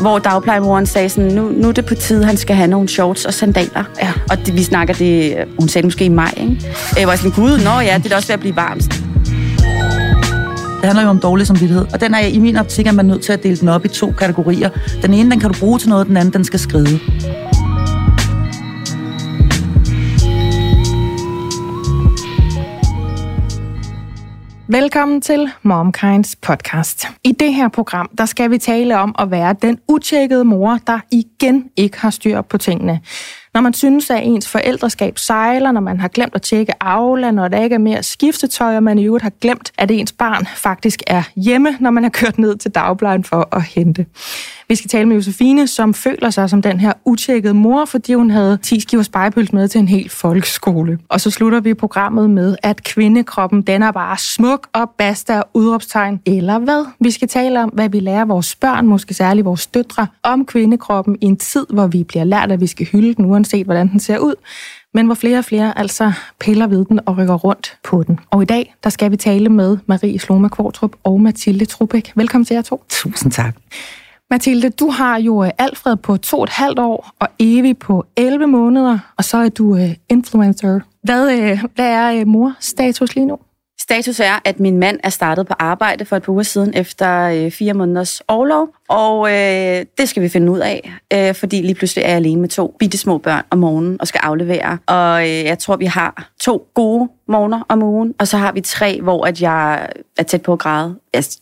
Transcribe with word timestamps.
hvor 0.00 0.18
dagplejemoren 0.18 0.86
sagde 0.86 1.08
sådan, 1.08 1.32
nu, 1.32 1.48
nu 1.48 1.68
er 1.68 1.72
det 1.72 1.86
på 1.86 1.94
tide, 1.94 2.24
han 2.24 2.36
skal 2.36 2.56
have 2.56 2.68
nogle 2.68 2.88
shorts 2.88 3.24
og 3.24 3.34
sandaler. 3.34 3.84
Ja. 4.02 4.12
Og 4.30 4.46
det, 4.46 4.54
vi 4.56 4.62
snakker 4.62 4.94
det, 4.94 5.36
hun 5.58 5.68
sagde 5.68 5.82
det 5.82 5.86
måske 5.86 6.04
i 6.04 6.08
maj, 6.08 6.34
ikke? 6.36 6.56
Jeg 6.98 7.08
var 7.08 7.16
sådan, 7.16 7.30
gud, 7.30 7.60
nå 7.64 7.80
ja, 7.80 7.94
det 7.98 8.04
er 8.04 8.08
da 8.08 8.16
også 8.16 8.28
ved 8.28 8.34
at 8.34 8.40
blive 8.40 8.56
varmt. 8.56 9.02
Det 10.80 10.86
handler 10.88 11.02
jo 11.02 11.08
om 11.08 11.18
dårlig 11.18 11.46
samvittighed, 11.46 11.86
og 11.92 12.00
den 12.00 12.14
er 12.14 12.18
i 12.18 12.38
min 12.38 12.56
optik, 12.56 12.86
at 12.86 12.94
man 12.94 13.06
er 13.06 13.14
nødt 13.14 13.22
til 13.22 13.32
at 13.32 13.42
dele 13.42 13.56
den 13.56 13.68
op 13.68 13.84
i 13.84 13.88
to 13.88 14.12
kategorier. 14.18 14.70
Den 15.02 15.14
ene, 15.14 15.30
den 15.30 15.40
kan 15.40 15.52
du 15.52 15.58
bruge 15.58 15.78
til 15.78 15.88
noget, 15.88 16.06
den 16.06 16.16
anden, 16.16 16.32
den 16.32 16.44
skal 16.44 16.60
skride. 16.60 16.98
Velkommen 24.72 25.20
til 25.20 25.50
MomKinds 25.62 26.36
podcast. 26.36 27.06
I 27.24 27.32
det 27.32 27.54
her 27.54 27.68
program, 27.68 28.10
der 28.18 28.24
skal 28.26 28.50
vi 28.50 28.58
tale 28.58 28.98
om 28.98 29.14
at 29.18 29.30
være 29.30 29.54
den 29.62 29.78
utjekkede 29.88 30.44
mor, 30.44 30.78
der 30.86 31.00
igen 31.10 31.70
ikke 31.76 32.00
har 32.00 32.10
styr 32.10 32.40
på 32.40 32.58
tingene. 32.58 33.00
Når 33.54 33.60
man 33.60 33.74
synes, 33.74 34.10
at 34.10 34.20
ens 34.24 34.48
forældreskab 34.48 35.18
sejler, 35.18 35.72
når 35.72 35.80
man 35.80 36.00
har 36.00 36.08
glemt 36.08 36.34
at 36.34 36.42
tjekke 36.42 36.82
Aula, 36.82 37.30
når 37.30 37.48
der 37.48 37.62
ikke 37.62 37.74
er 37.74 37.78
mere 37.78 38.02
skiftetøj, 38.02 38.76
og 38.76 38.82
man 38.82 38.98
i 38.98 39.04
øvrigt 39.04 39.22
har 39.22 39.32
glemt, 39.40 39.72
at 39.78 39.90
ens 39.90 40.12
barn 40.12 40.46
faktisk 40.46 41.02
er 41.06 41.22
hjemme, 41.36 41.76
når 41.80 41.90
man 41.90 42.02
har 42.02 42.10
kørt 42.10 42.38
ned 42.38 42.56
til 42.56 42.70
dagplejen 42.70 43.24
for 43.24 43.56
at 43.56 43.62
hente. 43.62 44.06
Vi 44.70 44.74
skal 44.74 44.88
tale 44.88 45.08
med 45.08 45.16
Josefine, 45.16 45.66
som 45.66 45.94
føler 45.94 46.30
sig 46.30 46.50
som 46.50 46.62
den 46.62 46.80
her 46.80 46.92
utjekkede 47.04 47.54
mor, 47.54 47.84
fordi 47.84 48.14
hun 48.14 48.30
havde 48.30 48.58
10 48.62 48.80
skiver 48.80 49.02
spejepøls 49.02 49.52
med 49.52 49.68
til 49.68 49.78
en 49.78 49.88
hel 49.88 50.10
folkeskole. 50.10 50.98
Og 51.08 51.20
så 51.20 51.30
slutter 51.30 51.60
vi 51.60 51.74
programmet 51.74 52.30
med, 52.30 52.56
at 52.62 52.84
kvindekroppen 52.84 53.62
den 53.62 53.82
er 53.82 53.90
bare 53.90 54.18
smuk 54.18 54.68
og 54.72 54.90
basta 54.98 55.38
og 55.38 55.48
udråbstegn, 55.54 56.20
eller 56.26 56.58
hvad? 56.58 56.86
Vi 57.00 57.10
skal 57.10 57.28
tale 57.28 57.62
om, 57.62 57.68
hvad 57.68 57.88
vi 57.88 58.00
lærer 58.00 58.24
vores 58.24 58.54
børn, 58.54 58.86
måske 58.86 59.14
særligt 59.14 59.44
vores 59.44 59.66
døtre, 59.66 60.06
om 60.22 60.46
kvindekroppen 60.46 61.16
i 61.20 61.24
en 61.24 61.36
tid, 61.36 61.66
hvor 61.70 61.86
vi 61.86 62.04
bliver 62.04 62.24
lært, 62.24 62.52
at 62.52 62.60
vi 62.60 62.66
skal 62.66 62.86
hylde 62.86 63.14
den, 63.14 63.24
uanset 63.24 63.64
hvordan 63.64 63.88
den 63.88 64.00
ser 64.00 64.18
ud 64.18 64.34
men 64.94 65.06
hvor 65.06 65.14
flere 65.14 65.38
og 65.38 65.44
flere 65.44 65.78
altså 65.78 66.12
piller 66.40 66.66
ved 66.66 66.84
den 66.84 67.00
og 67.06 67.18
rykker 67.18 67.34
rundt 67.34 67.78
på 67.84 68.02
den. 68.02 68.20
Og 68.30 68.42
i 68.42 68.44
dag, 68.44 68.74
der 68.84 68.90
skal 68.90 69.10
vi 69.10 69.16
tale 69.16 69.48
med 69.48 69.78
Marie 69.86 70.18
Sloma 70.18 70.48
Kvartrup 70.48 70.96
og 71.04 71.20
Mathilde 71.20 71.64
Trubæk. 71.64 72.12
Velkommen 72.16 72.44
til 72.44 72.54
jer 72.54 72.62
to. 72.62 72.84
Tusind 72.88 73.32
tak. 73.32 73.56
Mathilde, 74.30 74.70
du 74.70 74.90
har 74.90 75.18
jo 75.20 75.44
øh, 75.44 75.50
Alfred 75.58 75.96
på 75.96 76.16
to 76.16 76.36
og 76.38 76.44
et 76.44 76.50
halvt 76.50 76.78
år, 76.78 77.10
og 77.18 77.28
Evi 77.38 77.74
på 77.74 78.04
11 78.16 78.46
måneder, 78.46 78.98
og 79.16 79.24
så 79.24 79.36
er 79.36 79.48
du 79.48 79.76
øh, 79.76 79.94
influencer. 80.08 80.80
Hvad, 81.02 81.32
øh, 81.32 81.64
hvad 81.74 81.86
er 81.86 82.24
mor-status 82.24 83.14
lige 83.14 83.26
nu? 83.26 83.38
Status 83.80 84.20
er, 84.20 84.38
at 84.44 84.60
min 84.60 84.78
mand 84.78 85.00
er 85.04 85.08
startet 85.08 85.46
på 85.46 85.54
arbejde 85.58 86.04
for 86.04 86.16
et 86.16 86.22
par 86.22 86.32
uger 86.32 86.42
siden 86.42 86.74
efter 86.74 87.20
øh, 87.20 87.50
fire 87.50 87.74
måneders 87.74 88.22
overlov, 88.28 88.68
og 88.88 89.30
øh, 89.32 89.84
det 89.98 90.08
skal 90.08 90.22
vi 90.22 90.28
finde 90.28 90.52
ud 90.52 90.58
af, 90.58 90.92
øh, 91.12 91.34
fordi 91.34 91.62
lige 91.62 91.74
pludselig 91.74 92.02
er 92.02 92.08
jeg 92.08 92.16
alene 92.16 92.40
med 92.40 92.48
to 92.48 92.76
bitte 92.78 92.98
små 92.98 93.18
børn 93.18 93.44
om 93.50 93.58
morgenen 93.58 94.00
og 94.00 94.08
skal 94.08 94.20
aflevere. 94.22 94.78
Og 94.86 95.22
øh, 95.22 95.44
jeg 95.44 95.58
tror, 95.58 95.76
vi 95.76 95.86
har 95.86 96.30
to 96.40 96.66
gode 96.74 97.08
morgener 97.30 97.62
om 97.68 97.82
ugen, 97.82 98.14
og 98.18 98.28
så 98.28 98.36
har 98.36 98.52
vi 98.52 98.60
tre, 98.60 99.00
hvor 99.02 99.26
at 99.26 99.42
jeg 99.42 99.88
er 100.18 100.22
tæt 100.22 100.42
på 100.42 100.52
at 100.52 100.58
græde. 100.58 100.96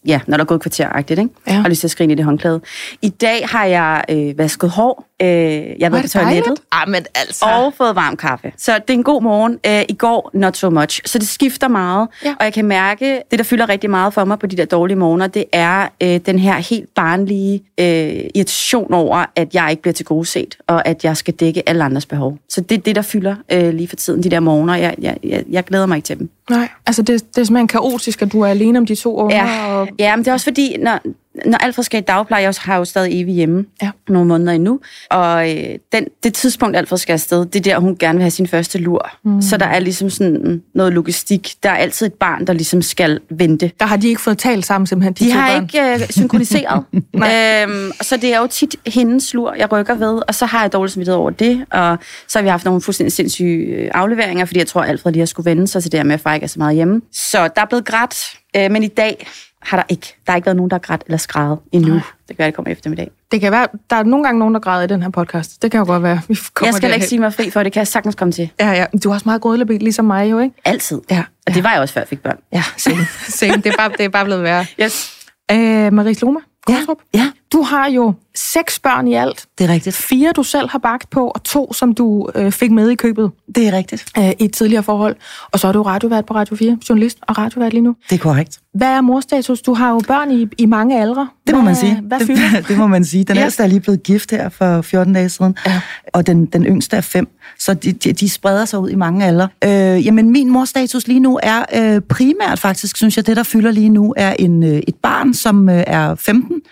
Ja, 0.07 0.21
når 0.27 0.37
der 0.37 0.45
er 0.45 0.47
gået 0.47 0.61
kvarteragtigt, 0.61 1.21
ikke? 1.21 1.31
Ja. 1.47 1.53
Har 1.53 1.69
lyst 1.69 1.81
til 1.81 1.87
at 1.87 1.91
skrine 1.91 2.13
i 2.13 2.17
det 2.17 2.25
håndklæde. 2.25 2.61
I 3.03 3.09
dag 3.09 3.49
har 3.49 3.65
jeg 3.65 4.05
øh, 4.11 4.39
vasket 4.39 4.71
hår. 4.71 5.05
Øh, 5.23 5.29
jeg 5.29 5.77
har 5.83 5.91
været 5.91 6.03
på 6.03 6.09
toilettet. 6.09 6.59
Ah, 6.73 6.89
men 6.89 7.05
altså. 7.15 7.45
Og 7.45 7.75
fået 7.77 7.97
varm 7.97 8.17
kaffe. 8.17 8.53
Så 8.59 8.73
det 8.73 8.91
er 8.91 8.95
en 8.95 9.03
god 9.03 9.23
morgen. 9.23 9.59
Øh, 9.67 9.83
I 9.89 9.95
går, 9.95 10.31
not 10.35 10.57
so 10.57 10.71
much. 10.71 11.01
Så 11.05 11.19
det 11.19 11.29
skifter 11.29 11.69
meget. 11.69 12.09
Ja. 12.25 12.35
Og 12.39 12.45
jeg 12.45 12.53
kan 12.53 12.65
mærke, 12.65 13.23
det 13.31 13.39
der 13.39 13.45
fylder 13.45 13.69
rigtig 13.69 13.91
meget 13.91 14.15
for 14.15 14.25
mig 14.25 14.39
på 14.39 14.47
de 14.47 14.57
der 14.57 14.65
dårlige 14.65 14.97
morgener, 14.97 15.27
det 15.27 15.45
er 15.53 15.89
øh, 16.03 16.21
den 16.27 16.39
her 16.39 16.55
helt 16.55 16.95
barnlige 16.95 17.63
øh, 17.81 17.87
irritation 18.35 18.95
over, 18.95 19.25
at 19.37 19.55
jeg 19.55 19.71
ikke 19.71 19.83
bliver 19.83 19.95
til 19.95 20.07
gode 20.07 20.27
set, 20.27 20.59
og 20.67 20.89
at 20.89 21.05
jeg 21.05 21.17
skal 21.17 21.35
dække 21.35 21.69
alle 21.69 21.85
andres 21.85 22.07
behov. 22.07 22.39
Så 22.49 22.61
det 22.61 22.79
er 22.79 22.83
det, 22.83 22.97
der 22.97 23.03
fylder 23.03 23.37
øh, 23.53 23.75
lige 23.75 23.89
for 23.89 23.97
tiden, 23.97 24.23
de 24.23 24.31
der 24.31 24.41
morgener. 24.41 24.75
Jeg, 24.75 24.95
jeg, 24.99 25.17
jeg, 25.25 25.45
jeg 25.51 25.65
glæder 25.65 25.78
mig 25.87 25.97
ikke 25.97 26.07
til 26.07 26.19
dem. 26.19 26.31
Nej, 26.51 26.69
altså 26.87 27.03
det, 27.03 27.35
det 27.35 27.41
er 27.41 27.45
simpelthen 27.45 27.69
kaotisk, 27.69 28.23
at 28.23 28.33
du 28.33 28.41
er 28.41 28.47
alene 28.47 28.79
om 28.79 28.87
de 28.87 28.95
to 28.95 29.17
unger. 29.17 29.37
Ja, 29.37 29.75
Og... 29.75 29.89
ja 29.99 30.17
men 30.17 30.25
det 30.25 30.31
er 30.31 30.33
også 30.33 30.45
fordi, 30.45 30.77
når, 30.77 31.01
når 31.47 31.59
Alfred 31.59 31.85
skal 31.85 31.99
i 32.01 32.05
dagpleje, 32.05 32.43
jeg 32.43 32.55
har 32.59 32.77
jo 32.77 32.85
stadig 32.85 33.21
evig 33.23 33.35
hjemme 33.35 33.65
Ja. 33.83 33.91
nogle 34.09 34.29
måneder 34.29 34.53
endnu, 34.53 34.81
og 35.11 35.51
øh, 35.51 35.79
den, 35.93 36.07
det 36.23 36.35
tidspunkt, 36.35 36.77
Alfred 36.77 36.99
skal 36.99 37.13
afsted, 37.13 37.47
det 37.47 37.57
er 37.57 37.61
der, 37.75 37.79
hun 37.79 37.97
gerne 37.97 38.17
vil 38.17 38.23
have 38.23 38.31
sin 38.31 38.47
første 38.47 38.79
lur. 38.79 39.11
Mm. 39.25 39.43
Så 39.43 39.57
der 39.57 39.67
er 39.67 39.79
ligesom 39.79 40.11
sådan 40.11 40.63
noget 40.75 40.93
logistik. 40.93 41.55
Der 41.63 41.71
er 41.71 41.75
altid 41.77 42.07
et 42.07 42.13
barn, 42.15 42.47
der 42.47 42.53
ligesom 42.53 42.83
skal 42.83 43.21
vente. 43.31 43.71
Der 43.81 43.87
har 43.87 43.97
de 43.97 44.09
ikke 44.09 44.21
fået 44.21 44.39
talt 44.39 44.67
sammen 44.67 44.87
simpelthen, 44.87 45.13
de, 45.13 45.25
De 45.25 45.31
har 45.33 45.51
børn. 45.53 45.63
ikke 45.63 45.93
øh, 46.05 46.09
synkroniseret. 46.11 46.85
øhm, 47.15 47.93
så 48.01 48.17
det 48.17 48.35
er 48.35 48.41
jo 48.41 48.47
tit 48.47 48.77
hendes 48.87 49.35
lur, 49.35 49.53
jeg 49.55 49.73
rykker 49.73 49.95
ved, 49.95 50.23
og 50.29 50.35
så 50.35 50.47
har 50.47 50.61
jeg 50.61 50.73
dårligt 50.73 50.93
samvittighed 50.93 51.19
over 51.19 51.31
det, 51.31 51.65
og 51.71 51.99
så 52.29 52.39
har 52.39 52.43
vi 52.43 52.49
haft 52.49 52.65
nogle 52.65 52.81
fuldstændig 52.81 53.13
sindssyge 53.13 53.67
øh, 53.67 53.91
afleveringer, 53.95 54.45
fordi 54.45 54.59
jeg 54.59 54.67
tror, 54.67 54.83
Alfred 54.83 55.13
lige 55.13 55.21
har 55.21 55.27
skulle 55.27 55.51
vende 55.51 55.67
sig 55.69 55.83
til 55.83 55.93
det 55.93 55.99
her 56.01 56.05
med, 56.05 56.15
at 56.15 56.21
far 56.21 56.35
ikke 56.35 56.45
er 56.45 56.49
så 56.49 56.59
meget 56.59 56.75
hjemme. 56.77 57.01
Så 57.13 57.49
der 57.57 57.63
er 57.63 57.67
blevet 57.67 57.85
grædt, 57.85 58.17
øh, 58.57 58.71
men 58.71 58.83
i 58.83 58.89
dag 58.89 59.29
har 59.63 59.77
der 59.77 59.85
ikke. 59.89 60.17
Der 60.27 60.33
har 60.33 60.37
ikke 60.37 60.47
været 60.47 60.57
nogen, 60.57 60.71
der 60.71 60.75
har 60.75 60.81
grædt 60.81 61.03
eller 61.07 61.19
skrevet 61.19 61.59
endnu. 61.73 61.93
Nej. 61.93 62.03
Det 62.29 62.37
kan 62.37 62.39
være, 62.39 62.47
det 62.47 62.55
kommer 62.55 62.73
eftermiddag. 62.73 63.11
Det 63.33 63.41
kan 63.41 63.53
være, 63.53 63.67
der 63.91 63.97
er 63.97 64.03
nogle 64.03 64.25
gange 64.25 64.39
nogen, 64.39 64.55
der 64.55 64.61
græder 64.61 64.85
i 64.85 64.87
den 64.87 65.03
her 65.03 65.11
podcast. 65.11 65.63
Det 65.63 65.71
kan 65.71 65.79
jo 65.79 65.87
godt 65.87 66.03
være. 66.03 66.21
Vi 66.29 66.39
kommer 66.55 66.69
Jeg 66.69 66.75
skal 66.75 66.95
ikke 66.95 67.07
sige 67.07 67.19
mig 67.19 67.35
fri 67.35 67.51
for, 67.51 67.63
det 67.63 67.73
kan 67.73 67.81
jeg 67.81 67.87
sagtens 67.87 68.15
komme 68.15 68.33
til. 68.33 68.51
Ja, 68.61 68.71
ja. 68.71 68.87
Du 69.05 69.11
er 69.11 69.15
også 69.15 69.29
meget 69.29 69.41
grødlabil, 69.41 69.81
ligesom 69.81 70.05
mig 70.05 70.31
jo, 70.31 70.39
ikke? 70.39 70.55
Altid. 70.65 71.01
Ja. 71.11 71.25
Og 71.47 71.55
det 71.55 71.65
var 71.65 71.73
jeg 71.73 71.81
også, 71.81 71.95
før 71.95 72.01
jeg 72.01 72.09
fik 72.09 72.23
børn. 72.23 72.39
Ja, 72.53 72.63
same. 72.77 72.97
same. 73.41 73.57
Det, 73.57 73.67
er 73.67 73.77
bare, 73.79 73.89
det 73.89 74.01
er 74.01 74.09
bare 74.09 74.25
blevet 74.25 74.43
værre. 74.43 74.67
Yes. 74.83 75.27
Øh, 75.53 75.93
Marie 75.93 76.15
Sloma, 76.15 76.41
Kvartrup. 76.77 76.99
Ja, 77.15 77.31
Du 77.53 77.63
har 77.63 77.89
jo 77.91 78.13
seks 78.35 78.79
børn 78.79 79.09
i 79.09 79.15
alt. 79.15 79.47
det 79.59 79.65
er 79.71 79.73
rigtigt. 79.73 79.97
Fire, 79.97 80.33
du 80.33 80.43
selv 80.43 80.69
har 80.69 80.79
bagt 80.79 81.11
på, 81.11 81.29
og 81.29 81.43
to, 81.45 81.73
som 81.73 81.95
du 81.95 82.29
øh, 82.35 82.53
fik 82.53 82.71
med 82.71 82.91
i 82.91 82.95
købet 82.95 83.31
Det 83.55 83.69
er 83.69 83.73
rigtigt. 83.73 84.05
øh, 84.19 84.31
i 84.31 84.35
et 84.45 84.53
tidligere 84.53 84.83
forhold. 84.83 85.17
Og 85.53 85.59
så 85.59 85.69
er 85.69 85.73
du 85.73 85.83
radiovært 85.83 86.27
på 86.27 86.35
Radio 86.35 86.57
4, 86.57 86.79
journalist 86.89 87.19
og 87.23 87.39
radiovært 87.39 87.73
lige 87.73 87.83
nu. 87.83 87.97
Det 88.11 88.15
er 88.15 88.23
korrekt. 88.23 88.59
Hvad 88.75 88.89
er 88.89 89.01
morstatus? 89.01 89.63
Du 89.63 89.75
har 89.75 89.91
jo 89.91 90.01
børn 90.09 90.31
i, 90.31 90.47
i 90.59 90.67
mange 90.67 91.01
aldre. 91.01 91.29
Det 91.47 91.55
må 91.55 91.61
hvad, 91.61 91.65
man 91.65 91.77
sige. 91.77 92.01
Hvad 92.03 92.19
det, 92.19 92.27
fylder? 92.27 92.61
det 92.69 92.79
må 92.79 92.87
man 92.87 93.05
sige. 93.05 93.25
Den 93.25 93.37
Ja. 93.37 93.43
ældste 93.43 93.63
er 93.63 93.67
lige 93.67 93.81
blevet 93.81 94.03
gift 94.03 94.31
her 94.31 94.49
for 94.49 94.83
14 94.83 95.13
dage 95.15 95.29
siden, 95.29 95.57
Ja. 95.67 95.81
og 96.13 96.27
den, 96.27 96.47
den 96.47 96.65
yngste 96.65 96.97
er 96.97 97.01
fem. 97.01 97.29
Så 97.59 97.75
de, 97.75 97.93
de, 97.93 98.13
de 98.13 98.29
spreder 98.29 98.65
sig 98.65 98.79
ud 98.79 98.91
i 98.91 98.95
mange 98.95 99.27
aldre. 99.27 99.49
Øh, 99.65 100.07
jamen, 100.07 100.31
min 100.31 100.51
morstatus 100.51 101.07
lige 101.07 101.21
nu 101.21 101.41
er 101.43 101.65
øh, 101.75 102.01
primært 102.01 102.59
faktisk, 102.59 102.97
synes 102.97 103.17
jeg, 103.17 103.27
det 103.27 103.37
der 103.37 103.43
fylder 103.43 103.71
lige 103.71 103.89
nu, 103.89 104.15
er 104.17 104.37
en, 104.39 104.63
øh, 104.63 104.81
et 104.89 104.95
barn, 104.95 105.35
som 105.35 105.69
øh, 105.69 105.85
er 105.87 106.15
15, 106.15 106.63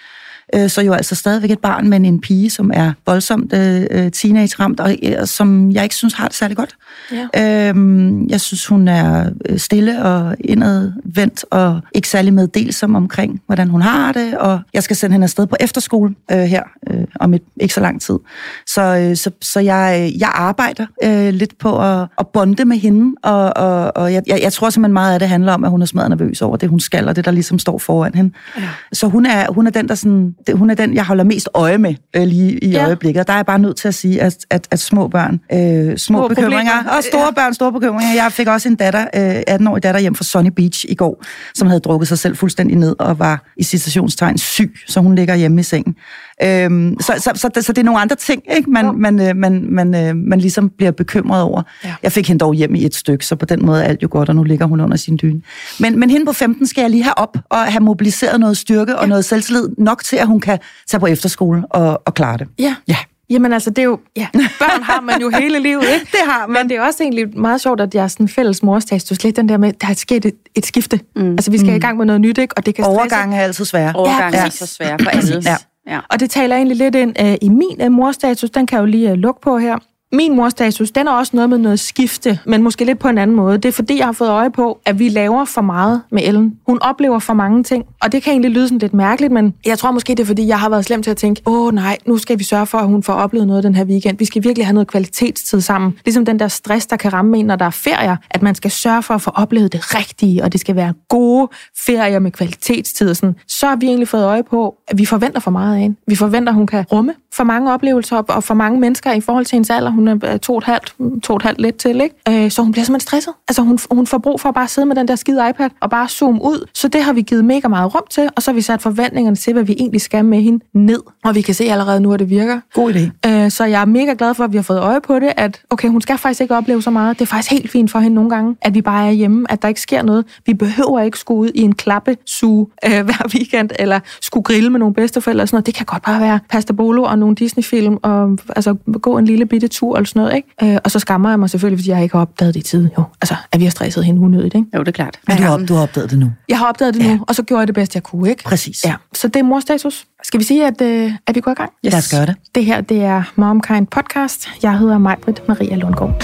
øh, 0.55 0.71
så 0.71 0.83
jo 0.83 0.93
altså 0.93 1.15
stadigvæk 1.15 1.51
et 1.51 1.59
barn, 1.59 1.89
men 1.89 2.05
en 2.05 2.21
pige, 2.21 2.51
som 2.51 2.71
er 2.75 2.93
voldsomt 3.07 3.53
øh, 3.53 3.87
øh, 3.91 4.11
teenage-ramt, 4.11 4.81
og 4.81 4.97
øh, 5.03 5.27
som 5.27 5.71
jeg 5.73 5.83
ikke 5.83 5.95
synes 5.95 6.15
har 6.15 6.29
det 6.29 6.37
særlig 6.37 6.57
godt. 6.57 6.77
Ja. 7.13 7.69
Øhm, 7.69 8.27
jeg 8.29 8.41
synes, 8.41 8.67
hun 8.67 8.89
er 8.89 9.31
øh, 9.49 9.59
stille 9.59 10.03
og 10.03 10.37
indadvendt, 10.41 11.45
og 11.51 11.81
ikke 11.95 12.09
særlig 12.09 12.35
meddelsom 12.35 12.95
omkring, 12.95 13.41
hvordan 13.47 13.69
hun 13.69 13.83
har 13.83 14.13
det, 14.13 14.39
og 14.39 14.61
jeg 14.75 14.83
skal 14.83 14.97
sende 14.97 15.15
hende 15.15 15.25
afsted 15.25 15.47
på 15.47 15.57
efterskole 15.61 16.15
øh, 16.33 16.39
her 16.39 16.63
øh, 16.91 17.05
om 17.21 17.35
et, 17.35 17.43
ikke 17.61 17.75
så 17.75 17.81
lang 17.81 18.01
tid. 18.01 18.19
Så, 18.67 18.83
øh, 18.83 19.17
så, 19.17 19.31
så 19.43 19.61
jeg, 19.61 20.13
jeg 20.19 20.31
arbejder 20.35 20.87
øh, 21.05 21.35
lidt 21.35 21.59
på 21.59 21.83
at, 21.83 22.09
at 22.19 22.27
bonde 22.29 22.65
med 22.65 22.77
hende, 22.77 23.17
og, 23.23 23.57
og, 23.57 23.97
og 23.97 24.13
jeg, 24.13 24.23
jeg, 24.27 24.41
jeg 24.43 24.53
tror 24.53 24.71
simpelthen 24.71 24.93
meget 24.93 25.13
af 25.13 25.19
det 25.19 25.29
handler 25.29 25.53
om, 25.53 25.65
at 25.65 25.71
hun 25.71 25.83
er 25.83 25.87
smadret 25.87 26.11
nervøs 26.11 26.43
over 26.43 26.57
det, 26.57 26.69
hun 26.69 26.81
skal, 26.81 27.09
og 27.09 27.17
det, 27.17 27.25
der 27.25 27.31
ligesom 27.31 27.59
står 27.59 27.79
foran 27.79 28.15
hende. 28.15 28.35
Ja. 28.59 28.69
Så 28.93 29.09
hun 29.09 29.27
er, 29.27 29.53
hun 29.53 29.67
er 29.67 29.71
den, 29.71 29.89
der 29.89 29.95
sådan 29.95 30.36
det, 30.47 30.59
hun 30.59 30.71
er 30.71 30.75
den, 30.75 30.95
jeg 30.95 31.05
holder 31.05 31.25
mest 31.25 31.49
øje 31.55 31.79
med 31.79 31.95
øh, 32.17 32.23
lige 32.23 32.59
i 32.65 32.71
Ja. 32.71 32.79
ja. 32.79 32.87
øjeblikket. 32.87 33.21
Og 33.21 33.27
der 33.27 33.33
er 33.33 33.37
jeg 33.39 33.47
bare 33.47 33.59
nødt 33.59 33.77
til 33.77 33.89
at 33.89 33.95
sige, 33.95 34.23
at, 34.23 34.37
at, 34.51 34.67
at 34.71 34.81
små 34.81 35.09
børn, 35.09 35.41
øh, 35.53 35.97
små, 35.99 36.19
Små 36.19 36.29
bekymringer, 36.29 36.73
problemer. 36.77 36.97
og 36.97 37.05
store 37.05 37.33
børn, 37.33 37.55
store 37.55 37.73
bekymringer. 37.73 38.15
Jeg 38.15 38.33
fik 38.33 38.47
også 38.49 38.69
en 38.69 38.75
datter, 38.75 39.07
øh, 39.17 39.43
18-årig 39.55 39.83
datter 39.83 40.01
hjem 40.01 40.15
fra 40.15 40.25
Sunny 40.25 40.51
Beach 40.57 40.85
i 40.89 40.95
går, 40.95 41.25
som 41.55 41.69
havde 41.69 41.81
drukket 41.81 42.09
sig 42.09 42.19
selv 42.19 42.37
fuldstændig 42.37 42.77
ned 42.77 42.97
og 42.99 43.19
var 43.19 43.45
i 43.57 43.63
citationstegn 43.63 44.39
syg, 44.39 44.75
så 44.87 45.01
hun 45.01 45.15
ligger 45.15 45.35
hjemme 45.35 45.61
i 45.61 45.63
sengen. 45.63 45.95
Øhm, 46.43 46.97
så, 47.01 47.13
så, 47.19 47.31
så, 47.35 47.49
så 47.63 47.73
det 47.73 47.79
er 47.79 47.85
nogle 47.85 48.01
andre 48.01 48.17
ting, 48.17 48.43
ikke? 48.57 48.71
Man, 48.71 48.95
man, 48.99 49.21
øh, 49.29 49.37
man, 49.37 49.67
man, 49.71 49.95
øh, 49.95 50.17
man 50.17 50.39
ligesom 50.41 50.69
bliver 50.79 50.91
bekymret 50.91 51.43
over. 51.43 51.63
Ja. 51.85 51.95
Jeg 52.03 52.13
fik 52.13 52.29
hende 52.29 52.39
dog 52.41 52.55
hjem 52.55 52.75
i 52.75 52.85
et 52.85 52.95
stykke, 52.95 53.27
så 53.27 53.37
på 53.37 53.47
den 53.47 53.67
måde 53.67 53.83
er 53.85 53.89
alt 53.89 54.03
jo 54.03 54.09
godt, 54.11 54.29
og 54.29 54.37
nu 54.37 54.43
ligger 54.43 54.67
hun 54.67 54.81
under 54.81 54.97
sin 54.97 55.19
dyne. 55.23 55.41
Men, 55.81 55.99
men 56.01 56.11
hende 56.11 56.27
på 56.27 56.33
15 56.33 56.67
skal 56.67 56.81
jeg 56.83 56.91
lige 56.91 57.03
have 57.03 57.19
op 57.19 57.37
og 57.51 57.59
have 57.59 57.81
mobiliseret 57.81 58.41
noget 58.41 58.57
styrke 58.57 58.99
og 58.99 59.09
noget 59.09 59.25
selvtillid 59.25 59.69
nok 59.79 60.05
til, 60.05 60.17
at 60.17 60.26
hun 60.27 60.41
kan 60.41 60.59
tage 60.89 61.01
på 61.01 61.07
efterskole 61.07 61.65
og, 61.71 62.03
og 62.07 62.15
klare 62.15 62.37
det. 62.37 62.49
Ja. 62.59 62.75
Ja. 62.89 62.97
Jamen 63.31 63.53
altså, 63.53 63.71
det 63.71 63.79
er 63.79 63.83
jo... 63.83 63.99
Ja, 64.17 64.27
børn 64.61 64.83
har 64.83 65.01
man 65.01 65.21
jo 65.21 65.31
hele 65.31 65.59
livet, 65.59 65.83
ikke? 65.83 66.07
Det 66.13 66.21
har 66.25 66.47
man. 66.47 66.63
Men 66.63 66.71
det 66.71 66.77
er 66.77 66.83
også 66.83 67.03
egentlig 67.03 67.39
meget 67.39 67.61
sjovt, 67.61 67.81
at 67.81 67.95
jeg 67.95 68.05
er 68.05 68.09
sådan 68.09 68.25
en 68.25 68.29
fælles 68.29 68.63
morstatus. 68.63 69.25
Lidt 69.25 69.37
den 69.37 69.49
der 69.49 69.57
med, 69.57 69.73
der 69.73 69.89
er 69.89 69.95
sket 69.95 70.25
et, 70.25 70.35
et 70.55 70.67
skifte. 70.67 71.01
Mm. 71.17 71.31
Altså, 71.31 71.51
vi 71.51 71.59
skal 71.59 71.71
mm. 71.71 71.77
i 71.77 71.79
gang 71.79 71.97
med 71.97 72.07
noget 72.07 72.21
nyt, 72.21 72.39
ikke? 72.39 72.55
Og 72.57 72.67
det 72.67 72.75
kan 72.75 72.85
stresse. 72.85 72.99
Overgange 72.99 73.37
er 73.37 73.43
altid 73.43 73.65
svære. 73.65 73.93
Overgangen 73.95 74.35
Ja, 74.41 74.47
er 74.47 74.51
så 74.51 74.67
svær 74.67 74.97
for 75.03 75.11
alle. 75.11 75.43
Ja. 75.45 75.57
Ja. 75.87 76.01
Og 76.11 76.21
det 76.21 76.31
taler 76.31 76.57
egentlig 76.57 76.77
lidt 76.77 76.95
ind 76.95 77.21
uh, 77.23 77.35
i 77.43 77.49
min 77.49 77.83
uh, 77.83 77.93
morstatus. 77.93 78.51
Den 78.51 78.67
kan 78.67 78.77
jeg 78.77 78.81
jo 78.81 78.87
lige 78.87 79.13
uh, 79.13 79.19
lukke 79.19 79.41
på 79.41 79.59
her. 79.59 79.79
Min 80.17 80.37
morstatus, 80.37 80.91
den 80.91 81.07
er 81.07 81.13
også 81.13 81.37
noget 81.37 81.51
med 81.51 81.59
noget 81.59 81.81
skifte, 81.81 82.39
men 82.47 82.63
måske 82.63 82.85
lidt 82.85 82.99
på 82.99 83.09
en 83.09 83.19
anden 83.19 83.37
måde. 83.37 83.59
Det 83.59 83.65
er 83.65 83.73
fordi, 83.73 83.99
jeg 83.99 84.05
har 84.05 84.13
fået 84.13 84.29
øje 84.29 84.51
på, 84.51 84.81
at 84.85 84.99
vi 84.99 85.09
laver 85.09 85.45
for 85.45 85.61
meget 85.61 86.03
med 86.11 86.23
Ellen. 86.25 86.55
Hun 86.67 86.79
oplever 86.83 87.19
for 87.19 87.35
mange 87.35 87.63
ting, 87.63 87.85
og 88.03 88.13
det 88.13 88.23
kan 88.23 88.31
egentlig 88.31 88.51
lyde 88.51 88.69
sådan 88.69 88.79
lidt 88.79 88.95
mærkeligt, 88.95 89.33
men 89.33 89.55
jeg 89.67 89.79
tror 89.79 89.91
måske, 89.91 90.11
det 90.11 90.21
er 90.21 90.27
fordi, 90.27 90.47
jeg 90.47 90.61
har 90.61 90.69
været 90.69 90.85
slem 90.85 91.03
til 91.03 91.11
at 91.11 91.17
tænke, 91.17 91.43
åh 91.47 91.75
nej, 91.75 91.99
nu 92.07 92.19
skal 92.19 92.39
vi 92.39 92.45
sørge 92.45 92.67
for, 92.67 92.79
at 92.79 92.87
hun 92.87 93.03
får 93.03 93.13
oplevet 93.13 93.47
noget 93.47 93.65
den 93.65 93.75
her 93.75 93.85
weekend. 93.85 94.19
Vi 94.19 94.25
skal 94.25 94.45
virkelig 94.45 94.67
have 94.67 94.75
noget 94.75 94.89
kvalitetstid 94.89 95.61
sammen. 95.61 95.95
Ligesom 96.05 96.25
den 96.25 96.39
der 96.39 96.49
stress, 96.49 96.87
der 96.87 96.97
kan 96.97 97.13
ramme 97.13 97.39
en, 97.39 97.47
når 97.47 97.57
der 97.57 97.65
er 97.65 97.71
ferier, 97.71 98.17
at 98.31 98.43
man 98.43 98.55
skal 98.55 98.71
sørge 98.71 99.03
for 99.03 99.15
at 99.15 99.23
få 99.23 99.31
oplevet 99.35 99.73
det 99.73 99.95
rigtige, 99.95 100.45
og 100.45 100.53
det 100.53 100.61
skal 100.61 100.77
være 100.77 100.95
gode 101.09 101.49
ferier 101.87 102.19
med 102.19 102.31
kvalitetstid. 102.31 103.15
Sådan. 103.15 103.35
Så 103.49 103.67
har 103.67 103.77
vi 103.77 103.87
egentlig 103.87 104.09
fået 104.09 104.25
øje 104.25 104.43
på, 104.43 104.75
at 104.89 104.99
vi 104.99 105.05
forventer 105.05 105.41
for 105.41 105.51
meget 105.51 105.75
af 105.75 105.81
hende. 105.81 105.97
Vi 106.07 106.15
forventer, 106.15 106.53
at 106.53 106.57
hun 106.57 106.67
kan 106.67 106.85
rumme 106.93 107.15
for 107.33 107.45
mange 107.45 107.73
oplevelser 107.73 108.17
og 108.17 108.45
for 108.45 108.55
mange 108.55 108.81
mennesker 108.81 109.13
i 109.13 109.21
forhold 109.21 109.45
til 109.45 109.57
hendes 109.57 109.71
alder. 109.71 109.91
Hun 109.91 110.06
er 110.09 110.33
øh, 110.33 110.39
to 110.39 110.53
og 110.53 110.59
et 110.59 110.65
halvt, 110.65 110.95
to 111.23 111.33
og 111.33 111.37
et 111.37 111.43
halvt 111.43 111.61
lidt 111.61 111.77
til, 111.77 112.01
ikke? 112.01 112.45
Øh, 112.45 112.51
Så 112.51 112.63
hun 112.63 112.73
bliver 112.73 112.85
simpelthen 112.85 113.09
stresset. 113.09 113.35
Altså 113.49 113.63
hun, 113.63 113.79
hun 113.91 114.07
får 114.07 114.19
brug 114.19 114.41
for 114.41 114.49
at 114.49 114.55
bare 114.55 114.69
sidde 114.69 114.87
med 114.87 114.97
den 114.97 115.09
der 115.09 115.17
skide 115.17 115.49
iPad 115.51 115.71
og 115.81 115.91
bare 115.91 116.09
zoome 116.09 116.41
ud. 116.45 116.69
Så 116.75 116.89
det 116.89 117.03
har 117.03 117.13
vi 117.13 117.23
givet 117.23 117.45
mega 117.45 117.69
meget 117.69 117.95
rum 117.95 118.03
til, 118.11 118.29
og 118.37 118.43
så 118.43 118.51
har 118.51 118.55
vi 118.55 118.61
sat 118.61 118.83
forventningerne 118.83 119.37
til, 119.37 119.53
hvad 119.53 119.63
vi 119.63 119.75
egentlig 119.79 120.01
skal 120.01 120.25
med 120.25 120.41
hende 120.41 120.65
ned. 120.75 121.01
Og 121.25 121.35
vi 121.35 121.41
kan 121.41 121.55
se 121.55 121.65
allerede 121.65 122.01
nu, 122.01 122.13
at 122.13 122.21
det 122.21 122.31
virker. 122.31 122.61
God 122.75 122.93
idé. 122.95 123.31
Øh, 123.31 123.51
Så 123.51 123.65
jeg 123.65 123.81
er 123.81 123.85
mega 123.85 124.15
glad 124.19 124.35
for, 124.35 124.45
at 124.45 124.53
vi 124.53 124.57
har 124.59 124.63
fået 124.63 124.81
øje 124.81 125.01
på 125.01 125.19
det, 125.19 125.33
at 125.37 125.61
okay, 125.71 125.89
hun 125.89 126.01
skal 126.01 126.19
faktisk 126.19 126.41
ikke 126.41 126.57
opleve 126.57 126.83
så 126.83 126.91
meget. 126.91 127.19
Det 127.19 127.25
er 127.25 127.27
faktisk 127.27 127.51
helt 127.51 127.71
fint 127.71 127.91
for 127.91 127.99
hende 127.99 128.15
nogle 128.15 128.31
gange, 128.31 128.57
at 128.63 128.75
vi 128.75 128.83
bare 128.83 129.07
er 129.07 129.11
hjemme, 129.11 129.47
at 129.53 129.63
der 129.63 129.69
ikke 129.69 129.81
sker 129.81 130.03
noget. 130.03 130.25
Vi 130.47 130.55
behøver 130.55 131.01
ikke 131.01 131.19
skulle 131.19 131.41
ud 131.41 131.51
i 131.55 131.61
en 131.61 131.75
klappesuge 131.75 132.67
øh, 132.87 133.05
hver 133.05 133.29
weekend, 133.35 133.71
eller 133.79 134.01
skulle 134.21 134.45
grille 134.45 134.71
med 134.71 134.81
nogle 134.81 134.95
bedsteforældre 134.95 135.43
og 135.43 135.49
sådan 135.49 135.57
noget. 135.57 135.67
Det 135.67 135.75
kan 135.75 135.87
godt 135.87 136.03
bare 136.03 136.21
være 136.21 136.41
pasta 136.51 136.73
bolo 136.73 137.03
og 137.03 137.19
nogle 137.19 137.35
Disney-film, 137.35 137.97
og 138.03 138.39
altså, 138.57 138.75
gå 139.03 139.19
en 139.19 139.25
lille 139.25 139.47
bitte 139.47 139.69
tur 139.69 139.86
eller 139.95 140.07
sådan 140.07 140.21
noget. 140.21 140.37
Ikke? 140.37 140.75
Øh, 140.75 140.79
Og 140.85 140.91
så 140.91 140.99
skammer 140.99 141.29
jeg 141.29 141.39
mig 141.39 141.51
selvfølgelig, 141.51 141.79
fordi 141.79 141.91
jeg 141.91 142.03
ikke 142.03 142.15
har 142.15 142.21
opdaget 142.23 142.55
det 142.55 142.61
i 142.61 142.63
tide. 142.63 142.91
Jo, 142.99 143.05
altså, 143.23 143.37
at 143.53 143.61
vi 143.61 143.65
har 143.65 143.71
stresset 143.71 144.05
hende 144.05 144.21
unødigt. 144.21 144.55
Ikke? 144.55 144.67
Jo, 144.75 144.79
det 144.81 144.89
er 144.89 144.93
klart. 144.93 145.19
Men 145.29 145.37
du 145.37 145.43
har, 145.43 145.59
du 145.59 145.75
har 145.75 145.83
opdaget 145.83 146.11
det 146.11 146.19
nu. 146.19 146.33
Jeg 146.49 146.59
har 146.59 146.67
opdaget 146.69 146.95
det 146.95 147.07
nu, 147.07 147.25
og 147.29 147.35
så 147.35 147.43
gjorde 147.43 147.61
jeg 147.61 147.67
det 147.67 147.75
bedste, 147.75 147.97
jeg 147.97 148.03
kunne. 148.03 148.31
Ikke? 148.31 148.45
Præcis. 148.45 148.85
Ja, 148.85 148.95
så 149.15 149.29
det 149.29 149.37
er 149.37 149.43
morstatus. 149.45 150.07
Skal 150.23 150.41
vi 150.41 150.45
sige, 150.45 150.67
at, 150.67 150.81
øh, 150.81 151.13
at 151.27 151.35
vi 151.35 151.41
går 151.41 151.51
i 151.51 151.55
gang? 151.55 151.73
Yes. 151.87 151.93
Lad 151.93 151.99
os 151.99 152.11
gøre 152.11 152.27
det. 152.27 152.35
Det 152.55 152.65
her, 152.65 152.81
det 152.81 153.03
er 153.03 153.23
MomKind 153.37 153.87
Podcast. 153.87 154.49
Jeg 154.63 154.79
hedder 154.79 154.99
Majbrit 154.99 155.43
Maria 155.49 155.77
Lundgaard. 155.77 156.23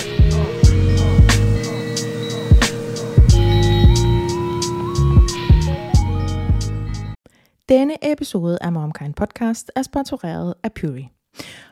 Denne 7.69 8.13
episode 8.13 8.59
af 8.61 8.73
MomKind 8.73 9.15
Podcast 9.15 9.71
er 9.77 9.83
sponsoreret 9.83 10.55
af 10.63 10.73
Puri. 10.73 11.09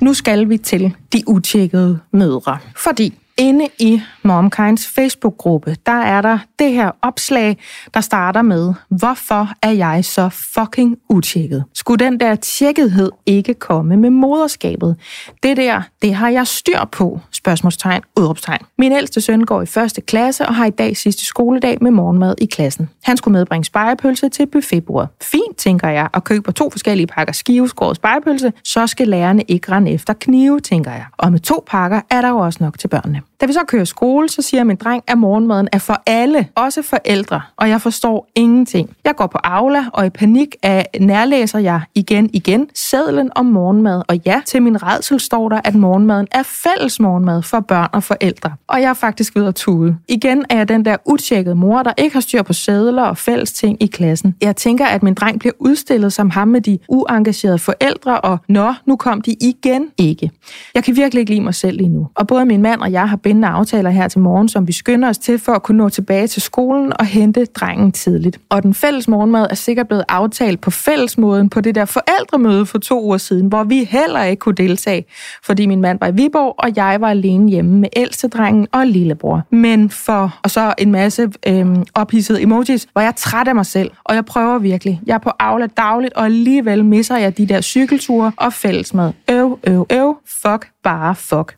Nu 0.00 0.14
skal 0.14 0.48
vi 0.48 0.58
til 0.58 0.94
de 1.12 1.22
utjekkede 1.26 1.98
mødre. 2.12 2.58
Fordi 2.76 3.14
inde 3.40 3.68
i 3.78 4.02
MomKinds 4.22 4.86
Facebook-gruppe, 4.86 5.76
der 5.86 5.92
er 5.92 6.22
der 6.22 6.38
det 6.58 6.72
her 6.72 6.90
opslag, 7.02 7.58
der 7.94 8.00
starter 8.00 8.42
med, 8.42 8.74
hvorfor 8.88 9.48
er 9.62 9.70
jeg 9.70 10.04
så 10.04 10.28
fucking 10.28 10.96
utjekket? 11.08 11.64
Skulle 11.74 12.04
den 12.04 12.20
der 12.20 12.34
tjekkethed 12.34 13.10
ikke 13.26 13.54
komme 13.54 13.96
med 13.96 14.10
moderskabet? 14.10 14.96
Det 15.42 15.56
der, 15.56 15.82
det 16.02 16.14
har 16.14 16.28
jeg 16.28 16.46
styr 16.46 16.84
på, 16.92 17.20
spørgsmålstegn, 17.30 18.02
udråbstegn. 18.16 18.60
Min 18.78 18.92
ældste 18.92 19.20
søn 19.20 19.44
går 19.44 19.62
i 19.62 19.66
første 19.66 20.00
klasse 20.00 20.46
og 20.46 20.54
har 20.54 20.66
i 20.66 20.70
dag 20.70 20.96
sidste 20.96 21.26
skoledag 21.26 21.78
med 21.80 21.90
morgenmad 21.90 22.34
i 22.38 22.46
klassen. 22.46 22.90
Han 23.02 23.16
skulle 23.16 23.32
medbringe 23.32 23.64
spejepølse 23.64 24.28
til 24.28 24.46
buffetbordet. 24.46 25.08
Fint, 25.22 25.56
tænker 25.56 25.88
jeg, 25.88 26.08
og 26.12 26.24
køber 26.24 26.52
to 26.52 26.70
forskellige 26.70 27.06
pakker 27.06 27.32
skiveskåret 27.32 27.96
spejepølse, 27.96 28.52
så 28.64 28.86
skal 28.86 29.08
lærerne 29.08 29.42
ikke 29.42 29.72
rende 29.72 29.90
efter 29.90 30.12
knive, 30.12 30.60
tænker 30.60 30.90
jeg. 30.90 31.04
Og 31.16 31.32
med 31.32 31.40
to 31.40 31.64
pakker 31.66 32.00
er 32.10 32.20
der 32.20 32.28
jo 32.28 32.38
også 32.38 32.58
nok 32.62 32.78
til 32.78 32.88
børnene. 32.88 33.22
Da 33.40 33.46
vi 33.46 33.52
så 33.52 33.60
kører 33.68 33.84
skole, 33.84 34.28
så 34.28 34.42
siger 34.42 34.64
min 34.64 34.76
dreng, 34.76 35.02
at 35.06 35.18
morgenmaden 35.18 35.68
er 35.72 35.78
for 35.78 36.02
alle, 36.06 36.48
også 36.54 36.82
forældre, 36.82 37.40
og 37.56 37.68
jeg 37.68 37.80
forstår 37.80 38.28
ingenting. 38.34 38.90
Jeg 39.04 39.16
går 39.16 39.26
på 39.26 39.38
Aula, 39.44 39.84
og 39.92 40.06
i 40.06 40.10
panik 40.10 40.56
af 40.62 40.86
nærlæser 41.00 41.58
jeg 41.58 41.80
igen 41.94 42.30
igen 42.32 42.68
sædlen 42.74 43.30
om 43.34 43.46
morgenmad, 43.46 44.02
og 44.08 44.16
ja, 44.26 44.40
til 44.46 44.62
min 44.62 44.82
redsel 44.82 45.20
står 45.20 45.48
der, 45.48 45.60
at 45.64 45.74
morgenmaden 45.74 46.26
er 46.32 46.42
fælles 46.42 47.00
morgenmad 47.00 47.42
for 47.42 47.60
børn 47.60 47.88
og 47.92 48.02
forældre. 48.02 48.52
Og 48.68 48.80
jeg 48.80 48.90
er 48.90 48.94
faktisk 48.94 49.36
ved 49.36 49.46
at 49.46 49.54
tude. 49.54 49.96
Igen 50.08 50.44
er 50.50 50.56
jeg 50.56 50.68
den 50.68 50.84
der 50.84 50.96
utjekkede 51.04 51.54
mor, 51.54 51.82
der 51.82 51.92
ikke 51.98 52.14
har 52.14 52.20
styr 52.20 52.42
på 52.42 52.52
sædler 52.52 53.02
og 53.02 53.18
fælles 53.18 53.52
ting 53.52 53.82
i 53.82 53.86
klassen. 53.86 54.34
Jeg 54.42 54.56
tænker, 54.56 54.86
at 54.86 55.02
min 55.02 55.14
dreng 55.14 55.38
bliver 55.38 55.54
udstillet 55.58 56.12
som 56.12 56.30
ham 56.30 56.48
med 56.48 56.60
de 56.60 56.78
uengagerede 56.88 57.58
forældre, 57.58 58.20
og 58.20 58.38
nå, 58.48 58.74
nu 58.86 58.96
kom 58.96 59.20
de 59.20 59.32
igen 59.40 59.90
ikke. 59.98 60.30
Jeg 60.74 60.84
kan 60.84 60.96
virkelig 60.96 61.20
ikke 61.20 61.30
lide 61.30 61.44
mig 61.44 61.54
selv 61.54 61.76
lige 61.76 61.88
nu. 61.88 62.08
Og 62.14 62.26
både 62.26 62.44
min 62.44 62.62
mand 62.62 62.80
og 62.80 62.92
jeg 62.92 63.08
har 63.10 63.16
bindende 63.16 63.48
aftaler 63.48 63.90
her 63.90 64.08
til 64.08 64.20
morgen, 64.20 64.48
som 64.48 64.68
vi 64.68 64.72
skynder 64.72 65.08
os 65.08 65.18
til 65.18 65.38
for 65.38 65.52
at 65.52 65.62
kunne 65.62 65.78
nå 65.78 65.88
tilbage 65.88 66.26
til 66.26 66.42
skolen 66.42 66.92
og 66.98 67.06
hente 67.06 67.44
drengen 67.44 67.92
tidligt. 67.92 68.38
Og 68.48 68.62
den 68.62 68.74
fælles 68.74 69.08
morgenmad 69.08 69.46
er 69.50 69.54
sikkert 69.54 69.88
blevet 69.88 70.04
aftalt 70.08 70.60
på 70.60 70.70
fællesmåden 70.70 71.50
på 71.50 71.60
det 71.60 71.74
der 71.74 71.84
forældremøde 71.84 72.66
for 72.66 72.78
to 72.78 73.04
uger 73.04 73.18
siden, 73.18 73.46
hvor 73.46 73.64
vi 73.64 73.84
heller 73.84 74.22
ikke 74.22 74.40
kunne 74.40 74.54
deltage, 74.54 75.04
fordi 75.42 75.66
min 75.66 75.80
mand 75.80 75.98
var 76.00 76.06
i 76.06 76.14
Viborg, 76.14 76.54
og 76.58 76.76
jeg 76.76 77.00
var 77.00 77.08
alene 77.08 77.50
hjemme 77.50 77.78
med 77.78 77.88
ældste 77.96 78.28
drengen 78.28 78.66
og 78.72 78.86
lillebror. 78.86 79.42
Men 79.50 79.90
for, 79.90 80.38
og 80.42 80.50
så 80.50 80.74
en 80.78 80.92
masse 80.92 81.28
øhm, 81.46 81.84
ophidsede 81.94 82.42
emojis, 82.42 82.88
hvor 82.92 83.00
jeg 83.00 83.08
er 83.08 83.12
træt 83.12 83.48
af 83.48 83.54
mig 83.54 83.66
selv, 83.66 83.90
og 84.04 84.14
jeg 84.14 84.24
prøver 84.24 84.58
virkelig. 84.58 85.00
Jeg 85.06 85.14
er 85.14 85.18
på 85.18 85.30
Aula 85.38 85.66
dagligt, 85.66 86.14
og 86.14 86.24
alligevel 86.24 86.84
misser 86.84 87.16
jeg 87.16 87.38
de 87.38 87.46
der 87.46 87.60
cykelture 87.60 88.32
og 88.36 88.52
fællesmad. 88.52 89.12
Øv, 89.30 89.58
øv, 89.66 89.86
øv, 89.90 90.16
fuck, 90.42 90.68
bare 90.82 91.14
fuck. 91.14 91.56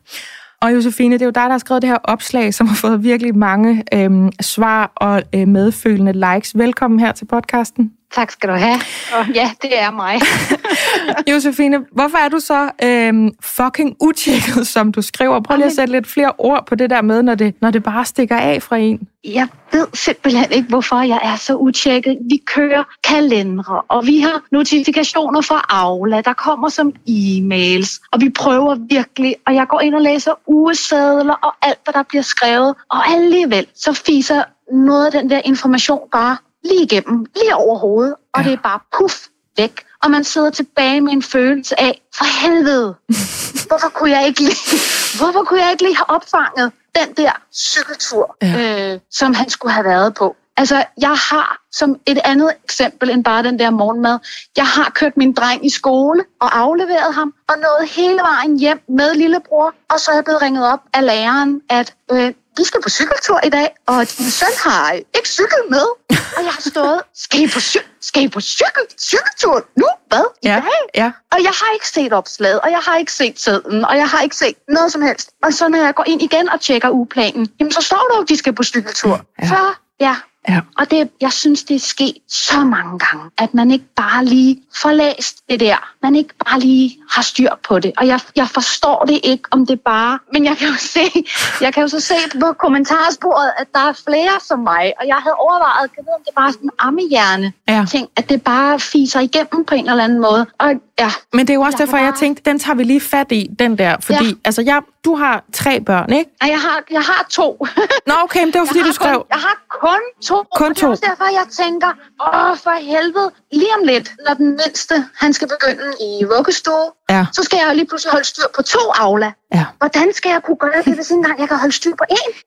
Og 0.63 0.73
Josefine, 0.73 1.13
det 1.13 1.21
er 1.21 1.25
jo 1.25 1.31
dig, 1.31 1.43
der 1.43 1.51
har 1.51 1.57
skrevet 1.57 1.81
det 1.81 1.89
her 1.89 1.97
opslag, 2.03 2.53
som 2.53 2.67
har 2.67 2.75
fået 2.75 3.03
virkelig 3.03 3.37
mange 3.37 3.83
øhm, 3.93 4.31
svar 4.41 4.91
og 4.95 5.23
øh, 5.35 5.47
medfølende 5.47 6.13
likes. 6.13 6.57
Velkommen 6.57 6.99
her 6.99 7.11
til 7.11 7.25
podcasten. 7.25 7.93
Tak 8.13 8.31
skal 8.31 8.49
du 8.49 8.55
have. 8.55 8.79
Og 9.13 9.27
ja, 9.35 9.51
det 9.61 9.79
er 9.79 9.91
mig. 9.91 10.21
Josefine, 11.31 11.85
hvorfor 11.91 12.17
er 12.17 12.29
du 12.29 12.39
så 12.39 12.69
øhm, 12.83 13.31
fucking 13.41 13.95
utjekket, 13.99 14.67
som 14.67 14.91
du 14.91 15.01
skriver? 15.01 15.41
Prøv 15.41 15.57
lige 15.57 15.65
at 15.65 15.73
sætte 15.73 15.93
lidt 15.93 16.07
flere 16.07 16.31
ord 16.37 16.65
på 16.65 16.75
det 16.75 16.89
der 16.89 17.01
med, 17.01 17.23
når 17.23 17.35
det, 17.35 17.55
når 17.61 17.71
det 17.71 17.83
bare 17.83 18.05
stikker 18.05 18.37
af 18.37 18.63
fra 18.63 18.77
en. 18.77 19.07
Jeg 19.23 19.47
ved 19.71 19.87
simpelthen 19.93 20.51
ikke, 20.51 20.69
hvorfor 20.69 21.01
jeg 21.01 21.19
er 21.23 21.35
så 21.35 21.55
utjekket. 21.55 22.17
Vi 22.29 22.41
kører 22.45 22.83
kalendere, 23.03 23.81
og 23.87 24.05
vi 24.05 24.19
har 24.19 24.41
notifikationer 24.51 25.41
fra 25.41 25.65
Aula, 25.69 26.21
der 26.21 26.33
kommer 26.33 26.69
som 26.69 26.93
e-mails, 27.09 28.09
og 28.11 28.21
vi 28.21 28.29
prøver 28.29 28.75
virkelig, 28.89 29.35
og 29.47 29.55
jeg 29.55 29.67
går 29.67 29.81
ind 29.81 29.95
og 29.95 30.01
læser 30.01 30.31
ugesedler 30.47 31.33
og 31.33 31.53
alt, 31.61 31.79
hvad 31.83 31.93
der 31.93 32.03
bliver 32.03 32.23
skrevet, 32.23 32.75
og 32.89 33.07
alligevel 33.07 33.67
så 33.75 33.93
fiser 33.93 34.43
noget 34.71 35.05
af 35.05 35.11
den 35.11 35.29
der 35.29 35.41
information 35.45 35.99
bare 36.11 36.37
lige 36.63 36.83
igennem, 36.83 37.25
lige 37.35 37.55
over 37.55 37.77
hovedet, 37.77 38.15
og 38.33 38.41
ja. 38.43 38.49
det 38.49 38.53
er 38.53 38.61
bare 38.61 38.79
puff 38.97 39.27
væk. 39.57 39.85
Og 40.03 40.11
man 40.11 40.23
sidder 40.23 40.49
tilbage 40.49 41.01
med 41.01 41.13
en 41.13 41.23
følelse 41.23 41.81
af, 41.81 42.01
for 42.15 42.41
helvede, 42.41 42.95
hvorfor 43.67 43.89
kunne 43.89 44.11
jeg 44.11 44.27
ikke 44.27 44.39
lige, 44.39 44.57
hvorfor 45.17 45.43
kunne 45.43 45.61
jeg 45.61 45.71
ikke 45.71 45.83
lige 45.83 45.95
have 45.95 46.09
opfanget 46.09 46.71
den 46.95 47.13
der 47.17 47.31
cykeltur, 47.53 48.37
ja. 48.41 48.93
øh, 48.93 48.99
som 49.11 49.33
han 49.33 49.49
skulle 49.49 49.73
have 49.73 49.85
været 49.85 50.13
på. 50.13 50.35
Altså, 50.57 50.85
jeg 51.01 51.09
har 51.09 51.61
som 51.71 51.95
et 52.05 52.19
andet 52.23 52.51
eksempel 52.63 53.09
end 53.09 53.23
bare 53.23 53.43
den 53.43 53.59
der 53.59 53.69
morgenmad, 53.69 54.19
jeg 54.57 54.65
har 54.65 54.91
kørt 54.95 55.17
min 55.17 55.33
dreng 55.33 55.65
i 55.65 55.69
skole 55.69 56.23
og 56.41 56.59
afleveret 56.59 57.13
ham, 57.13 57.33
og 57.49 57.55
nået 57.57 57.89
hele 57.89 58.19
vejen 58.19 58.59
hjem 58.59 58.81
med 58.87 59.15
lillebror, 59.15 59.73
og 59.89 59.99
så 59.99 60.11
er 60.11 60.15
jeg 60.15 60.23
blevet 60.23 60.41
ringet 60.41 60.67
op 60.73 60.79
af 60.93 61.05
læreren, 61.05 61.61
at 61.69 61.93
øh, 62.11 62.33
vi 62.57 62.63
skal 62.63 62.81
på 62.81 62.89
cykeltur 62.89 63.39
i 63.43 63.49
dag, 63.49 63.67
og 63.87 63.97
din 64.17 64.31
søn 64.31 64.47
har 64.65 64.91
ikke 64.91 65.29
cyklet 65.29 65.65
med. 65.69 65.85
Og 66.37 66.43
jeg 66.43 66.51
har 66.53 66.61
stået, 66.69 67.01
skal 67.15 67.39
I 67.41 67.47
på, 67.47 67.59
cy- 67.59 67.87
skal 68.01 68.23
I 68.23 68.27
på 68.27 68.41
cykel? 68.41 68.83
cykeltur 68.99 69.65
nu? 69.77 69.87
Hvad? 70.07 70.23
I 70.43 70.47
Ja, 70.47 70.53
dag? 70.55 70.79
ja. 71.03 71.11
Og 71.31 71.43
jeg 71.43 71.51
har 71.61 71.73
ikke 71.73 71.87
set 71.87 72.13
opslaget, 72.13 72.59
og 72.61 72.71
jeg 72.71 72.79
har 72.79 72.97
ikke 72.97 73.11
set 73.13 73.39
sædlen, 73.41 73.85
og 73.85 73.97
jeg 73.97 74.09
har 74.09 74.21
ikke 74.21 74.35
set 74.35 74.55
noget 74.69 74.91
som 74.91 75.01
helst. 75.01 75.29
Og 75.43 75.53
så 75.53 75.67
når 75.69 75.77
jeg 75.77 75.95
går 75.95 76.03
ind 76.07 76.21
igen 76.21 76.49
og 76.49 76.61
tjekker 76.61 76.89
ugeplanen, 76.89 77.49
jamen 77.59 77.71
så 77.71 77.81
står 77.81 78.07
der 78.11 78.15
jo, 78.17 78.21
at 78.21 78.29
de 78.29 78.37
skal 78.37 78.53
på 78.53 78.63
cykeltur. 78.63 79.21
Ja. 79.41 79.47
Så 79.47 79.73
ja, 79.99 80.15
Ja. 80.49 80.59
og 80.77 80.91
det, 80.91 81.09
jeg 81.21 81.31
synes, 81.31 81.63
det 81.63 81.75
er 81.75 81.79
sket 81.79 82.13
så 82.29 82.59
mange 82.59 82.99
gange, 82.99 83.29
at 83.37 83.53
man 83.53 83.71
ikke 83.71 83.85
bare 83.95 84.25
lige 84.25 84.61
får 84.81 84.91
læst 84.91 85.37
det 85.49 85.59
der. 85.59 85.89
Man 86.01 86.15
ikke 86.15 86.33
bare 86.45 86.59
lige 86.59 86.97
har 87.11 87.21
styr 87.21 87.49
på 87.67 87.79
det. 87.79 87.91
Og 87.97 88.07
jeg, 88.07 88.19
jeg 88.35 88.47
forstår 88.49 89.05
det 89.05 89.19
ikke, 89.23 89.43
om 89.51 89.65
det 89.65 89.81
bare... 89.81 90.19
Men 90.33 90.45
jeg 90.45 90.57
kan 90.57 90.67
jo 90.67 90.73
se, 90.77 91.23
jeg 91.61 91.73
kan 91.73 91.81
jo 91.81 91.87
så 91.87 91.99
se 91.99 92.13
på 92.39 92.53
kommentarsporet, 92.53 93.51
at 93.57 93.67
der 93.73 93.79
er 93.79 93.93
flere 94.07 94.39
som 94.47 94.59
mig. 94.59 94.93
Og 94.99 95.07
jeg 95.07 95.15
havde 95.15 95.35
overvejet, 95.35 95.91
kan 95.95 96.03
vide, 96.03 96.15
om 96.15 96.21
det 96.25 96.33
bare 96.35 96.47
er 96.47 96.51
sådan 96.51 96.65
en 96.65 96.71
ammehjerne 96.79 97.53
Ja. 97.67 97.85
ting, 97.91 98.07
at 98.15 98.29
det 98.29 98.41
bare 98.43 98.79
fiser 98.79 99.19
igennem 99.19 99.65
på 99.65 99.75
en 99.75 99.89
eller 99.89 100.03
anden 100.03 100.21
måde. 100.21 100.45
Og 100.59 100.69
ja, 100.99 101.11
Men 101.33 101.39
det 101.47 101.49
er 101.49 101.53
jo 101.55 101.61
også 101.61 101.75
Jeg 101.79 101.87
derfor, 101.87 101.97
kan 101.97 102.05
jeg 102.05 102.13
bare- 102.13 102.19
tænkte, 102.19 102.43
den 102.49 102.59
tager 102.59 102.75
vi 102.75 102.83
lige 102.83 103.01
fat 103.01 103.31
i, 103.31 103.49
den 103.59 103.77
der. 103.77 103.97
Fordi, 104.01 104.25
Ja. 104.25 104.35
altså, 104.45 104.61
jeg, 104.61 104.81
du 105.05 105.15
har 105.15 105.43
tre 105.53 105.81
børn, 105.81 106.13
ikke? 106.13 106.31
og 106.41 106.47
jeg 106.47 106.59
har, 106.61 106.83
jeg 106.91 107.01
har 107.01 107.25
to. 107.29 107.65
Nå, 108.07 108.13
okay, 108.23 108.39
men 108.43 108.53
det 108.53 108.59
var 108.59 108.65
fordi, 108.65 108.79
jeg 108.79 108.87
du 108.87 108.93
skrev... 108.93 109.15
Kun, 109.15 109.25
jeg 109.29 109.39
har 109.39 109.57
kun 109.81 110.01
to. 110.23 110.43
Kun 110.55 110.69
og 110.69 110.75
det 110.75 110.83
er 110.83 110.85
to. 110.87 110.89
også 110.91 111.03
derfor, 111.09 111.23
jeg 111.39 111.45
tænker, 111.65 111.87
åh, 112.27 112.57
for 112.57 112.71
helvede, 112.91 113.31
lige 113.51 113.73
om 113.79 113.83
lidt, 113.87 114.11
når 114.27 114.33
den 114.33 114.49
mindste, 114.49 115.05
han 115.17 115.33
skal 115.33 115.47
begynde 115.47 115.87
i 116.01 116.23
vuggestue, 116.23 116.91
Ja. 117.09 117.25
så 117.33 117.43
skal 117.43 117.59
jeg 117.67 117.75
lige 117.75 117.87
pludselig 117.87 118.11
holde 118.11 118.25
styr 118.27 118.47
på 118.55 118.61
to 118.61 118.79
Aula. 118.95 119.31
Ja. 119.53 119.65
Hvordan 119.77 120.13
skal 120.13 120.29
jeg 120.29 120.39
kunne 120.45 120.57
gøre 120.59 120.81
det, 120.85 120.93
hvis 120.95 121.09
ikke 121.09 121.17
engang 121.17 121.39
jeg 121.39 121.47
kan 121.47 121.57
holde 121.57 121.73
styr 121.73 121.91
på 121.91 122.03
én? 122.11 122.41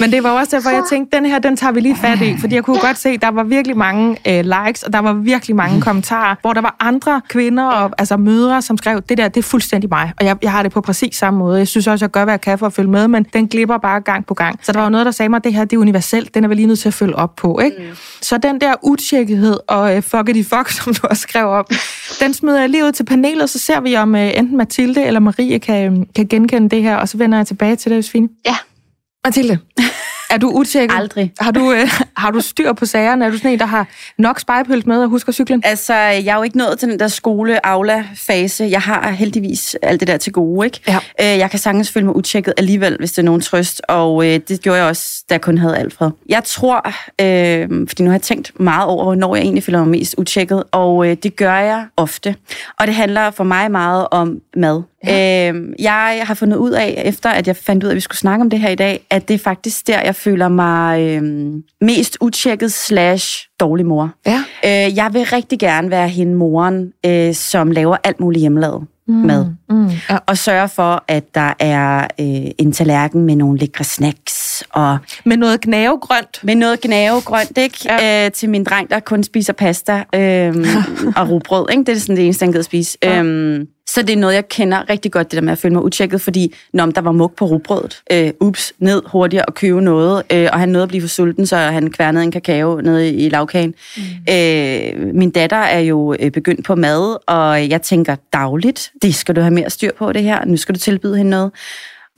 Men 0.00 0.12
det 0.12 0.22
var 0.22 0.30
også 0.30 0.56
derfor, 0.56 0.70
jeg 0.70 0.82
Så- 0.84 0.90
tænkte, 0.90 1.16
den 1.16 1.26
her, 1.26 1.38
den 1.38 1.56
tager 1.56 1.72
vi 1.72 1.80
lige 1.80 1.96
fat 1.96 2.20
i. 2.22 2.36
Fordi 2.40 2.54
jeg 2.54 2.64
kunne 2.64 2.80
godt 2.80 2.98
se, 2.98 3.16
der 3.18 3.28
var 3.28 3.42
virkelig 3.44 3.76
mange 3.76 4.16
øh, 4.28 4.44
likes, 4.44 4.82
og 4.82 4.92
der 4.92 4.98
var 4.98 5.12
virkelig 5.12 5.56
mange 5.56 5.80
kommentarer, 5.86 6.34
hvor 6.40 6.52
der 6.52 6.60
var 6.60 6.76
andre 6.80 7.20
kvinder, 7.28 7.64
og, 7.64 7.90
altså 7.98 8.16
mødre, 8.16 8.62
som 8.62 8.78
skrev, 8.78 9.02
det 9.08 9.18
der, 9.18 9.28
det 9.28 9.36
er 9.40 9.42
fuldstændig 9.48 9.90
mig. 9.90 10.12
Og 10.20 10.24
jeg, 10.26 10.36
jeg 10.42 10.52
har 10.52 10.62
det 10.62 10.72
på 10.72 10.80
præcis 10.80 11.16
samme 11.16 11.38
måde. 11.38 11.58
Jeg 11.58 11.68
synes 11.68 11.86
også, 11.86 12.04
jeg 12.04 12.10
gør, 12.10 12.24
hvad 12.24 12.32
jeg 12.32 12.40
kan 12.40 12.58
for 12.58 12.66
at 12.66 12.72
følge 12.72 12.90
med, 12.90 13.08
men 13.08 13.26
den 13.32 13.48
glipper 13.48 13.78
bare 13.78 14.00
gang 14.00 14.26
på 14.26 14.34
gang. 14.34 14.58
Så 14.62 14.72
der 14.72 14.80
var 14.80 14.88
noget, 14.88 15.06
der 15.06 15.12
sagde 15.12 15.28
mig, 15.28 15.36
at 15.36 15.44
det 15.44 15.54
her, 15.54 15.64
det 15.64 15.76
er 15.76 15.80
universelt. 15.80 16.34
Den 16.34 16.44
er 16.44 16.48
vi 16.48 16.54
lige 16.54 16.66
nødt 16.66 16.78
til 16.78 16.88
at 16.88 16.94
følge 16.94 17.16
op 17.16 17.36
på, 17.36 17.58
ikke? 17.64 17.76
Mm. 17.78 17.96
Så 18.20 18.38
den 18.38 18.60
der 18.60 18.74
utjekkethed 18.82 19.58
og 19.68 19.96
øh, 19.96 20.02
fuckity 20.02 20.48
fuck, 20.48 20.70
som 20.76 20.94
du 20.94 21.06
også 21.10 21.22
skrev 21.22 21.46
op, 21.46 21.70
den 22.20 22.34
smider 22.34 22.60
jeg 22.60 22.68
lige 22.68 22.84
ud 22.84 22.92
til 22.92 23.04
panelet, 23.04 23.50
så 23.50 23.58
ser 23.58 23.80
vi, 23.80 23.96
om 23.96 24.14
øh, 24.16 24.30
enten 24.38 24.56
Mathilde 24.56 25.04
eller 25.04 25.20
Marie 25.20 25.58
kan, 25.58 25.92
øh, 26.00 26.06
kan 26.14 26.26
genkende 26.48 26.76
det 26.76 26.82
her, 26.82 26.96
og 26.96 27.08
så 27.08 27.18
vender 27.18 27.38
jeg 27.38 27.46
tilbage 27.46 27.76
til 27.76 27.90
det, 27.90 27.96
Josefine. 27.96 28.28
Ja. 28.46 28.56
Mathilde, 29.24 29.58
er 30.30 30.38
du 30.38 30.50
utjekket? 30.50 30.96
Aldrig. 30.96 31.32
Har 31.40 31.50
du, 31.50 31.72
øh, 31.72 31.88
har 32.16 32.30
du 32.30 32.40
styr 32.40 32.72
på 32.72 32.86
sagerne? 32.86 33.24
Er 33.24 33.30
du 33.30 33.36
sådan 33.36 33.52
en, 33.52 33.58
der 33.58 33.66
har 33.66 33.88
nok 34.18 34.40
spejepøls 34.40 34.86
med 34.86 35.02
og 35.02 35.08
husker 35.08 35.32
cyklen? 35.32 35.62
Altså, 35.64 35.94
jeg 35.94 36.32
er 36.32 36.36
jo 36.36 36.42
ikke 36.42 36.58
nået 36.58 36.78
til 36.78 36.88
den 36.88 36.98
der 36.98 37.08
skole-aula-fase. 37.08 38.64
Jeg 38.64 38.80
har 38.80 39.10
heldigvis 39.10 39.76
alt 39.82 40.00
det 40.00 40.08
der 40.08 40.16
til 40.16 40.32
gode, 40.32 40.66
ikke? 40.66 40.80
Ja. 40.88 40.98
Øh, 41.20 41.38
jeg 41.38 41.50
kan 41.50 41.58
sagtens 41.58 41.92
føle 41.92 42.06
mig 42.06 42.16
utjekket 42.16 42.54
alligevel, 42.56 42.96
hvis 42.98 43.12
det 43.12 43.18
er 43.18 43.22
nogen 43.22 43.40
trøst, 43.40 43.82
og 43.88 44.26
øh, 44.26 44.40
det 44.48 44.60
gjorde 44.60 44.78
jeg 44.78 44.88
også, 44.88 45.24
da 45.28 45.34
jeg 45.34 45.40
kun 45.40 45.58
havde 45.58 45.76
Alfred. 45.76 46.10
Jeg 46.28 46.44
tror, 46.44 46.86
øh, 47.20 47.88
fordi 47.88 48.02
nu 48.02 48.10
har 48.10 48.14
jeg 48.14 48.22
tænkt 48.22 48.60
meget 48.60 48.86
over, 48.88 49.04
hvornår 49.04 49.36
jeg 49.36 49.42
egentlig 49.42 49.64
føler 49.64 49.78
mig 49.78 49.88
mest 49.88 50.14
utjekket, 50.18 50.64
og 50.70 51.08
øh, 51.08 51.16
det 51.22 51.36
gør 51.36 51.56
jeg 51.56 51.86
ofte. 51.96 52.36
Og 52.80 52.86
det 52.86 52.94
handler 52.94 53.30
for 53.30 53.44
mig 53.44 53.70
meget 53.70 54.06
om 54.10 54.40
mad. 54.56 54.82
Ja. 55.06 55.52
Øh, 55.52 55.74
jeg 55.78 56.22
har 56.24 56.34
fundet 56.34 56.56
ud 56.56 56.70
af, 56.70 57.02
efter 57.04 57.30
at 57.30 57.46
jeg 57.46 57.56
fandt 57.56 57.84
ud 57.84 57.88
af, 57.88 57.92
at 57.92 57.96
vi 57.96 58.00
skulle 58.00 58.18
snakke 58.18 58.42
om 58.42 58.50
det 58.50 58.60
her 58.60 58.68
i 58.68 58.74
dag, 58.74 59.06
at 59.10 59.28
det 59.28 59.34
er 59.34 59.38
faktisk 59.38 59.86
der, 59.86 60.00
jeg 60.00 60.15
føler 60.16 60.48
mig 60.48 61.00
øh, 61.00 61.52
mest 61.80 62.16
utjekket 62.20 62.72
slash 62.72 63.48
dårlig 63.60 63.86
mor. 63.86 64.10
Ja. 64.26 64.44
Øh, 64.64 64.96
jeg 64.96 65.10
vil 65.12 65.24
rigtig 65.24 65.58
gerne 65.58 65.90
være 65.90 66.08
hende 66.08 66.34
moren, 66.34 66.92
øh, 67.06 67.34
som 67.34 67.70
laver 67.70 67.96
alt 68.04 68.20
muligt 68.20 68.40
hjemmelavet 68.40 68.86
mm. 69.08 69.14
mad. 69.14 69.46
Mm, 69.70 69.88
ja. 70.10 70.18
Og 70.26 70.38
sørger 70.38 70.66
for, 70.66 71.04
at 71.08 71.34
der 71.34 71.52
er 71.58 72.00
øh, 72.20 72.50
en 72.58 72.72
tallerken 72.72 73.24
med 73.24 73.36
nogle 73.36 73.58
lækre 73.58 73.84
snacks, 73.84 74.45
og 74.70 74.98
Med 75.24 75.36
noget 75.36 75.60
gnavegrønt. 75.60 76.38
med 76.42 76.54
noget 76.54 76.80
gnavegrønt, 76.80 77.58
ikke? 77.58 77.78
Ja. 77.84 78.24
Øh, 78.26 78.32
til 78.32 78.50
min 78.50 78.64
dreng, 78.64 78.90
der 78.90 79.00
kun 79.00 79.22
spiser 79.24 79.52
pasta 79.52 80.04
øh, 80.14 80.54
og 81.16 81.28
rugbrød, 81.30 81.66
ikke? 81.70 81.84
Det 81.84 81.96
er 81.96 82.00
sådan 82.00 82.16
det 82.16 82.24
eneste, 82.24 82.42
han 82.42 82.52
gider 82.52 82.62
spise. 82.64 82.98
Ja. 83.02 83.18
Øhm, 83.18 83.68
så 83.88 84.02
det 84.02 84.10
er 84.12 84.16
noget, 84.16 84.34
jeg 84.34 84.48
kender 84.48 84.90
rigtig 84.90 85.12
godt, 85.12 85.30
det 85.30 85.36
der 85.36 85.42
med 85.42 85.52
at 85.52 85.58
føle 85.58 85.74
mig 85.74 85.82
utjekket, 85.82 86.20
fordi 86.20 86.54
når 86.72 86.86
der 86.86 87.00
var 87.00 87.12
mug 87.12 87.32
på 87.36 87.44
rugbrødet, 87.44 88.02
øh, 88.12 88.30
ups, 88.40 88.72
ned 88.78 89.02
hurtigere 89.06 89.44
og 89.44 89.54
købe 89.54 89.80
noget, 89.80 90.22
øh, 90.32 90.48
og 90.52 90.58
han 90.60 90.68
nåede 90.68 90.82
at 90.82 90.88
blive 90.88 91.00
for 91.00 91.08
sulten, 91.08 91.46
så 91.46 91.56
han 91.56 91.90
kværnede 91.90 92.24
en 92.24 92.30
kakao 92.30 92.80
nede 92.80 93.10
i, 93.10 93.26
i 93.26 93.28
lavkagen. 93.28 93.74
Mm. 93.96 94.02
Øh, 94.34 95.14
min 95.14 95.30
datter 95.30 95.56
er 95.56 95.78
jo 95.80 96.14
øh, 96.20 96.30
begyndt 96.30 96.64
på 96.64 96.74
mad, 96.74 97.16
og 97.26 97.68
jeg 97.68 97.82
tænker 97.82 98.16
dagligt, 98.32 98.90
det 99.02 99.14
skal 99.14 99.36
du 99.36 99.40
have 99.40 99.54
mere 99.54 99.70
styr 99.70 99.90
på 99.98 100.12
det 100.12 100.22
her, 100.22 100.44
nu 100.44 100.56
skal 100.56 100.74
du 100.74 100.80
tilbyde 100.80 101.16
hende 101.16 101.30
noget. 101.30 101.50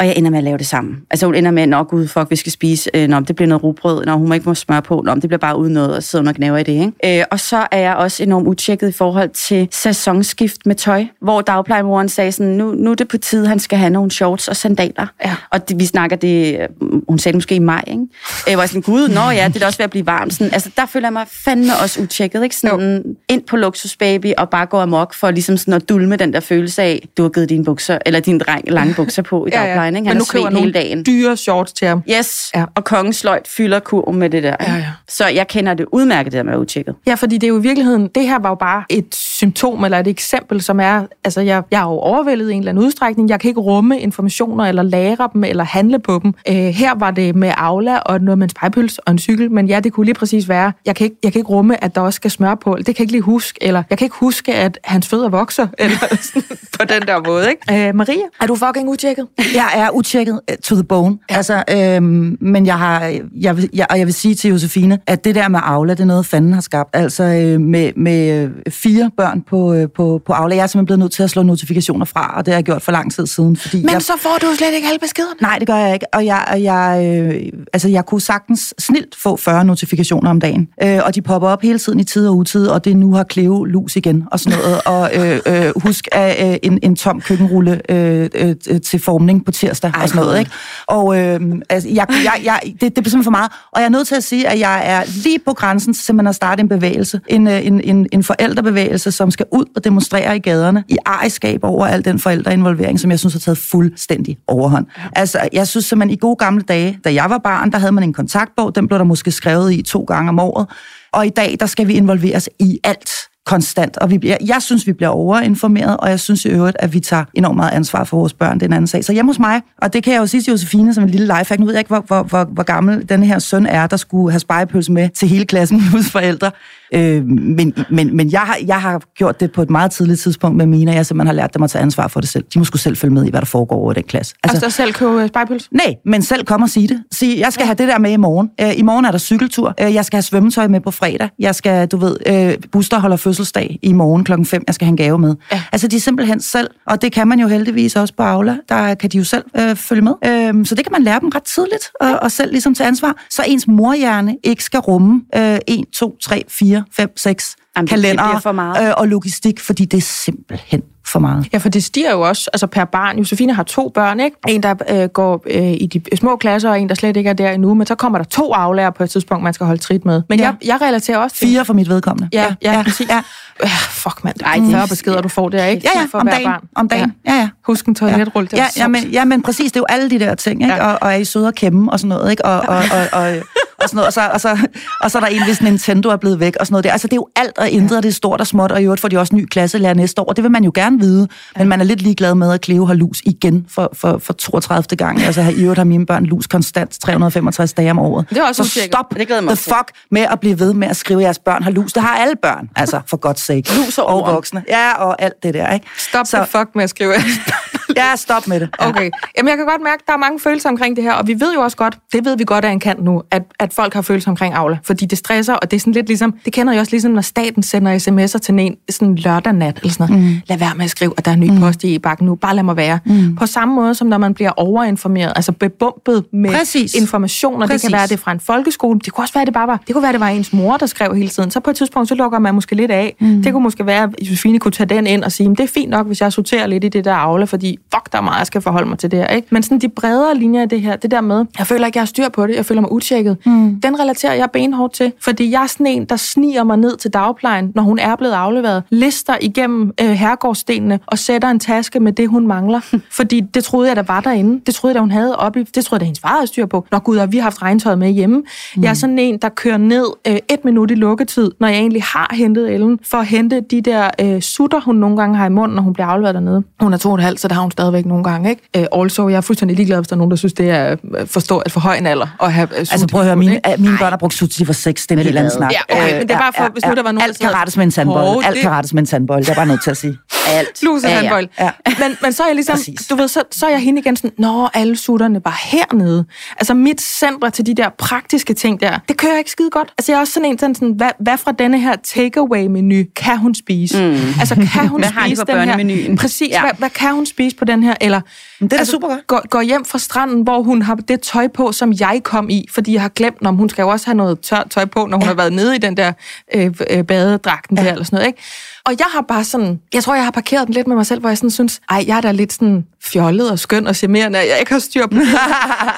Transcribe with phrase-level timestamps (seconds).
[0.00, 0.96] Og jeg ender med at lave det samme.
[1.10, 2.90] Altså hun ender med, nok gud, fuck, vi skal spise.
[2.94, 5.38] Øh, når det bliver noget rugbrød, når hun ikke må smør på, når det bliver
[5.38, 6.72] bare uden noget, og sidder hun og knæver i det.
[6.72, 7.20] Ikke?
[7.20, 11.40] Øh, og så er jeg også enormt utjekket i forhold til sæsonskift med tøj, hvor
[11.40, 14.56] dagplejemoren sagde sådan, nu, nu er det på tide, han skal have nogle shorts og
[14.56, 15.06] sandaler.
[15.24, 15.34] Ja.
[15.50, 16.68] Og det, vi snakker det, øh,
[17.08, 18.02] hun sagde det måske i maj, ikke?
[18.48, 20.34] Øh, hvor jeg sådan, gud, nå ja, det er også ved at blive varmt.
[20.34, 22.56] Sådan, altså der føler jeg mig fandme også utjekket, ikke?
[22.56, 26.40] Sådan ind på luksusbaby og bare gå amok for ligesom sådan at dulme den der
[26.40, 29.50] følelse af, du har givet dine bukser, eller din dreng lange bukser på i
[29.94, 30.08] dagplejen, ikke?
[30.08, 31.04] Han Men nu køber hele dagen.
[31.06, 32.02] dyre shorts til ham.
[32.18, 32.64] Yes, Ja.
[32.74, 34.56] og kongens løjt fylder kurven med det der.
[34.60, 34.84] Ja, ja.
[35.08, 36.94] Så jeg kender det udmærket, det der med utjekket.
[37.06, 39.98] Ja, fordi det er jo i virkeligheden, det her var jo bare et symptom eller
[39.98, 43.30] et eksempel, som er, altså jeg, jeg er jo overvældet i en eller anden udstrækning.
[43.30, 46.34] Jeg kan ikke rumme informationer eller lære dem eller handle på dem.
[46.48, 49.66] Øh, her var det med Aula og noget med en spejpøls og en cykel, men
[49.66, 52.00] ja, det kunne lige præcis være, jeg kan ikke, jeg kan ikke rumme, at der
[52.00, 52.74] også skal smør på.
[52.76, 55.66] Det kan jeg ikke lige huske, eller jeg kan ikke huske, at hans fødder vokser,
[55.78, 56.42] eller sådan,
[56.78, 57.88] på den der måde, ikke?
[57.88, 59.26] Øh, Maria, er du fucking utjekket?
[59.54, 61.18] Jeg er utjekket øh, to the bone.
[61.30, 61.36] Ja.
[61.36, 63.00] Altså, øhm, men jeg har,
[63.40, 66.04] jeg, jeg, og jeg vil sige til Josefine, at det der med Aula, det er
[66.04, 66.90] noget, fanden har skabt.
[66.92, 70.86] Altså, øh, med, med øh, fire børn på, øh, på, på Aula, jeg er simpelthen
[70.86, 73.26] blevet nødt til at slå notifikationer fra, og det har jeg gjort for lang tid
[73.26, 73.56] siden.
[73.56, 75.28] Fordi Men jeg, så får du slet ikke alle beskeder.
[75.40, 76.06] Nej, det gør jeg ikke.
[76.14, 80.68] Og jeg, og jeg, øh, altså, jeg kunne sagtens snilt få 40 notifikationer om dagen.
[80.82, 83.24] Øh, og de popper op hele tiden i tid og utid, og det nu har
[83.32, 84.80] Cleo lus igen og sådan noget.
[84.84, 89.52] og øh, øh, husk at, øh, en, en tom køkkenrulle øh, øh, til formning på
[89.52, 90.38] tirsdag Ej, og sådan noget.
[90.38, 90.50] Ikke?
[90.86, 93.52] Og øh, altså, jeg, jeg, jeg, det, det er simpelthen for meget.
[93.72, 96.28] Og jeg er nødt til at sige, at jeg er lige på grænsen til simpelthen
[96.28, 97.20] at starte en bevægelse.
[97.28, 101.64] En, øh, en, en, en forældrebevægelse, som skal ud og demonstrere i gaderne i ejerskab
[101.64, 104.86] over al den forældreinvolvering, som jeg synes har taget fuldstændig overhånd.
[104.98, 105.02] Ja.
[105.16, 108.04] Altså, jeg synes simpelthen, i gode gamle dage, da jeg var barn, der havde man
[108.04, 110.66] en kontaktbog, den blev der måske skrevet i to gange om året.
[111.12, 113.10] Og i dag, der skal vi involveres i alt
[113.48, 113.96] konstant.
[113.96, 117.00] Og vi jeg, jeg synes, vi bliver overinformeret, og jeg synes i øvrigt, at vi
[117.00, 118.54] tager enormt meget ansvar for vores børn.
[118.54, 119.04] Det er en anden sag.
[119.04, 121.26] Så hjemme hos mig, og det kan jeg jo sige til Josefine som en lille
[121.26, 121.58] lifehack.
[121.58, 124.32] Nu ved jeg ikke, hvor, hvor, hvor, hvor gammel den her søn er, der skulle
[124.32, 126.50] have spejepølse med til hele klassen hos forældre.
[126.94, 130.56] Øh, men men, men jeg, har, jeg har gjort det på et meget tidligt tidspunkt
[130.56, 132.44] med mine, og jeg simpelthen har lært dem at tage ansvar for det selv.
[132.54, 134.34] De må sgu selv følge med i, hvad der foregår over i den klasse.
[134.42, 135.68] Altså, altså selv købe øh, spejpøls?
[135.72, 137.02] Nej, men selv kom og sige det.
[137.12, 138.50] Sig, jeg skal have det der med i morgen.
[138.60, 139.74] Øh, I morgen er der cykeltur.
[139.80, 141.28] Øh, jeg skal have svømmetøj med på fredag.
[141.38, 144.64] Jeg skal, du ved, øh, Buster holder fødselsdag i morgen klokken 5.
[144.66, 145.34] Jeg skal have en gave med.
[145.52, 145.62] Ja.
[145.72, 148.56] Altså, de er simpelthen selv, og det kan man jo heldigvis også på Aula.
[148.68, 150.12] Der kan de jo selv øh, følge med.
[150.26, 153.24] Øh, så det kan man lære dem ret tidligt, og, og selv ligesom tage ansvar.
[153.30, 157.96] Så ens morhjerne ikke skal rumme øh, 1, 2, 3, 4, 5, 6 Jamen, det-
[157.96, 158.88] det kalender bliver for meget.
[158.88, 161.46] Øh, og logistik, fordi det er simpelthen for meget.
[161.52, 163.18] Ja, for det stiger jo også altså per barn.
[163.18, 164.36] Josefine har to børn, ikke?
[164.48, 167.34] En, der øh, går øh, i de små klasser, og en, der slet ikke er
[167.34, 167.74] der endnu.
[167.74, 170.22] Men så kommer der to aflærer på et tidspunkt, man skal holde trit med.
[170.28, 170.44] Men Ja.
[170.44, 170.50] ja.
[170.62, 171.48] jeg, jeg relaterer også til...
[171.48, 172.28] Fire for mit vedkommende.
[172.32, 173.08] Ja, ja, ja, præcis.
[173.10, 173.22] ja.
[173.62, 175.90] Ja, fuck mand, Ej, det er er 40 beskeder, du får der, ikke?
[175.94, 176.44] Ja, ja, For om dagen.
[176.44, 176.60] barn.
[176.76, 177.14] Om dagen.
[177.26, 177.48] Ja, ja.
[177.66, 180.18] Husk en toiletrulle, er ja, ja, men, ja, men præcis, det er jo alle de
[180.18, 180.74] der ting, ikke?
[180.74, 180.86] Ja.
[180.92, 182.44] Og, og er I søde og kæmme og sådan noget, ikke?
[182.44, 183.36] Og, og, og, og,
[183.82, 184.06] og sådan noget.
[184.06, 184.68] Og så, og, så,
[185.00, 186.92] og så er der en, hvis Nintendo er blevet væk og sådan noget der.
[186.92, 188.84] Altså, det er jo alt og intet, og det er stort og småt, og i
[188.84, 190.32] øvrigt får de også ny klasselærer næste år.
[190.32, 192.94] Det vil man jo gerne vide, men man er lidt ligeglad med, at Cleo har
[192.94, 194.96] lus igen for, for, for 32.
[194.96, 195.22] gang.
[195.22, 198.26] Altså, i øvrigt har mine børn lus konstant 365 dage om året.
[198.30, 198.94] Det er også så utjekket.
[198.94, 199.72] stop Det glæder mig the til.
[199.78, 201.92] fuck med at blive ved med at skrive, at jeres børn har lus.
[201.92, 203.76] Det har alle børn, altså, for godt sake.
[203.76, 204.64] Lus og og voksne.
[204.68, 205.86] Ja, og alt det der, ikke?
[205.98, 207.14] Stop så, the fuck med at skrive.
[207.98, 208.68] Ja, stop med det.
[208.80, 208.88] Ja.
[208.88, 209.10] Okay.
[209.38, 211.40] Jamen, jeg kan godt mærke, at der er mange følelser omkring det her, og vi
[211.40, 213.94] ved jo også godt, det ved vi godt af en kant nu, at, at folk
[213.94, 216.72] har følelser omkring Aula, fordi det stresser, og det er sådan lidt ligesom, det kender
[216.72, 220.24] jeg også ligesom, når staten sender sms'er til en sådan lørdag nat, eller sådan noget.
[220.24, 220.40] Mm.
[220.46, 221.60] Lad være med at skrive, at der er ny mm.
[221.60, 222.98] post i e-bakken nu, bare lad mig være.
[223.04, 223.36] Mm.
[223.36, 226.94] På samme måde, som når man bliver overinformeret, altså bebumpet med Præcis.
[226.94, 227.88] informationer, det Præcis.
[227.88, 229.94] kan være, det er fra en folkeskole, det kunne også være, det bare var, det
[229.94, 232.14] kunne være, det var ens mor, der skrev hele tiden, så på et tidspunkt, så
[232.14, 233.16] lukker man måske lidt af.
[233.20, 233.42] Mm.
[233.42, 235.68] Det kunne måske være, at Josefine kunne tage den ind og sige, "Men det er
[235.68, 238.38] fint nok, hvis jeg sorterer lidt i det der Aula, fordi fuck, der er meget,
[238.38, 239.26] jeg skal forholde mig til det her.
[239.26, 239.48] Ikke?
[239.50, 242.02] Men sådan de bredere linjer i det her, det der med, jeg føler ikke, jeg
[242.02, 243.80] har styr på det, jeg føler mig utjekket, mm.
[243.80, 247.10] den relaterer jeg benhårdt til, fordi jeg er sådan en, der sniger mig ned til
[247.10, 252.12] dagplejen, når hun er blevet afleveret, lister igennem øh, herregårdsstenene og sætter en taske med
[252.12, 252.80] det, hun mangler.
[253.18, 254.60] fordi det troede jeg, der var derinde.
[254.66, 255.62] Det troede jeg, da hun havde op i.
[255.62, 256.86] Det troede jeg, da hendes far havde styr på.
[256.92, 258.36] Nå gud, og vi har haft regntøjet med hjemme.
[258.76, 258.82] Mm.
[258.82, 262.02] Jeg er sådan en, der kører ned øh, et minut i lukketid, når jeg egentlig
[262.02, 265.48] har hentet Ellen, for at hente de der øh, sutter, hun nogle gange har i
[265.48, 266.62] munden, når hun bliver afleveret dernede.
[266.80, 268.50] Hun er to og et halvt, så det har hun stadigvæk nogle gange.
[268.50, 268.62] Ikke?
[268.76, 271.26] Øh, also, jeg er fuldstændig ligeglad, hvis der er nogen, der synes, det er øh,
[271.26, 273.54] for stor, at for høj en alder at have øh, Altså prøv at høre, mine,
[273.54, 273.82] ikke?
[273.82, 275.72] mine børn har brugt sut, de var seks, det er en helt anden snak.
[275.72, 277.56] Ja, okay, men det er bare for, hvis nu der var nogen, Alt der kan
[277.56, 278.24] rettes med en sandbold.
[278.26, 280.16] Hov, Alt det- kan rettes med en sandbold, det er bare nødt til at sige.
[280.58, 280.82] Alt.
[280.82, 281.36] Luse Ja, ja.
[281.60, 281.70] Ja.
[281.84, 283.06] Men, men så er jeg ligesom, Præcis.
[283.10, 286.24] du ved, så, så er jeg hende igen sådan, nå, alle sutterne bare hernede.
[286.56, 289.88] Altså mit center til de der praktiske ting der, det kører ikke skide godt.
[289.98, 293.38] Altså jeg er også sådan en, sådan, sådan hvad, hvad fra denne her takeaway-menu kan
[293.38, 294.04] hun spise?
[294.04, 294.16] Mm.
[294.40, 295.66] Altså kan hun spise på den her?
[295.76, 296.16] børnemenuen?
[296.16, 296.54] Præcis, Ja.
[296.56, 296.60] ja.
[296.60, 297.94] hvad, hvad kan hun spise på den her?
[298.00, 298.20] Eller
[298.60, 299.26] Men det er da super godt.
[299.26, 302.66] Går, går hjem fra stranden, hvor hun har det tøj på, som jeg kom i,
[302.70, 305.16] fordi jeg har glemt, om hun skal jo også have noget tørt tøj på, når
[305.16, 305.26] hun ja.
[305.26, 306.12] har været nede i den der
[306.54, 307.84] øh, øh, badedragten ja.
[307.84, 308.42] der, eller sådan noget, ikke?
[308.84, 311.20] Og jeg har bare sådan, jeg tror, jeg har parkeret den lidt med mig selv,
[311.20, 314.38] hvor jeg sådan synes, ej, jeg er da lidt sådan fjollet og skøn og charmerende,
[314.38, 315.26] jeg ikke har styr på det.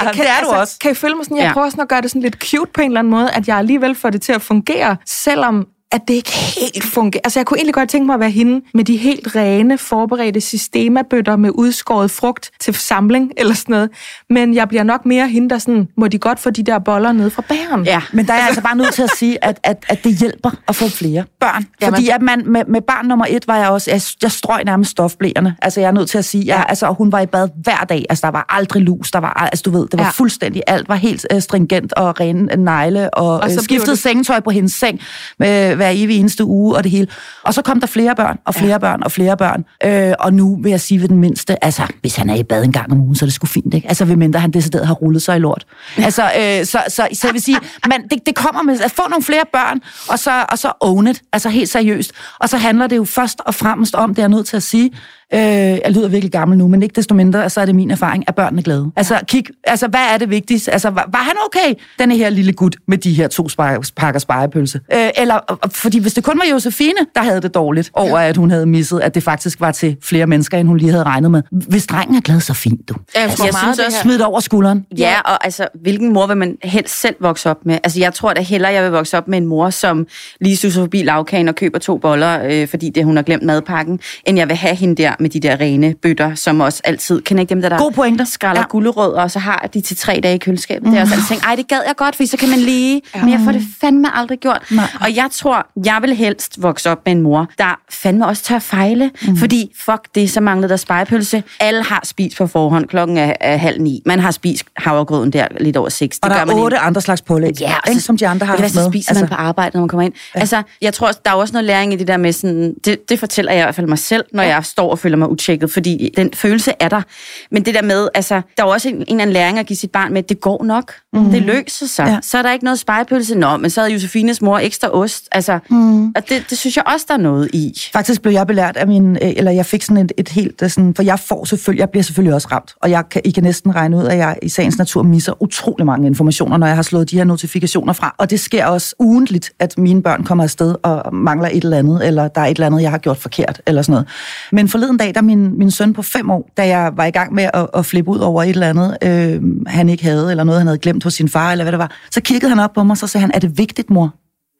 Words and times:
Jeg 0.02 0.10
Det 0.14 0.28
er 0.28 0.44
du 0.44 0.50
også. 0.50 0.78
Kan 0.80 0.90
I 0.90 0.94
følge 0.94 1.14
mig 1.14 1.24
sådan? 1.24 1.36
Jeg 1.36 1.44
ja. 1.46 1.52
prøver 1.52 1.70
sådan 1.70 1.82
at 1.82 1.88
gøre 1.88 2.00
det 2.00 2.10
sådan 2.10 2.22
lidt 2.22 2.44
cute 2.44 2.70
på 2.74 2.80
en 2.80 2.86
eller 2.86 2.98
anden 3.00 3.10
måde, 3.10 3.30
at 3.30 3.48
jeg 3.48 3.56
alligevel 3.56 3.94
får 3.94 4.10
det 4.10 4.22
til 4.22 4.32
at 4.32 4.42
fungere, 4.42 4.96
selvom 5.06 5.66
at 5.92 6.00
det 6.08 6.14
ikke 6.14 6.32
helt 6.32 6.84
fungerer. 6.84 7.20
Altså, 7.24 7.38
jeg 7.38 7.46
kunne 7.46 7.58
egentlig 7.58 7.74
godt 7.74 7.88
tænke 7.88 8.06
mig 8.06 8.14
at 8.14 8.20
være 8.20 8.30
hende 8.30 8.60
med 8.74 8.84
de 8.84 8.96
helt 8.96 9.36
rene, 9.36 9.78
forberedte 9.78 10.40
systemabøtter 10.40 11.36
med 11.36 11.50
udskåret 11.54 12.10
frugt 12.10 12.50
til 12.60 12.74
samling 12.74 13.32
eller 13.36 13.54
sådan 13.54 13.72
noget. 13.72 13.90
Men 14.30 14.54
jeg 14.54 14.68
bliver 14.68 14.82
nok 14.82 15.06
mere 15.06 15.28
hende, 15.28 15.50
der 15.50 15.58
sådan, 15.58 15.88
må 15.96 16.08
de 16.08 16.18
godt 16.18 16.40
få 16.40 16.50
de 16.50 16.62
der 16.62 16.78
boller 16.78 17.12
ned 17.12 17.30
fra 17.30 17.42
bæren. 17.48 17.84
Ja. 17.84 18.02
Men 18.12 18.26
der 18.26 18.32
er 18.32 18.36
jeg 18.38 18.46
altså 18.46 18.62
bare 18.62 18.76
nødt 18.76 18.94
til 18.94 19.02
at 19.02 19.10
sige, 19.16 19.44
at, 19.44 19.60
at, 19.62 19.84
at 19.88 20.04
det 20.04 20.14
hjælper 20.18 20.50
at 20.68 20.76
få 20.76 20.88
flere 20.88 21.24
børn. 21.40 21.64
Jamen. 21.82 21.94
Fordi 21.94 22.08
at 22.08 22.22
man, 22.22 22.42
med, 22.46 22.64
med 22.68 22.80
barn 22.80 23.06
nummer 23.06 23.24
et 23.28 23.48
var 23.48 23.56
jeg 23.56 23.68
også, 23.68 23.90
jeg, 23.90 24.00
jeg 24.22 24.32
strøg 24.32 24.64
nærmest 24.64 24.90
stofblæerne. 24.90 25.56
Altså 25.62 25.80
jeg 25.80 25.88
er 25.88 25.92
nødt 25.92 26.10
til 26.10 26.18
at 26.18 26.24
sige, 26.24 26.46
jeg, 26.46 26.66
altså, 26.68 26.86
og 26.86 26.94
hun 26.94 27.12
var 27.12 27.20
i 27.20 27.26
bad 27.26 27.48
hver 27.62 27.84
dag. 27.88 28.04
Altså 28.10 28.26
der 28.26 28.32
var 28.32 28.46
aldrig 28.48 28.82
lus, 28.82 29.10
der 29.10 29.18
var, 29.18 29.32
altså 29.32 29.62
du 29.62 29.70
ved, 29.70 29.88
det 29.88 29.98
var 29.98 30.04
Ja. 30.04 30.10
fuldstændig, 30.10 30.62
alt 30.66 30.88
var 30.88 30.94
helt 30.94 31.26
øh, 31.32 31.40
stringgent 31.42 31.92
og 31.92 32.20
ren 32.20 32.50
negle, 32.58 33.14
og, 33.14 33.26
Og 33.28 33.40
og 33.40 33.50
så 33.50 33.56
øh, 33.56 33.62
skiftede 33.62 33.90
det- 33.90 33.98
sengetøj 33.98 34.40
på 34.40 34.50
hendes 34.50 34.72
seng 34.72 35.00
med, 35.38 35.76
hver 35.80 35.90
evig 35.94 36.20
eneste 36.20 36.44
uge 36.44 36.76
og 36.76 36.84
det 36.84 36.92
hele. 36.92 37.06
Og 37.42 37.54
så 37.54 37.62
kom 37.62 37.80
der 37.80 37.86
flere 37.86 38.14
børn, 38.16 38.38
og 38.44 38.54
flere 38.54 38.70
ja. 38.70 38.78
børn, 38.78 39.02
og 39.02 39.12
flere 39.12 39.36
børn. 39.36 39.64
Øh, 39.84 40.14
og 40.18 40.34
nu 40.34 40.58
vil 40.62 40.70
jeg 40.70 40.80
sige 40.80 41.00
ved 41.00 41.08
den 41.08 41.18
mindste, 41.18 41.64
altså, 41.64 41.82
hvis 42.00 42.16
han 42.16 42.30
er 42.30 42.34
i 42.34 42.42
bad 42.42 42.64
en 42.64 42.72
gang 42.72 42.92
om 42.92 43.00
ugen, 43.00 43.14
så 43.14 43.24
er 43.24 43.26
det 43.26 43.34
sgu 43.34 43.46
fint, 43.46 43.74
ikke? 43.74 43.88
Altså, 43.88 44.04
ved 44.04 44.16
mindre 44.16 44.40
han 44.40 44.50
decideret 44.50 44.86
har 44.86 44.94
rullet 44.94 45.22
sig 45.22 45.36
i 45.36 45.38
lort. 45.38 45.64
Altså, 45.96 46.22
øh, 46.22 46.66
så, 46.66 46.78
så, 46.88 47.08
så 47.12 47.26
jeg 47.26 47.32
vil 47.32 47.42
sige, 47.42 47.58
man, 47.88 48.08
det, 48.08 48.26
det 48.26 48.34
kommer 48.34 48.62
med 48.62 48.80
at 48.80 48.90
få 48.90 49.02
nogle 49.10 49.22
flere 49.22 49.44
børn, 49.52 49.80
og 50.08 50.18
så, 50.18 50.44
og 50.48 50.58
så 50.58 50.72
own 50.80 51.06
it, 51.06 51.22
altså 51.32 51.48
helt 51.48 51.68
seriøst. 51.68 52.12
Og 52.38 52.48
så 52.48 52.56
handler 52.56 52.86
det 52.86 52.96
jo 52.96 53.04
først 53.04 53.40
og 53.40 53.54
fremmest 53.54 53.94
om, 53.94 54.10
det 54.10 54.18
er 54.18 54.22
jeg 54.22 54.28
nødt 54.28 54.46
til 54.46 54.56
at 54.56 54.62
sige, 54.62 54.90
Øh, 55.34 55.40
jeg 55.40 55.90
lyder 55.90 56.08
virkelig 56.08 56.32
gammel 56.32 56.58
nu, 56.58 56.68
men 56.68 56.82
ikke 56.82 56.92
desto 56.96 57.14
mindre, 57.14 57.50
så 57.50 57.60
er 57.60 57.64
det 57.64 57.74
min 57.74 57.90
erfaring, 57.90 58.24
at 58.26 58.34
børnene 58.34 58.60
er 58.60 58.62
glade. 58.62 58.90
Altså, 58.96 59.20
kig, 59.28 59.44
altså 59.64 59.88
hvad 59.88 60.00
er 60.00 60.18
det 60.18 60.30
vigtigste? 60.30 60.72
Altså, 60.72 60.90
var, 60.90 61.08
var 61.12 61.18
han 61.18 61.34
okay, 61.46 61.74
denne 61.98 62.16
her 62.16 62.30
lille 62.30 62.52
gut 62.52 62.76
med 62.88 62.98
de 62.98 63.12
her 63.12 63.28
to 63.28 63.48
pakker 63.96 64.20
spejepølse? 64.20 64.80
Øh, 64.92 65.10
eller, 65.16 65.58
fordi 65.68 65.98
hvis 65.98 66.14
det 66.14 66.24
kun 66.24 66.38
var 66.38 66.44
Josefine, 66.52 66.98
der 67.14 67.22
havde 67.22 67.40
det 67.40 67.54
dårligt 67.54 67.90
over, 67.94 68.18
at 68.18 68.36
hun 68.36 68.50
havde 68.50 68.66
misset, 68.66 69.00
at 69.00 69.14
det 69.14 69.22
faktisk 69.22 69.60
var 69.60 69.72
til 69.72 69.96
flere 70.02 70.26
mennesker, 70.26 70.58
end 70.58 70.68
hun 70.68 70.76
lige 70.76 70.90
havde 70.90 71.04
regnet 71.04 71.30
med. 71.30 71.42
Hvis 71.50 71.86
drengen 71.86 72.16
er 72.16 72.20
glad, 72.20 72.40
så 72.40 72.54
fint, 72.54 72.88
du. 72.88 72.94
Jeg, 73.14 73.22
altså, 73.22 73.44
jeg 73.44 73.54
synes 73.54 73.78
også, 73.78 73.98
smid 74.02 74.20
over 74.20 74.40
skulderen. 74.40 74.86
Ja, 74.98 75.20
og 75.24 75.44
altså, 75.44 75.68
hvilken 75.82 76.12
mor 76.12 76.26
vil 76.26 76.36
man 76.36 76.56
helst 76.62 77.00
selv 77.00 77.16
vokse 77.20 77.50
op 77.50 77.66
med? 77.66 77.78
Altså, 77.84 78.00
jeg 78.00 78.14
tror 78.14 78.32
da 78.32 78.40
hellere, 78.40 78.72
jeg 78.72 78.84
vil 78.84 78.90
vokse 78.90 79.18
op 79.18 79.28
med 79.28 79.38
en 79.38 79.46
mor, 79.46 79.70
som 79.70 80.06
lige 80.40 80.56
suser 80.56 80.80
forbi 80.80 81.02
lavkagen 81.02 81.48
og 81.48 81.54
køber 81.54 81.78
to 81.78 81.98
boller, 81.98 82.42
øh, 82.44 82.68
fordi 82.68 82.90
det, 82.90 83.04
hun 83.04 83.16
har 83.16 83.22
glemt 83.22 83.42
madpakken, 83.42 84.00
end 84.26 84.38
jeg 84.38 84.48
vil 84.48 84.56
have 84.56 84.74
hende 84.74 85.02
der 85.02 85.14
med 85.20 85.30
de 85.30 85.40
der 85.40 85.60
rene 85.60 85.94
bøtter, 86.02 86.34
som 86.34 86.60
også 86.60 86.80
altid, 86.84 87.22
kan 87.22 87.38
ikke 87.38 87.50
dem 87.50 87.62
der, 87.62 87.68
der 87.68 87.78
God 87.78 87.92
pointer. 87.92 88.24
skralder 88.24 88.60
ja. 88.60 88.66
gulerødder, 88.66 89.20
og 89.20 89.30
så 89.30 89.38
har 89.38 89.68
de 89.74 89.80
til 89.80 89.96
tre 89.96 90.20
dage 90.22 90.34
i 90.34 90.38
køleskabet. 90.38 90.86
Mm. 90.86 90.90
Det 90.90 90.98
er 90.98 91.02
også 91.02 91.14
altid 91.14 91.28
tænkt, 91.28 91.44
ej, 91.44 91.54
det 91.54 91.68
gad 91.68 91.80
jeg 91.86 91.96
godt, 91.96 92.16
for 92.16 92.26
så 92.26 92.36
kan 92.36 92.48
man 92.48 92.58
lige, 92.58 93.02
ja. 93.14 93.20
men 93.24 93.32
jeg 93.32 93.40
får 93.44 93.52
det 93.52 93.62
fandme 93.80 94.16
aldrig 94.16 94.38
gjort. 94.38 94.62
Nej. 94.70 94.84
Og 95.00 95.16
jeg 95.16 95.28
tror, 95.32 95.66
jeg 95.84 95.98
vil 96.02 96.14
helst 96.14 96.62
vokse 96.62 96.90
op 96.90 96.98
med 97.04 97.12
en 97.12 97.22
mor, 97.22 97.48
der 97.58 97.80
fandme 97.90 98.26
også 98.26 98.42
tør 98.42 98.58
fejle, 98.58 99.10
mm. 99.22 99.36
fordi 99.36 99.72
fuck 99.84 100.14
det, 100.14 100.30
så 100.30 100.40
manglede 100.40 100.68
der 100.68 100.76
spejepølse. 100.76 101.42
Alle 101.60 101.82
har 101.82 102.00
spist 102.04 102.36
på 102.36 102.46
forhånd, 102.46 102.86
klokken 102.86 103.16
er, 103.16 103.32
er 103.40 103.56
halv 103.56 103.80
ni. 103.80 104.02
Man 104.06 104.20
har 104.20 104.30
spist 104.30 104.64
havregrøden 104.76 105.30
der 105.32 105.46
lidt 105.60 105.76
over 105.76 105.88
seks. 105.88 106.18
Og 106.22 106.30
det 106.30 106.38
der 106.38 106.44
gør 106.44 106.52
er 106.52 106.56
otte 106.56 106.74
ind. 106.74 106.86
andre 106.86 107.00
slags 107.00 107.22
pålæg, 107.22 107.60
ja, 107.60 107.74
ikke, 107.88 108.00
som 108.00 108.16
de 108.16 108.28
andre 108.28 108.46
har 108.46 108.56
haft 108.56 108.74
med. 108.74 108.84
Det 108.84 108.92
spiser 108.92 109.10
altså. 109.10 109.24
man 109.24 109.28
på 109.28 109.34
arbejde, 109.34 109.70
når 109.76 109.80
man 109.80 109.88
kommer 109.88 110.06
ind. 110.06 110.12
Ja. 110.34 110.40
Altså, 110.40 110.62
jeg 110.82 110.94
tror, 110.94 111.10
der 111.24 111.30
er 111.30 111.34
også 111.34 111.52
noget 111.52 111.64
læring 111.64 111.92
i 111.92 111.96
det 111.96 112.08
der 112.08 112.16
med 112.16 112.32
sådan, 112.32 112.74
det, 112.84 113.08
det 113.08 113.18
fortæller 113.18 113.52
jeg 113.52 113.60
i 113.60 113.64
hvert 113.64 113.74
fald 113.74 113.86
mig 113.86 113.98
selv, 113.98 114.24
når 114.32 114.42
ja. 114.42 114.48
jeg 114.48 114.64
står 114.64 114.90
og 114.90 114.98
føler 115.10 115.18
mig 115.18 115.28
utjekket, 115.28 115.70
fordi 115.70 116.10
den 116.16 116.30
følelse 116.34 116.72
er 116.80 116.88
der. 116.88 117.02
Men 117.50 117.64
det 117.64 117.74
der 117.74 117.82
med, 117.82 118.08
altså, 118.14 118.40
der 118.56 118.62
er 118.62 118.66
også 118.66 118.88
en, 118.88 118.94
en 118.94 119.00
eller 119.00 119.22
anden 119.22 119.32
læring 119.32 119.58
at 119.58 119.66
give 119.66 119.76
sit 119.76 119.90
barn 119.90 120.12
med, 120.12 120.22
det 120.22 120.40
går 120.40 120.64
nok. 120.64 120.92
Mm. 121.12 121.30
Det 121.30 121.42
løser 121.42 121.86
sig. 121.86 122.06
Ja. 122.06 122.18
Så 122.22 122.38
er 122.38 122.42
der 122.42 122.52
ikke 122.52 122.64
noget 122.64 122.78
spejepølse. 122.78 123.34
Nå, 123.34 123.56
men 123.56 123.70
så 123.70 123.80
havde 123.80 123.92
Josefines 123.92 124.42
mor 124.42 124.58
ekstra 124.58 124.88
ost. 124.88 125.28
Altså, 125.32 125.58
mm. 125.70 126.06
og 126.06 126.28
det, 126.28 126.44
det 126.50 126.58
synes 126.58 126.76
jeg 126.76 126.84
også, 126.86 127.06
der 127.08 127.14
er 127.14 127.18
noget 127.18 127.50
i. 127.52 127.80
Faktisk 127.92 128.22
blev 128.22 128.32
jeg 128.32 128.46
belært 128.46 128.76
af 128.76 128.86
min, 128.86 129.16
øh, 129.16 129.32
eller 129.36 129.50
jeg 129.50 129.66
fik 129.66 129.82
sådan 129.82 130.04
et, 130.04 130.12
et 130.16 130.28
helt, 130.28 130.62
øh, 130.62 130.70
sådan, 130.70 130.94
for 130.94 131.02
jeg 131.02 131.20
får 131.20 131.44
selvfølgelig, 131.44 131.80
jeg 131.80 131.90
bliver 131.90 132.02
selvfølgelig 132.02 132.34
også 132.34 132.48
ramt, 132.52 132.74
og 132.82 132.90
jeg 132.90 133.04
kan, 133.10 133.22
I 133.24 133.30
kan 133.30 133.42
næsten 133.42 133.74
regne 133.74 133.96
ud, 133.96 134.04
at 134.04 134.18
jeg 134.18 134.36
i 134.42 134.48
sagens 134.48 134.78
natur 134.78 135.02
misser 135.02 135.42
utrolig 135.42 135.86
mange 135.86 136.06
informationer, 136.06 136.56
når 136.56 136.66
jeg 136.66 136.76
har 136.76 136.82
slået 136.82 137.10
de 137.10 137.16
her 137.16 137.24
notifikationer 137.24 137.92
fra. 137.92 138.14
Og 138.18 138.30
det 138.30 138.40
sker 138.40 138.66
også 138.66 138.94
ugentligt, 138.98 139.52
at 139.58 139.78
mine 139.78 140.02
børn 140.02 140.24
kommer 140.24 140.44
afsted 140.44 140.74
og 140.82 141.14
mangler 141.14 141.48
et 141.48 141.64
eller 141.64 141.78
andet, 141.78 142.06
eller 142.06 142.28
der 142.28 142.40
er 142.40 142.46
et 142.46 142.50
eller 142.50 142.66
andet, 142.66 142.82
jeg 142.82 142.90
har 142.90 142.98
gjort 142.98 143.16
forkert, 143.16 143.62
eller 143.66 143.82
sådan 143.82 143.92
noget. 143.92 144.08
Men 144.52 144.68
forleden 144.68 144.96
dag, 145.00 145.14
der 145.14 145.20
min, 145.20 145.58
min 145.58 145.70
søn 145.70 145.92
på 145.92 146.02
fem 146.02 146.30
år, 146.30 146.50
da 146.56 146.66
jeg 146.66 146.92
var 146.96 147.04
i 147.04 147.10
gang 147.10 147.34
med 147.34 147.50
at, 147.54 147.66
at 147.74 147.86
flippe 147.86 148.10
ud 148.10 148.18
over 148.18 148.42
et 148.42 148.48
eller 148.48 148.68
andet, 148.68 148.96
øh, 149.02 149.42
han 149.66 149.88
ikke 149.88 150.04
havde, 150.04 150.30
eller 150.30 150.44
noget, 150.44 150.60
han 150.60 150.66
havde 150.66 150.78
glemt 150.78 151.04
hos 151.04 151.14
sin 151.14 151.28
far, 151.28 151.52
eller 151.52 151.64
hvad 151.64 151.72
det 151.72 151.78
var, 151.78 151.90
så 152.10 152.20
kiggede 152.20 152.48
han 152.48 152.58
op 152.58 152.72
på 152.72 152.82
mig, 152.82 152.90
og 152.94 152.98
så 152.98 153.06
sagde 153.06 153.22
han, 153.22 153.30
er 153.34 153.38
det 153.38 153.58
vigtigt, 153.58 153.90
mor? 153.90 154.14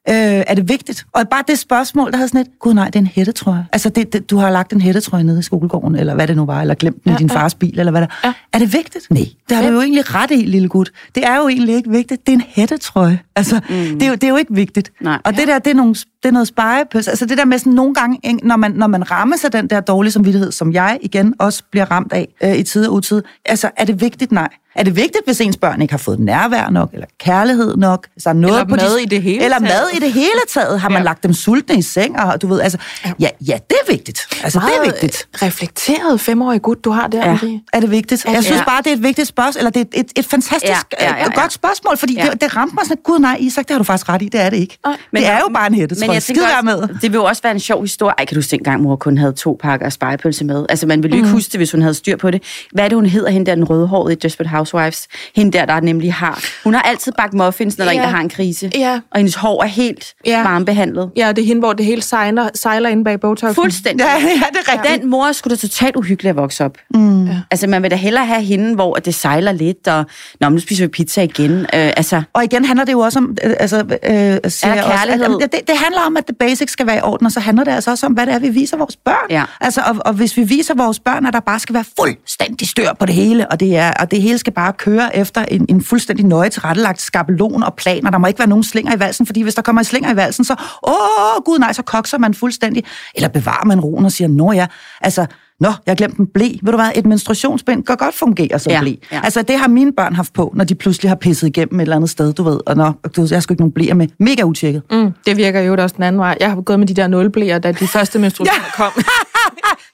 Øh, 0.09 0.15
er 0.47 0.55
det 0.55 0.69
vigtigt? 0.69 1.07
Og 1.15 1.29
bare 1.29 1.45
det 1.49 1.59
spørgsmål, 1.59 2.11
der 2.11 2.17
havde 2.17 2.29
sådan 2.29 2.41
et, 2.41 2.47
gud 2.61 2.75
nej, 2.75 2.87
det 2.87 2.97
er 2.97 3.01
en 3.01 3.07
hættetrøje. 3.07 3.67
Altså, 3.73 3.89
det, 3.89 4.13
det, 4.13 4.31
du 4.31 4.37
har 4.37 4.51
lagt 4.51 4.73
en 4.73 4.81
hættetrøje 4.81 5.25
nede 5.25 5.39
i 5.39 5.43
skolegården, 5.43 5.95
eller 5.95 6.15
hvad 6.15 6.29
det 6.29 6.37
nu 6.37 6.47
var, 6.47 6.61
eller 6.61 6.75
glemt 6.75 7.05
den 7.05 7.11
ja, 7.11 7.17
i 7.17 7.19
din 7.19 7.27
ja. 7.27 7.35
fars 7.35 7.55
bil, 7.55 7.79
eller 7.79 7.91
hvad 7.91 8.01
der. 8.01 8.07
Ja. 8.25 8.33
Er 8.53 8.59
det 8.59 8.73
vigtigt? 8.73 9.11
Nej, 9.11 9.25
det 9.49 9.57
har 9.57 9.65
du 9.65 9.75
jo 9.75 9.81
egentlig 9.81 10.15
ret 10.15 10.31
i, 10.31 10.35
lille 10.35 10.69
gut. 10.69 10.91
Det 11.15 11.27
er 11.27 11.37
jo 11.37 11.49
egentlig 11.49 11.75
ikke 11.75 11.91
vigtigt. 11.91 12.27
Det 12.27 12.33
er 12.33 12.37
en 12.37 12.45
hættetrøje. 12.49 13.19
Altså, 13.37 13.61
mm. 13.69 13.75
det, 13.75 14.03
er 14.03 14.09
jo, 14.09 14.15
det 14.15 14.25
er 14.25 14.29
jo 14.29 14.37
ikke 14.37 14.55
vigtigt. 14.55 14.93
Nej. 15.01 15.19
Og 15.25 15.37
det 15.37 15.49
der, 15.49 15.59
det 15.59 15.71
er, 15.71 15.75
nogle, 15.75 15.95
det 16.23 16.29
er 16.29 16.33
noget 16.33 16.49
spejepøs. 16.49 17.09
Altså, 17.09 17.27
det 17.27 17.39
der 17.39 17.45
med 17.45 17.59
sådan 17.59 17.73
nogle 17.73 17.95
gange, 17.95 18.39
når 18.43 18.57
man, 18.57 18.73
når 18.73 18.87
man 18.87 19.11
rammer 19.11 19.37
sig 19.37 19.53
den 19.53 19.71
der 19.71 19.81
dårlige 19.81 20.13
samvittighed, 20.13 20.53
som 20.53 20.73
jeg 20.73 20.99
igen 21.03 21.35
også 21.39 21.63
bliver 21.71 21.91
ramt 21.91 22.13
af 22.13 22.29
øh, 22.43 22.57
i 22.57 22.63
tid 22.63 22.87
og 22.87 22.95
utid, 22.95 23.23
altså, 23.45 23.71
er 23.77 23.85
det 23.85 24.01
vigtigt? 24.01 24.33
Nej. 24.33 24.49
Er 24.75 24.83
det 24.83 24.97
vigtigt, 24.97 25.25
hvis 25.25 25.41
ens 25.41 25.57
børn 25.57 25.83
ikke 25.83 25.93
har 25.93 25.99
fået 25.99 26.21
nærvær 26.21 26.71
nok, 26.71 26.91
eller 26.93 27.07
kærlighed 27.21 27.77
nok? 27.77 28.07
Så 28.19 28.33
noget 28.33 28.55
eller 28.55 28.69
på 28.69 28.77
mad 28.77 28.97
de, 28.97 29.03
i 29.03 29.07
det 29.07 29.23
hele 29.23 29.45
Eller 29.45 29.59
taget. 29.59 29.73
mad 29.73 29.89
i 29.97 30.01
det 30.01 30.13
hele 30.13 30.41
taget. 30.49 30.81
Har 30.81 30.89
man 30.89 30.99
ja. 30.99 31.05
lagt 31.05 31.23
dem 31.23 31.33
sultne 31.33 31.77
i 31.77 31.83
seng? 31.83 32.21
Og, 32.21 32.43
du 32.43 32.47
ved, 32.47 32.61
altså, 32.61 32.79
ja, 33.21 33.29
ja, 33.41 33.59
det 33.71 33.77
er 33.87 33.93
vigtigt. 33.93 34.27
Altså, 34.43 34.59
Meget 34.59 34.73
det 34.73 34.89
er 34.89 34.93
vigtigt. 34.93 35.29
reflekteret 35.43 36.21
femårig 36.21 36.63
gut, 36.63 36.85
du 36.85 36.91
har 36.91 37.07
der. 37.07 37.31
Ja. 37.31 37.39
Er 37.73 37.81
det 37.81 37.91
vigtigt? 37.91 38.25
Jeg 38.25 38.45
synes 38.45 38.59
ja. 38.59 38.65
bare, 38.65 38.83
det 38.83 38.93
er 38.93 38.97
et 38.97 39.03
vigtigt 39.03 39.29
spørgsmål, 39.29 39.59
eller 39.61 39.71
det 39.71 39.81
er 39.81 40.01
et, 40.01 40.11
et, 40.11 40.19
et 40.19 40.27
fantastisk 40.27 40.65
ja, 41.01 41.05
ja, 41.05 41.17
ja, 41.17 41.19
ja. 41.19 41.41
godt 41.41 41.53
spørgsmål, 41.53 41.97
fordi 41.97 42.15
ja. 42.15 42.31
det, 42.31 42.41
det 42.41 42.57
ramte 42.57 42.75
mig 42.75 42.85
sådan, 42.85 43.03
gud 43.05 43.19
nej, 43.19 43.37
Isak, 43.41 43.65
det 43.65 43.71
har 43.71 43.79
du 43.79 43.85
faktisk 43.85 44.09
ret 44.09 44.23
i, 44.23 44.29
det 44.29 44.41
er 44.41 44.51
det 44.51 44.57
ikke. 44.57 44.79
Men, 44.85 45.23
det 45.23 45.31
er 45.31 45.39
jo 45.39 45.49
bare 45.55 45.67
en 45.67 45.75
hætte, 45.75 45.95
men 46.11 46.15
jeg 46.15 46.23
Skid 46.23 46.43
også, 46.43 46.63
med. 46.63 46.89
Det 47.03 47.03
vil 47.03 47.19
jo 47.19 47.25
også 47.25 47.43
være 47.43 47.53
en 47.53 47.61
sjov 47.61 47.83
historie. 47.83 48.15
Ej, 48.19 48.25
kan 48.25 48.35
du 48.35 48.39
huske, 48.39 48.55
engang 48.55 48.83
mor 48.83 48.97
kun 48.97 49.19
havde 49.19 49.33
to 49.33 49.59
pakker 49.63 49.89
spejepølse 49.89 50.45
med? 50.45 50.67
Altså, 50.69 50.87
man 50.87 51.03
ville 51.03 51.17
jo 51.17 51.19
ikke 51.19 51.29
mm. 51.29 51.33
huske 51.33 51.53
det, 51.53 51.59
hvis 51.59 51.73
hun 51.73 51.83
havde 51.83 51.95
styr 51.95 52.17
på 52.17 52.31
det. 52.31 52.43
Hvad 52.73 52.85
er 52.85 52.89
det, 52.89 52.97
hun 52.97 53.07
hedder, 53.07 53.31
hende 53.31 53.47
der, 53.47 53.55
den 53.55 53.65
rødhårede 53.65 54.13
i 54.13 54.17
Desperate 54.17 54.51
Housewives? 54.51 55.09
hende 55.37 55.59
der, 55.59 55.65
der 55.65 55.81
nemlig 55.81 56.15
har. 56.15 56.45
Hun 56.65 56.75
har 56.75 56.83
altid 56.83 57.13
bagt 57.13 57.35
muffins, 57.35 57.79
når 57.79 57.85
ja. 57.85 57.91
der 57.91 57.97
er 57.97 58.03
en, 58.03 58.09
der 58.09 58.17
har 58.17 58.23
en 58.23 58.29
krise. 58.29 58.71
Ja. 58.75 59.01
Og 59.11 59.19
hendes 59.19 59.35
hår 59.35 59.63
er 59.63 59.67
helt 59.67 60.15
ja. 60.27 60.43
varmebehandlet. 60.43 61.11
Ja, 61.17 61.33
det 61.33 61.43
er 61.43 61.47
hende, 61.47 61.61
hvor 61.61 61.73
det 61.73 61.87
hele 61.87 62.03
sejler, 62.03 62.49
sejler 62.55 62.89
ind 62.89 63.05
bag 63.05 63.21
bogtøjlen. 63.21 63.55
Fuldstændig. 63.55 64.05
Ja, 64.05 64.13
ja, 64.29 64.29
det 64.29 64.69
er 64.69 64.73
rigtigt. 64.73 65.03
Den 65.03 65.11
mor 65.11 65.33
skulle 65.33 65.57
da 65.57 65.61
totalt 65.61 65.97
uhyggeligt 65.97 66.31
at 66.31 66.37
vokse 66.37 66.65
op. 66.65 66.79
Mm. 66.95 67.27
Ja. 67.27 67.37
Altså, 67.51 67.67
man 67.67 67.83
vil 67.83 67.91
da 67.91 67.97
hellere 67.97 68.27
have 68.27 68.43
hende, 68.43 68.75
hvor 68.75 68.95
det 68.95 69.15
sejler 69.15 69.53
lidt, 69.53 69.89
og 69.89 70.05
Nå, 70.41 70.49
nu 70.49 70.59
spiser 70.59 70.85
vi 70.85 70.89
pizza 70.89 71.23
igen. 71.23 71.61
Øh, 71.61 71.67
altså. 71.73 72.23
Og 72.33 72.45
igen 72.45 72.65
handler 72.65 72.85
det 72.85 72.93
jo 72.93 73.01
også 73.01 73.19
om... 73.19 73.37
Øh, 73.45 73.55
altså, 73.61 73.77
øh, 73.77 74.13
er 74.13 74.41
kærlighed? 74.43 75.27
Også, 75.27 75.39
at, 75.45 75.53
det, 75.53 75.61
det 75.69 75.77
handler 75.77 76.00
om, 76.07 76.17
at 76.17 76.29
det 76.29 76.37
basic 76.39 76.71
skal 76.71 76.87
være 76.87 76.97
i 76.97 77.01
orden, 77.01 77.27
og 77.27 77.33
så 77.33 77.41
handler 77.41 77.65
det 77.65 77.73
altså 77.73 77.91
også 77.91 78.07
om, 78.07 78.13
hvad 78.13 78.27
det 78.27 78.35
er, 78.35 78.39
vi 78.39 78.49
viser 78.49 78.77
vores 78.77 78.97
børn. 78.97 79.31
Ja. 79.31 79.45
Altså, 79.61 79.81
og, 79.81 79.97
og 80.05 80.13
hvis 80.13 80.37
vi 80.37 80.43
viser 80.43 80.75
vores 80.75 81.01
børn, 81.01 81.27
at 81.27 81.33
der 81.33 81.41
bare 81.41 81.59
skal 81.59 81.75
være 81.75 81.85
fuldstændig 82.01 82.69
styr 82.69 82.93
på 82.99 83.07
det 83.07 83.15
hele, 83.15 83.49
og 83.49 83.61
det, 83.61 83.77
er, 83.77 83.93
og 84.01 84.11
det 84.11 84.23
hele 84.23 84.39
skal 84.39 84.53
bare 84.53 84.73
køre 84.73 85.17
efter 85.17 85.45
en, 85.45 85.67
en 85.69 85.83
fuldstændig 85.83 86.27
nøje 86.27 86.49
tilrettelagt 86.49 87.01
skabelon 87.01 87.63
og 87.63 87.75
planer. 87.75 88.11
Der 88.11 88.19
må 88.19 88.27
ikke 88.27 88.39
være 88.39 88.49
nogen 88.49 88.65
slinger 88.65 88.97
i 88.97 89.01
valsen, 89.01 89.27
fordi 89.27 89.43
hvis 89.43 89.55
der 89.55 89.63
kommer 89.63 89.81
en 89.81 89.85
slinger 89.85 90.13
i 90.13 90.17
valsen, 90.17 90.45
så, 90.45 90.55
åh, 90.83 91.43
gud 91.45 91.59
nej, 91.59 91.73
så 91.73 91.83
kokser 91.83 92.19
man 92.19 92.35
fuldstændig. 92.35 92.85
Eller 93.15 93.29
bevarer 93.29 93.65
man 93.65 93.81
roen 93.81 94.05
og 94.05 94.13
siger, 94.13 94.29
nå 94.29 94.53
ja, 94.53 94.67
altså, 95.01 95.27
Nå, 95.61 95.69
jeg 95.69 95.91
har 95.91 95.95
glemt 95.95 96.17
en 96.17 96.27
blæ. 96.27 96.49
Ved 96.63 96.73
du 96.73 96.79
hvad, 96.79 96.91
et 96.95 97.07
menstruationsbind 97.07 97.85
kan 97.85 97.97
godt 97.97 98.15
fungere 98.15 98.59
som 98.59 98.73
ja, 98.73 98.81
blæ. 98.81 98.95
Ja. 99.13 99.21
Altså, 99.25 99.43
det 99.43 99.59
har 99.59 99.69
mine 99.69 99.93
børn 99.93 100.15
haft 100.15 100.33
på, 100.33 100.53
når 100.57 100.65
de 100.65 100.75
pludselig 100.75 101.11
har 101.11 101.17
pisset 101.17 101.47
igennem 101.47 101.81
et 101.81 101.83
eller 101.83 101.97
andet 101.97 102.11
sted, 102.11 102.33
du 102.33 102.43
ved. 102.43 102.61
Og 102.67 102.77
når, 102.77 103.01
du, 103.17 103.27
jeg 103.31 103.43
skal 103.43 103.55
ikke 103.55 103.63
nogen 103.63 103.73
blæer 103.73 103.95
med. 103.95 104.09
Mega 104.19 104.43
utjekket. 104.43 104.83
Mm, 104.91 105.13
det 105.27 105.37
virker 105.37 105.61
jo 105.61 105.77
også 105.79 105.97
den 105.97 106.05
anden 106.05 106.21
vej. 106.21 106.37
Jeg 106.41 106.51
har 106.51 106.61
gået 106.61 106.79
med 106.79 106.87
de 106.87 106.95
der 106.95 107.07
nulblæer, 107.07 107.59
da 107.59 107.73
de 107.73 107.87
første 107.87 108.19
menstruationer 108.25 108.65
ja. 108.79 108.85
kom. 108.85 108.93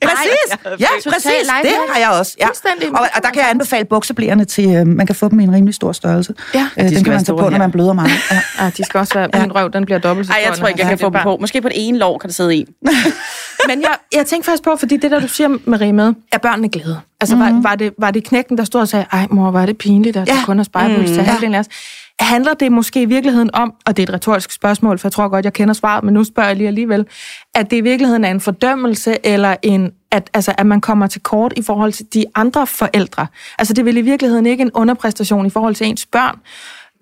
præcis. 0.02 0.80
Ja, 0.80 1.10
præcis. 1.10 1.48
Det 1.62 1.72
har 1.88 1.98
jeg 1.98 2.10
også. 2.18 2.36
Ja. 2.40 2.48
Og, 2.88 3.06
og 3.14 3.22
der 3.22 3.30
kan 3.30 3.42
jeg 3.42 3.50
anbefale 3.50 3.84
bukseblæerne 3.84 4.44
til, 4.44 4.74
øh, 4.74 4.86
man 4.86 5.06
kan 5.06 5.14
få 5.16 5.28
dem 5.28 5.40
i 5.40 5.44
en 5.44 5.54
rimelig 5.54 5.74
stor 5.74 5.92
størrelse. 5.92 6.34
Ja. 6.54 6.68
Øh, 6.78 6.88
den 6.88 7.04
kan 7.04 7.12
man 7.12 7.24
tage 7.24 7.38
på, 7.38 7.48
når 7.48 7.58
man 7.58 7.72
bløder 7.72 7.92
meget. 7.92 8.10
Ja. 8.30 8.40
ja, 8.64 8.70
de 8.76 8.84
skal 8.84 8.98
også 8.98 9.14
være, 9.14 9.40
min 9.40 9.54
røv, 9.54 9.70
den 9.72 9.84
bliver 9.84 9.98
dobbelt 9.98 10.26
så 10.26 10.32
stor. 10.32 10.40
Ej, 10.40 10.48
jeg 10.48 10.58
tror 10.58 10.68
ikke, 10.68 10.80
jeg 10.80 10.88
kan 10.88 10.98
få 10.98 11.10
dem 11.10 11.20
på. 11.22 11.36
Måske 11.40 11.60
på 11.60 11.68
det 11.68 11.88
ene 11.88 11.98
lår 11.98 12.18
kan 12.18 12.28
der 12.28 12.34
sidde 12.34 12.54
en. 12.54 12.66
Men 13.68 13.80
jeg, 13.80 13.96
jeg 14.12 14.26
tænkte 14.26 14.46
faktisk 14.46 14.62
på, 14.62 14.76
fordi 14.76 14.96
det 14.96 15.10
der, 15.10 15.20
du 15.20 15.28
siger, 15.28 15.48
Marie, 15.64 15.92
med, 15.92 16.14
er 16.32 16.38
børnene 16.38 16.68
glade? 16.68 17.00
Altså, 17.20 17.36
mm-hmm. 17.36 17.64
var, 17.64 17.70
var, 17.70 17.76
det, 17.76 17.92
var 17.98 18.10
det 18.10 18.24
knækken, 18.24 18.58
der 18.58 18.64
stod 18.64 18.80
og 18.80 18.88
sagde, 18.88 19.06
ej 19.12 19.26
mor, 19.30 19.50
var 19.50 19.66
det 19.66 19.78
pinligt, 19.78 20.16
at 20.16 20.28
ja. 20.28 20.44
kun 20.44 20.56
har 20.56 20.64
spejlbølse 20.64 21.14
til 21.14 21.22
halvdelen 21.22 21.54
af 21.54 21.58
os? 21.58 21.66
Handler 22.20 22.54
det 22.54 22.72
måske 22.72 23.02
i 23.02 23.04
virkeligheden 23.04 23.50
om, 23.54 23.74
og 23.86 23.96
det 23.96 24.02
er 24.02 24.06
et 24.06 24.14
retorisk 24.14 24.52
spørgsmål, 24.52 24.98
for 24.98 25.08
jeg 25.08 25.12
tror 25.12 25.28
godt, 25.28 25.44
jeg 25.44 25.52
kender 25.52 25.74
svaret, 25.74 26.04
men 26.04 26.14
nu 26.14 26.24
spørger 26.24 26.48
jeg 26.48 26.56
lige 26.56 26.68
alligevel, 26.68 27.06
at 27.54 27.70
det 27.70 27.76
i 27.76 27.80
virkeligheden 27.80 28.24
er 28.24 28.30
en 28.30 28.40
fordømmelse, 28.40 29.26
eller 29.26 29.56
en, 29.62 29.92
at, 30.10 30.30
altså, 30.34 30.54
at 30.58 30.66
man 30.66 30.80
kommer 30.80 31.06
til 31.06 31.20
kort 31.20 31.52
i 31.56 31.62
forhold 31.62 31.92
til 31.92 32.06
de 32.14 32.24
andre 32.34 32.66
forældre. 32.66 33.26
Altså 33.58 33.74
det 33.74 33.78
er 33.78 33.84
vel 33.84 33.96
i 33.96 34.00
virkeligheden 34.00 34.46
ikke 34.46 34.62
en 34.62 34.70
underpræstation 34.74 35.46
i 35.46 35.50
forhold 35.50 35.74
til 35.74 35.86
ens 35.86 36.06
børn, 36.06 36.38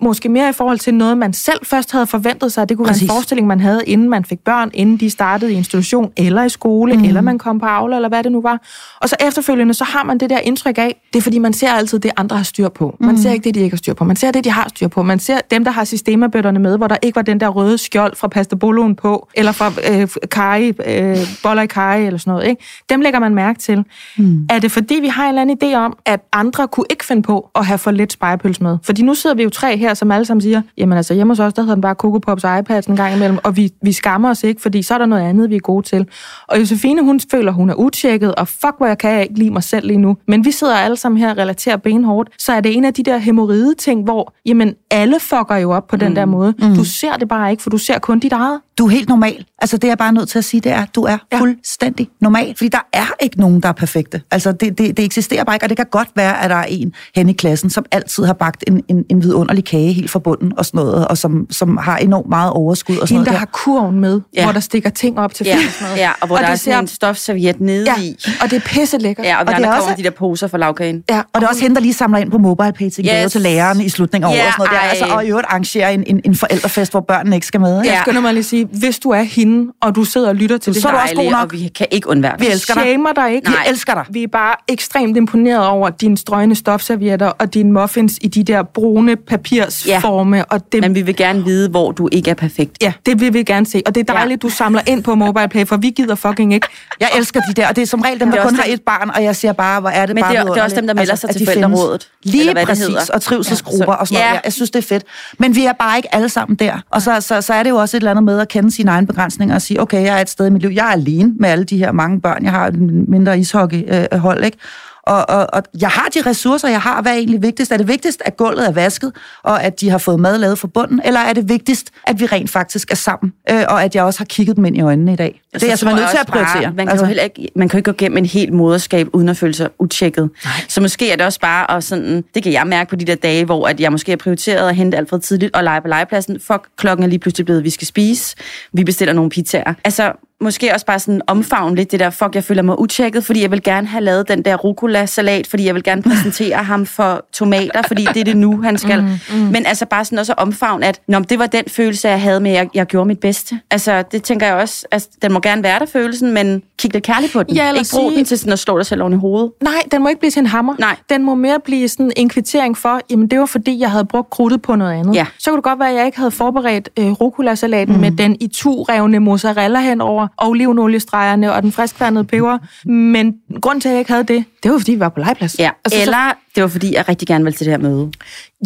måske 0.00 0.28
mere 0.28 0.48
i 0.48 0.52
forhold 0.52 0.78
til 0.78 0.94
noget, 0.94 1.18
man 1.18 1.32
selv 1.32 1.58
først 1.62 1.92
havde 1.92 2.06
forventet 2.06 2.52
sig. 2.52 2.68
Det 2.68 2.76
kunne 2.76 2.86
Præcis. 2.86 3.02
være 3.02 3.14
en 3.14 3.16
forestilling, 3.16 3.46
man 3.46 3.60
havde, 3.60 3.82
inden 3.86 4.08
man 4.08 4.24
fik 4.24 4.38
børn, 4.38 4.70
inden 4.74 4.96
de 4.96 5.10
startede 5.10 5.52
i 5.52 5.54
institution, 5.56 6.12
eller 6.16 6.44
i 6.44 6.48
skole, 6.48 6.96
mm. 6.96 7.04
eller 7.04 7.20
man 7.20 7.38
kom 7.38 7.58
på 7.58 7.66
Aula, 7.66 7.96
eller 7.96 8.08
hvad 8.08 8.22
det 8.22 8.32
nu 8.32 8.40
var. 8.40 8.60
Og 9.00 9.08
så 9.08 9.16
efterfølgende, 9.20 9.74
så 9.74 9.84
har 9.84 10.04
man 10.04 10.18
det 10.18 10.30
der 10.30 10.38
indtryk 10.38 10.78
af, 10.78 11.00
det 11.12 11.18
er 11.18 11.22
fordi, 11.22 11.38
man 11.38 11.52
ser 11.52 11.70
altid 11.70 11.98
det, 11.98 12.10
andre 12.16 12.36
har 12.36 12.44
styr 12.44 12.68
på. 12.68 12.96
Man 13.00 13.10
mm. 13.10 13.20
ser 13.20 13.32
ikke 13.32 13.44
det, 13.44 13.54
de 13.54 13.60
ikke 13.60 13.74
har 13.74 13.78
styr 13.78 13.94
på. 13.94 14.04
Man 14.04 14.16
ser 14.16 14.30
det, 14.30 14.44
de 14.44 14.50
har 14.50 14.68
styr 14.68 14.88
på. 14.88 15.02
Man 15.02 15.18
ser 15.18 15.40
dem, 15.50 15.64
der 15.64 15.70
har 15.70 15.84
systemabøtterne 15.84 16.58
med, 16.58 16.76
hvor 16.76 16.88
der 16.88 16.96
ikke 17.02 17.16
var 17.16 17.22
den 17.22 17.40
der 17.40 17.48
røde 17.48 17.78
skjold 17.78 18.16
fra 18.16 18.28
pastaboloen 18.28 18.96
på, 18.96 19.28
eller 19.34 19.52
fra 19.52 19.72
øh, 19.90 20.08
kaj, 20.30 20.72
øh, 20.86 21.16
boller 21.42 21.62
i 21.62 21.66
kaj, 21.66 22.06
eller 22.06 22.18
sådan 22.18 22.30
noget. 22.30 22.48
Ikke? 22.48 22.62
Dem 22.90 23.00
lægger 23.00 23.20
man 23.20 23.34
mærke 23.34 23.58
til. 23.58 23.84
Mm. 24.16 24.46
Er 24.50 24.58
det 24.58 24.72
fordi, 24.72 24.94
vi 24.94 25.08
har 25.08 25.22
en 25.24 25.28
eller 25.28 25.42
anden 25.42 25.58
idé 25.62 25.76
om, 25.76 25.96
at 26.06 26.20
andre 26.32 26.68
kunne 26.68 26.86
ikke 26.90 27.04
finde 27.04 27.22
på 27.22 27.50
at 27.54 27.66
have 27.66 27.78
for 27.78 27.90
lidt 27.90 28.12
spejepøls 28.12 28.60
med? 28.60 28.78
Fordi 28.82 29.02
nu 29.02 29.14
sidder 29.14 29.36
vi 29.36 29.42
jo 29.42 29.50
tre 29.50 29.76
her, 29.84 29.94
som 29.94 30.10
alle 30.10 30.24
sammen 30.24 30.40
siger, 30.40 30.62
jamen 30.78 30.96
altså 30.96 31.14
hjemme 31.14 31.30
hos 31.30 31.40
os, 31.40 31.54
der 31.54 31.62
hedder 31.62 31.74
den 31.74 31.82
bare 31.82 31.94
Coco 31.94 32.18
Pops 32.18 32.44
og 32.44 32.58
iPads 32.58 32.86
en 32.86 32.96
gang 32.96 33.14
imellem, 33.14 33.38
og 33.42 33.56
vi, 33.56 33.72
vi 33.82 33.92
skammer 33.92 34.30
os 34.30 34.44
ikke, 34.44 34.62
fordi 34.62 34.82
så 34.82 34.94
er 34.94 34.98
der 34.98 35.06
noget 35.06 35.22
andet, 35.22 35.50
vi 35.50 35.56
er 35.56 35.60
gode 35.60 35.86
til. 35.86 36.06
Og 36.48 36.60
Josefine, 36.60 37.04
hun 37.04 37.20
føler, 37.30 37.52
hun 37.52 37.70
er 37.70 37.74
utjekket, 37.74 38.34
og 38.34 38.48
fuck, 38.48 38.74
hvor 38.78 38.86
jeg 38.86 38.98
kan 38.98 39.10
jeg 39.10 39.22
ikke 39.22 39.38
lide 39.38 39.50
mig 39.50 39.62
selv 39.62 39.86
lige 39.86 39.98
nu. 39.98 40.16
Men 40.28 40.44
vi 40.44 40.50
sidder 40.50 40.74
alle 40.74 40.96
sammen 40.96 41.20
her 41.20 41.30
og 41.30 41.36
relaterer 41.36 41.76
benhårdt, 41.76 42.30
så 42.38 42.52
er 42.52 42.60
det 42.60 42.76
en 42.76 42.84
af 42.84 42.94
de 42.94 43.02
der 43.02 43.18
hemorride 43.18 43.74
ting, 43.74 44.04
hvor, 44.04 44.34
jamen, 44.46 44.74
alle 44.90 45.20
fucker 45.20 45.56
jo 45.56 45.70
op 45.70 45.86
på 45.86 45.96
mm. 45.96 46.00
den 46.00 46.16
der 46.16 46.24
måde. 46.24 46.54
Mm. 46.58 46.74
Du 46.74 46.84
ser 46.84 47.16
det 47.16 47.28
bare 47.28 47.50
ikke, 47.50 47.62
for 47.62 47.70
du 47.70 47.78
ser 47.78 47.98
kun 47.98 48.18
dit 48.18 48.32
eget. 48.32 48.60
Du 48.78 48.86
er 48.86 48.90
helt 48.90 49.08
normal. 49.08 49.44
Altså 49.58 49.76
det 49.76 49.84
er 49.84 49.90
jeg 49.90 49.98
bare 49.98 50.12
nødt 50.12 50.28
til 50.28 50.38
at 50.38 50.44
sige, 50.44 50.60
det 50.60 50.72
er, 50.72 50.82
at 50.82 50.94
du 50.94 51.02
er 51.02 51.18
ja. 51.32 51.38
fuldstændig 51.38 52.08
normal. 52.20 52.54
Fordi 52.56 52.68
der 52.68 52.86
er 52.92 53.06
ikke 53.22 53.40
nogen, 53.40 53.60
der 53.60 53.68
er 53.68 53.72
perfekte. 53.72 54.22
Altså 54.30 54.52
det, 54.52 54.78
det, 54.78 54.96
det 54.96 55.04
eksisterer 55.04 55.44
bare 55.44 55.56
ikke, 55.56 55.64
og 55.64 55.68
det 55.68 55.76
kan 55.76 55.86
godt 55.90 56.08
være, 56.16 56.44
at 56.44 56.50
der 56.50 56.56
er 56.56 56.64
en 56.68 56.94
hen 57.16 57.28
i 57.28 57.32
klassen, 57.32 57.70
som 57.70 57.84
altid 57.90 58.24
har 58.24 58.32
bagt 58.32 58.64
en, 58.66 58.82
en, 58.88 59.04
en 59.08 59.22
vidunderlig 59.22 59.64
kage 59.74 59.92
helt 59.92 60.10
fra 60.10 60.18
bunden 60.18 60.52
og 60.58 60.66
sådan 60.66 60.78
noget, 60.78 61.08
og 61.08 61.18
som, 61.18 61.46
som 61.50 61.76
har 61.76 61.96
enormt 61.96 62.28
meget 62.28 62.50
overskud 62.52 62.96
og 62.96 63.08
sådan 63.08 63.16
Hende, 63.16 63.24
noget. 63.24 63.32
der 63.34 63.38
har 63.38 63.46
kurven 63.52 64.00
med, 64.00 64.20
ja. 64.36 64.44
hvor 64.44 64.52
der 64.52 64.60
stikker 64.60 64.90
ting 64.90 65.18
op 65.18 65.34
til 65.34 65.46
Ja, 65.46 65.54
fællesmad. 65.56 65.96
ja, 65.96 66.10
og 66.20 66.26
hvor 66.26 66.36
Og 66.36 66.38
og 66.38 66.42
der 66.42 66.46
det 66.46 66.52
er 66.52 66.56
sådan 66.56 66.74
ser- 66.74 66.80
en 66.80 66.86
stofserviet 66.88 67.60
nede 67.60 67.86
Ja, 67.96 68.02
i. 68.02 68.16
og 68.42 68.50
det 68.50 68.56
er 68.56 68.60
pisse 68.60 68.98
lækkert. 68.98 69.26
Ja, 69.26 69.34
og, 69.36 69.40
og 69.40 69.46
det 69.46 69.56
der 69.56 69.62
er 69.68 69.72
kommer 69.72 69.82
også- 69.90 69.94
de 69.98 70.02
der 70.02 70.10
poser 70.10 70.46
for 70.46 70.58
lavkagen. 70.58 71.02
ja. 71.10 71.18
Og 71.32 71.40
det 71.40 71.42
er 71.46 71.48
også 71.50 71.62
hende, 71.62 71.74
der 71.76 71.80
lige 71.82 71.94
samler 71.94 72.18
ind 72.18 72.30
på 72.30 72.38
MobilePay 72.38 72.90
til 72.90 73.08
yes. 73.24 73.32
Til 73.32 73.40
læreren 73.40 73.80
i 73.80 73.88
slutningen 73.88 74.30
af 74.30 74.34
Ja, 74.36 74.40
året. 74.40 74.46
og 74.46 74.52
sådan 74.52 74.66
noget 74.72 74.82
der. 74.82 74.88
Altså, 74.88 75.04
og 75.16 75.24
i 75.24 75.28
øvrigt 75.28 75.46
arrangerer 75.50 75.88
en, 75.88 76.04
en, 76.06 76.20
en 76.24 76.34
forældrefest, 76.34 76.90
hvor 76.90 77.00
børnene 77.00 77.36
ikke 77.36 77.46
skal 77.46 77.60
med. 77.60 77.82
Ikke? 77.82 77.92
Jeg 77.94 78.02
skynder 78.04 78.20
mig 78.20 78.32
lige 78.32 78.40
at 78.40 78.44
sige, 78.46 78.68
hvis 78.72 78.98
du 78.98 79.10
er 79.10 79.22
hende, 79.22 79.72
og 79.82 79.94
du 79.94 80.04
sidder 80.04 80.28
og 80.28 80.34
lytter 80.34 80.58
til 80.58 80.74
det 80.74 80.82
Så 80.82 80.88
er 80.88 80.92
du 80.92 80.98
også 80.98 81.14
god 81.14 81.30
nok. 81.30 81.52
Og 81.52 81.52
vi 81.52 81.70
kan 81.74 81.86
ikke 81.90 82.08
undvære 82.08 82.34
Vi 82.38 82.46
elsker 82.46 82.74
dig. 82.74 82.82
dig 83.16 83.34
ikke. 83.34 83.48
Vi 83.50 83.54
elsker 83.70 83.94
dig. 83.94 84.04
Vi 84.10 84.22
er 84.22 84.28
bare 84.32 84.54
ekstremt 84.68 85.16
imponeret 85.16 85.66
over 85.66 85.90
dine 85.90 86.18
strøgne 86.18 86.54
stofservietter 86.54 87.26
og 87.26 87.54
dine 87.54 87.72
muffins 87.72 88.18
i 88.22 88.28
de 88.28 88.42
der 88.44 88.62
brune 88.62 89.16
papirsforme. 89.64 90.36
Ja. 90.36 90.42
Og 90.50 90.72
det, 90.72 90.80
Men 90.80 90.94
vi 90.94 91.02
vil 91.02 91.16
gerne 91.16 91.44
vide, 91.44 91.68
hvor 91.68 91.92
du 91.92 92.08
ikke 92.12 92.30
er 92.30 92.34
perfekt. 92.34 92.76
ja, 92.82 92.92
det 93.06 93.20
vil 93.20 93.34
vi 93.34 93.42
gerne 93.42 93.66
se. 93.66 93.82
Og 93.86 93.94
det 93.94 94.10
er 94.10 94.12
dejligt, 94.14 94.44
ja. 94.44 94.48
du 94.48 94.54
samler 94.54 94.80
ind 94.86 95.02
på 95.02 95.14
MobilePay, 95.14 95.66
for 95.66 95.76
vi 95.76 95.90
gider 95.90 96.14
fucking 96.14 96.54
ikke. 96.54 96.66
Jeg 97.00 97.08
elsker 97.16 97.40
de 97.40 97.52
der, 97.52 97.68
og 97.68 97.76
det 97.76 97.82
er 97.82 97.86
som 97.86 98.00
regel 98.00 98.20
dem, 98.20 98.28
Det 98.28 98.34
er 98.38 98.42
der 98.42 98.48
kun 98.48 98.54
også 98.54 98.62
har 98.62 98.66
dem- 98.66 98.74
et 98.74 98.82
barn, 98.82 99.10
og 99.14 99.24
jeg 99.24 99.36
siger 99.36 99.52
bare, 99.52 99.80
hvor 99.80 99.90
er 99.90 100.06
det 100.06 100.14
Men 100.14 100.22
bare 100.22 100.32
det 100.32 100.38
er- 100.40 100.44
det 100.44 100.56
er 100.60 100.62
også 100.64 100.76
dem, 100.76 100.86
der 100.86 100.94
melder 100.94 101.14
sig 101.14 101.30
at 101.30 101.36
til 101.36 101.46
forældrerådet, 101.46 102.08
Lige 102.22 102.40
eller 102.40 102.52
hvad 102.52 102.60
det 102.62 102.68
præcis, 102.68 102.86
hedder. 102.86 103.14
og 103.14 103.22
trivselsgrupper 103.22 103.92
Ja, 103.92 103.94
og 103.94 104.08
sådan 104.08 104.16
noget. 104.20 104.28
ja. 104.30 104.34
Ja. 104.34 104.40
Jeg 104.44 104.52
synes, 104.52 104.70
det 104.70 104.78
er 104.84 104.88
fedt. 104.88 105.04
Men 105.38 105.56
vi 105.56 105.64
er 105.66 105.72
bare 105.72 105.96
ikke 105.96 106.14
alle 106.14 106.28
sammen 106.28 106.56
der. 106.56 106.78
Og 106.90 107.02
så, 107.02 107.20
så, 107.20 107.40
så 107.40 107.54
er 107.54 107.62
det 107.62 107.70
jo 107.70 107.76
også 107.76 107.96
et 107.96 108.00
eller 108.00 108.10
andet 108.10 108.24
med 108.24 108.40
at 108.40 108.48
kende 108.48 108.72
sine 108.74 108.90
egne 108.90 109.06
begrænsninger 109.06 109.54
og 109.54 109.62
sige, 109.62 109.80
okay, 109.80 110.02
jeg 110.04 110.16
er 110.18 110.20
et 110.22 110.30
sted 110.30 110.46
i 110.46 110.50
mit 110.50 110.62
liv. 110.62 110.70
Jeg 110.70 110.86
er 110.86 110.92
alene 110.92 111.32
med 111.40 111.48
alle 111.48 111.64
de 111.64 111.78
her 111.78 111.92
mange 111.92 112.20
børn. 112.20 112.44
Jeg 112.44 112.52
har 112.52 112.70
mindre 113.08 113.38
ishockeyhold, 113.38 114.44
ikke? 114.44 114.58
Og, 115.06 115.30
og, 115.30 115.46
og 115.52 115.62
jeg 115.80 115.88
har 115.88 116.08
de 116.14 116.22
ressourcer, 116.30 116.68
jeg 116.68 116.80
har. 116.80 117.02
Hvad 117.02 117.12
er 117.12 117.16
egentlig 117.16 117.42
vigtigst? 117.42 117.72
Er 117.72 117.76
det 117.76 117.88
vigtigst, 117.88 118.22
at 118.24 118.36
gulvet 118.36 118.66
er 118.66 118.72
vasket, 118.72 119.12
og 119.42 119.62
at 119.62 119.80
de 119.80 119.90
har 119.90 119.98
fået 119.98 120.20
mad 120.20 120.38
lavet 120.38 120.58
fra 120.58 120.68
bunden? 120.68 121.00
Eller 121.04 121.20
er 121.20 121.32
det 121.32 121.48
vigtigst, 121.48 121.90
at 122.06 122.20
vi 122.20 122.26
rent 122.26 122.50
faktisk 122.50 122.90
er 122.90 122.94
sammen, 122.94 123.32
øh, 123.50 123.64
og 123.68 123.84
at 123.84 123.94
jeg 123.94 124.04
også 124.04 124.20
har 124.20 124.24
kigget 124.24 124.56
dem 124.56 124.64
ind 124.64 124.76
i 124.76 124.80
øjnene 124.80 125.12
i 125.12 125.16
dag? 125.16 125.40
Det 125.54 125.62
er 125.62 125.66
jeg 125.66 125.78
simpelthen 125.78 126.02
nødt 126.02 126.10
til 126.10 126.16
at 126.16 126.20
også 126.20 126.32
bare, 126.32 126.44
prioritere. 126.44 126.72
man, 126.72 126.86
kan 126.86 126.88
altså, 126.88 127.06
heller 127.06 127.22
ikke, 127.22 127.48
man 127.56 127.68
kan 127.68 127.76
jo 127.76 127.78
ikke 127.78 127.90
gå 127.90 127.96
gennem 127.98 128.18
en 128.18 128.26
helt 128.26 128.52
moderskab, 128.52 129.08
uden 129.12 129.28
at 129.28 129.36
føle 129.36 129.54
sig 129.54 129.68
utjekket. 129.78 130.30
Så 130.68 130.80
måske 130.80 131.10
er 131.10 131.16
det 131.16 131.26
også 131.26 131.40
bare, 131.40 131.66
og 131.66 131.82
sådan, 131.82 132.24
det 132.34 132.42
kan 132.42 132.52
jeg 132.52 132.66
mærke 132.66 132.90
på 132.90 132.96
de 132.96 133.04
der 133.04 133.14
dage, 133.14 133.44
hvor 133.44 133.68
at 133.68 133.80
jeg 133.80 133.92
måske 133.92 134.12
har 134.12 134.16
prioriteret 134.16 134.68
at 134.68 134.76
hente 134.76 134.96
Alfred 134.96 135.20
tidligt 135.20 135.56
og 135.56 135.64
lege 135.64 135.80
på 135.80 135.88
legepladsen. 135.88 136.40
Fuck, 136.40 136.68
klokken 136.76 137.04
er 137.04 137.08
lige 137.08 137.18
pludselig 137.18 137.44
blevet, 137.44 137.64
vi 137.64 137.70
skal 137.70 137.86
spise. 137.86 138.36
Vi 138.72 138.84
bestiller 138.84 139.12
nogle 139.12 139.30
pizzaer. 139.30 139.74
Altså, 139.84 140.12
måske 140.44 140.74
også 140.74 140.86
bare 140.86 140.98
sådan 140.98 141.20
omfavne 141.26 141.76
lidt 141.76 141.92
det 141.92 142.00
der, 142.00 142.10
fuck, 142.10 142.34
jeg 142.34 142.44
føler 142.44 142.62
mig 142.62 142.78
utjekket, 142.78 143.24
fordi 143.24 143.42
jeg 143.42 143.50
vil 143.50 143.62
gerne 143.62 143.86
have 143.86 144.04
lavet 144.04 144.28
den 144.28 144.42
der 144.42 144.56
rucola-salat, 144.56 145.46
fordi 145.46 145.66
jeg 145.66 145.74
vil 145.74 145.82
gerne 145.82 146.02
præsentere 146.02 146.56
ham 146.56 146.86
for 146.86 147.24
tomater, 147.32 147.82
fordi 147.82 148.04
det 148.14 148.20
er 148.20 148.24
det 148.24 148.36
nu, 148.36 148.62
han 148.62 148.78
skal. 148.78 149.02
Mm, 149.02 149.08
mm. 149.32 149.36
Men 149.36 149.66
altså 149.66 149.86
bare 149.86 150.04
sådan 150.04 150.18
også 150.18 150.32
omfavne, 150.36 150.86
at 150.86 151.00
Nå, 151.08 151.18
det 151.18 151.38
var 151.38 151.46
den 151.46 151.64
følelse, 151.68 152.08
jeg 152.08 152.20
havde 152.20 152.40
med, 152.40 152.50
at 152.50 152.56
jeg, 152.56 152.68
jeg 152.74 152.86
gjorde 152.86 153.06
mit 153.06 153.20
bedste. 153.20 153.60
Altså, 153.70 154.02
det 154.12 154.22
tænker 154.22 154.46
jeg 154.46 154.54
også, 154.54 154.86
altså, 154.90 155.08
den 155.22 155.32
må 155.32 155.40
gerne 155.40 155.62
være 155.62 155.78
der, 155.78 155.86
følelsen, 155.86 156.32
men 156.34 156.62
kig 156.78 156.92
lidt 156.92 157.04
kærligt 157.04 157.32
på 157.32 157.42
den. 157.42 157.54
Ja, 157.54 157.68
Ikke 157.72 157.76
brug 157.92 158.10
sige- 158.10 158.16
den 158.16 158.24
til 158.24 158.38
sådan 158.38 158.52
at 158.52 158.58
slå 158.58 158.78
dig 158.78 158.86
selv 158.86 159.02
oven 159.02 159.12
i 159.12 159.16
hovedet. 159.16 159.50
Nej, 159.62 159.72
den 159.92 160.02
må 160.02 160.08
ikke 160.08 160.18
blive 160.20 160.30
til 160.30 160.40
en 160.40 160.46
hammer. 160.46 160.74
Nej. 160.78 160.96
Den 161.10 161.24
må 161.24 161.34
mere 161.34 161.60
blive 161.64 161.88
sådan 161.88 162.12
en 162.16 162.28
kvittering 162.28 162.78
for, 162.78 163.00
jamen 163.10 163.28
det 163.28 163.38
var 163.38 163.46
fordi, 163.46 163.80
jeg 163.80 163.90
havde 163.90 164.04
brugt 164.04 164.30
krudtet 164.30 164.62
på 164.62 164.74
noget 164.74 164.92
andet. 164.92 165.14
Ja. 165.14 165.26
Så 165.38 165.50
kunne 165.50 165.56
det 165.56 165.64
godt 165.64 165.78
være, 165.78 165.90
at 165.90 165.96
jeg 165.96 166.06
ikke 166.06 166.18
havde 166.18 166.30
forberedt 166.30 166.88
øh, 166.98 167.10
rucola-salaten 167.12 167.94
mm. 167.94 168.00
med 168.00 168.10
den 168.10 168.36
i 168.40 168.50
revne 168.64 169.18
mozzarella 169.18 169.80
henover, 169.80 170.28
olivenoliestregerne 170.38 171.52
og 171.52 171.62
den 171.62 171.72
friskværnede 171.72 172.24
peber. 172.24 172.58
Men 172.88 173.34
grund 173.62 173.80
til, 173.80 173.88
at 173.88 173.92
jeg 173.92 173.98
ikke 173.98 174.12
havde 174.12 174.24
det, 174.24 174.44
det 174.62 174.70
var 174.70 174.78
fordi, 174.78 174.92
vi 174.92 175.00
var 175.00 175.08
på 175.08 175.20
legeplads. 175.20 175.58
Ja, 175.58 175.70
Altså, 175.84 175.98
så- 175.98 176.02
eller 176.02 176.32
det 176.54 176.62
var 176.62 176.68
fordi, 176.68 176.94
jeg 176.94 177.08
rigtig 177.08 177.28
gerne 177.28 177.44
ville 177.44 177.56
til 177.56 177.66
det 177.66 177.72
her 177.72 177.78
møde. 177.78 178.12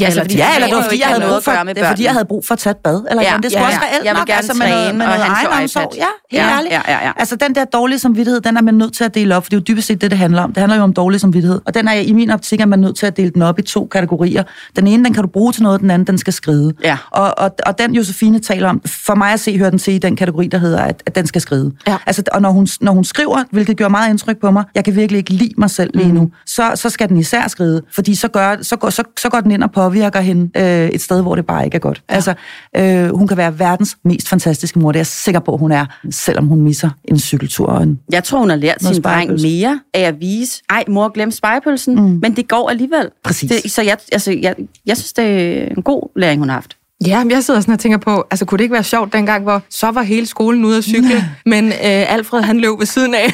Ja, 0.01 0.09
eller, 0.09 0.23
fordi- 0.23 0.37
Ja, 0.37 0.55
eller 0.55 0.67
Det 0.69 0.77
var 0.77 0.83
fordi, 0.83 1.01
jeg 1.01 1.09
havde 1.09 1.21
brug 1.31 1.43
for, 1.45 1.65
med 1.65 1.75
det 1.75 1.83
er, 1.85 1.89
fordi, 1.89 2.05
jeg 2.05 2.13
havde 2.13 2.25
brug 2.25 2.45
for 2.47 2.53
at 2.55 2.59
tage 2.59 2.71
et 2.71 2.77
bad. 2.77 3.05
Eller 3.11 3.23
Ja, 3.23 3.33
ja, 3.33 3.37
det 3.37 3.45
skulle 3.53 3.61
ja, 3.61 3.67
også 3.67 3.79
ja. 3.83 3.87
reelt 3.87 4.05
Jeg 4.05 4.15
vil 4.15 4.19
nok, 4.19 4.27
gerne 4.27 4.37
altså, 4.37 4.53
med 4.55 4.67
træne, 4.67 4.99
med 4.99 5.07
og 5.07 5.13
noget 5.19 5.31
egenomsorg. 5.53 5.93
Ja, 5.97 6.05
helt 6.31 6.45
Ja, 6.45 6.57
ærligt. 6.57 6.73
ja, 6.73 6.81
ja, 6.89 7.07
ja. 7.07 7.13
Altså, 7.17 7.37
den 7.37 7.55
der 7.55 7.65
dårlige 7.65 7.99
samvittighed, 7.99 8.41
den 8.41 8.57
er 8.57 8.63
man 8.63 8.75
nødt 8.75 8.93
til 8.95 9.05
at 9.05 9.15
dele 9.15 9.37
op, 9.37 9.45
for 9.45 9.51
det 9.51 9.57
er 9.57 9.61
jo 9.61 9.65
dybest 9.69 9.87
set 9.89 10.01
det, 10.01 10.11
det 10.11 10.19
handler 10.19 10.43
om. 10.43 10.53
Det 10.53 10.61
handler 10.61 10.77
jo 10.77 10.83
om 10.83 10.93
dårlig 10.93 11.21
samvittighed. 11.21 11.61
Og 11.67 11.75
den 11.75 11.89
er 11.89 11.93
i 11.93 12.13
min 12.13 12.31
optik, 12.31 12.61
at 12.61 12.69
man 12.69 12.79
er 12.79 12.87
nødt 12.87 12.97
til 12.97 13.07
at 13.07 13.17
dele 13.17 13.31
den 13.31 13.43
op 13.43 13.59
i 13.59 13.63
to 13.63 13.89
kategorier. 13.93 14.43
Den 14.77 14.87
ene, 14.87 15.05
den 15.05 15.15
kan 15.15 15.23
du 15.23 15.29
bruge 15.29 15.53
til 15.53 15.63
noget, 15.63 15.81
den 15.81 15.91
anden, 15.91 16.07
den 16.07 16.19
skal 16.19 16.33
skride. 16.33 16.73
Ja. 16.85 16.97
Og, 17.11 17.39
og, 17.39 17.51
og 17.67 17.79
den 17.79 17.95
Josefine 17.95 18.39
taler 18.39 18.69
om, 18.69 18.81
for 18.87 19.15
mig 19.15 19.33
at 19.33 19.41
se, 19.41 19.59
hører 19.59 19.71
den 19.71 19.79
til 19.79 19.95
i 19.95 19.99
den 19.99 20.17
kategori, 20.17 20.47
der 20.47 20.59
hedder, 20.59 20.81
at, 20.83 21.03
at 21.07 21.15
den 21.15 21.27
skal 21.27 21.41
skride. 21.41 21.73
Ja. 21.87 21.97
Altså, 22.07 22.23
og 22.33 22.43
når 22.43 22.51
hun, 22.51 22.69
når 22.81 22.93
hun 22.93 23.05
skriver, 23.05 23.45
hvilket 23.51 23.77
gør 23.77 23.89
meget 23.89 24.11
indtryk 24.11 24.41
på 24.41 24.51
mig, 24.51 24.65
jeg 24.75 24.85
kan 24.85 24.97
virkelig 24.97 25.19
ikke 25.19 25.31
lide 25.33 25.53
mig 25.59 25.71
selv 25.71 25.91
lige 25.95 26.13
nu, 26.13 26.31
så, 26.47 26.73
så 26.75 26.91
skal 26.91 27.09
den 27.09 27.17
især 27.17 27.49
skride, 27.49 27.83
fordi 27.95 28.15
så, 28.15 28.29
gør, 28.29 28.57
så, 28.63 28.77
går, 28.77 28.91
så, 28.91 29.03
så 29.19 29.29
går 29.29 29.41
den 29.41 29.51
ind 29.51 29.63
og 29.63 29.73
påvirker 29.89 30.21
hende 30.21 30.51
øh, 30.57 30.89
et 30.89 31.01
sted, 31.01 31.23
hvor 31.23 31.35
det 31.35 31.47
bare 31.47 31.65
ikke 31.65 31.75
er 31.75 31.79
godt. 31.79 32.03
Ja. 32.11 32.15
Altså, 32.15 32.35
øh, 32.77 33.17
hun 33.17 33.29
kan 33.29 33.37
være 33.37 33.59
verdens 33.59 33.97
mest 34.05 34.29
fantastiske 34.29 34.79
mor, 34.79 34.93
det 34.93 34.97
er 34.97 35.01
jeg 35.01 35.07
sikker 35.07 35.41
på, 35.41 35.57
hun 35.57 35.73
er, 35.73 35.87
selvom 36.11 36.47
hun 36.47 36.61
misser 36.61 36.91
en 37.05 37.19
cykeltur 37.19 37.67
og 37.67 37.83
en 37.83 38.01
Jeg 38.13 38.25
tror, 38.25 38.39
hun 38.39 38.51
har 38.51 38.57
lært 38.57 38.83
sin 38.83 39.03
dreng 39.03 39.41
mere 39.41 39.81
af 39.95 40.01
at 40.01 40.21
vise, 40.21 40.63
ej, 40.71 40.85
mor, 40.89 41.09
glem 41.09 41.31
spejepølsen, 41.31 41.95
mm. 41.95 42.19
men 42.23 42.37
det 42.37 42.49
går 42.49 42.71
alligevel. 42.71 43.09
Præcis. 43.25 43.51
Det, 43.51 43.71
så 43.73 43.83
jeg, 43.83 43.97
altså, 44.13 44.33
jeg, 44.33 44.55
jeg 44.87 44.97
synes, 44.97 45.13
det 45.13 45.25
er 45.25 45.67
en 45.77 45.83
god 45.83 46.11
læring, 46.17 46.41
hun 46.41 46.49
har 46.49 46.57
haft. 46.57 46.77
Ja, 47.07 47.25
men 47.25 47.31
jeg 47.31 47.45
sidder 47.45 47.61
sådan 47.61 47.75
og 47.75 47.81
tænker 47.81 47.99
på, 47.99 48.25
altså 48.31 48.45
kunne 48.45 48.59
det 48.59 48.65
ikke 48.65 48.75
være 48.75 48.85
sjovt 48.85 49.13
dengang, 49.13 49.43
hvor 49.43 49.63
så 49.71 49.91
var 49.91 50.03
hele 50.03 50.27
skolen 50.27 50.65
ude 50.65 50.79
at 50.79 50.85
cykle, 50.85 51.25
men 51.47 51.67
øh, 51.67 51.73
Alfred 52.13 52.43
han 52.43 52.61
løb 52.61 52.79
ved 52.79 52.87
siden 52.87 53.15
af 53.15 53.33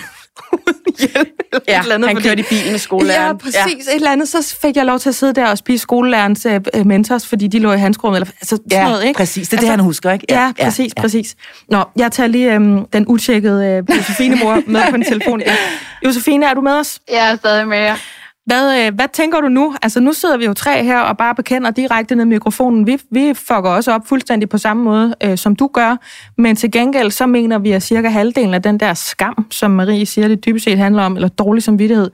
eller 1.00 1.24
Ja, 1.68 1.78
et 1.78 1.82
eller 1.82 1.94
andet. 1.94 2.08
han 2.08 2.16
fordi- 2.16 2.28
kørte 2.28 2.40
i 2.40 2.44
bilen 2.48 2.70
med 2.70 2.78
skolelæreren. 2.78 3.26
Ja, 3.32 3.32
præcis. 3.44 3.56
Ja. 3.86 3.92
Et 3.92 3.94
eller 3.94 4.10
andet, 4.10 4.28
så 4.28 4.56
fik 4.62 4.76
jeg 4.76 4.84
lov 4.86 4.98
til 4.98 5.08
at 5.08 5.14
sidde 5.14 5.32
der 5.32 5.46
og 5.46 5.58
spise 5.58 5.82
skolelærerens 5.82 6.46
øh, 6.46 6.60
øh, 6.74 6.86
mentors, 6.86 7.26
fordi 7.26 7.46
de 7.48 7.58
lå 7.58 7.72
i 7.72 7.78
handskerummet. 7.78 8.16
Eller, 8.20 8.32
altså, 8.40 8.56
sådan 8.56 8.64
Ja, 8.70 8.84
noget, 8.84 9.04
ikke? 9.04 9.16
præcis. 9.18 9.48
Det 9.48 9.56
er 9.56 9.60
det, 9.60 9.68
han 9.68 9.80
husker, 9.80 10.12
ikke? 10.12 10.26
Ja, 10.28 10.34
Ja, 10.34 10.40
ja 10.40 10.52
ja, 10.58 10.64
præcis, 10.64 10.92
ja. 10.96 11.00
præcis. 11.02 11.36
Nå, 11.68 11.84
jeg 11.96 12.12
tager 12.12 12.26
lige 12.26 12.54
øhm, 12.54 12.84
den 12.92 13.06
utjekkede 13.06 13.66
øh, 13.66 13.96
Josefine-mor 13.96 14.62
med 14.66 14.82
på 14.90 14.94
en 14.96 15.04
telefon. 15.04 15.40
Ja. 15.40 15.56
Josefine, 16.06 16.46
er 16.46 16.54
du 16.54 16.60
med 16.60 16.72
os? 16.72 17.00
Jeg 17.12 17.30
er 17.30 17.36
stadig 17.36 17.68
med 17.68 17.78
jer. 17.78 17.96
Hvad, 18.46 18.86
øh, 18.86 18.94
hvad 18.94 19.06
tænker 19.12 19.40
du 19.40 19.48
nu? 19.48 19.74
Altså, 19.82 20.00
nu 20.00 20.12
sidder 20.12 20.36
vi 20.36 20.44
jo 20.44 20.54
tre 20.54 20.84
her 20.84 20.98
og 20.98 21.16
bare 21.16 21.34
bekender 21.34 21.70
direkte 21.70 22.14
ned 22.14 22.24
i 22.24 22.28
mikrofonen. 22.28 22.86
Vi, 22.86 22.98
vi 23.10 23.34
fucker 23.34 23.70
også 23.70 23.92
op 23.92 24.06
fuldstændig 24.06 24.48
på 24.48 24.58
samme 24.58 24.82
måde, 24.82 25.14
øh, 25.24 25.38
som 25.38 25.56
du 25.56 25.70
gør. 25.72 25.96
Men 26.38 26.56
til 26.56 26.70
gengæld, 26.70 27.10
så 27.10 27.26
mener 27.26 27.58
vi, 27.58 27.72
at 27.72 27.82
cirka 27.82 28.08
halvdelen 28.08 28.54
af 28.54 28.62
den 28.62 28.80
der 28.80 28.94
skam, 28.94 29.46
som 29.50 29.70
Marie 29.70 30.06
siger, 30.06 30.28
det 30.28 30.44
dybest 30.44 30.64
set 30.64 30.78
handler 30.78 31.02
om, 31.02 31.14
eller 31.14 31.28
dårlig 31.28 31.62
samvittighed, 31.62 32.10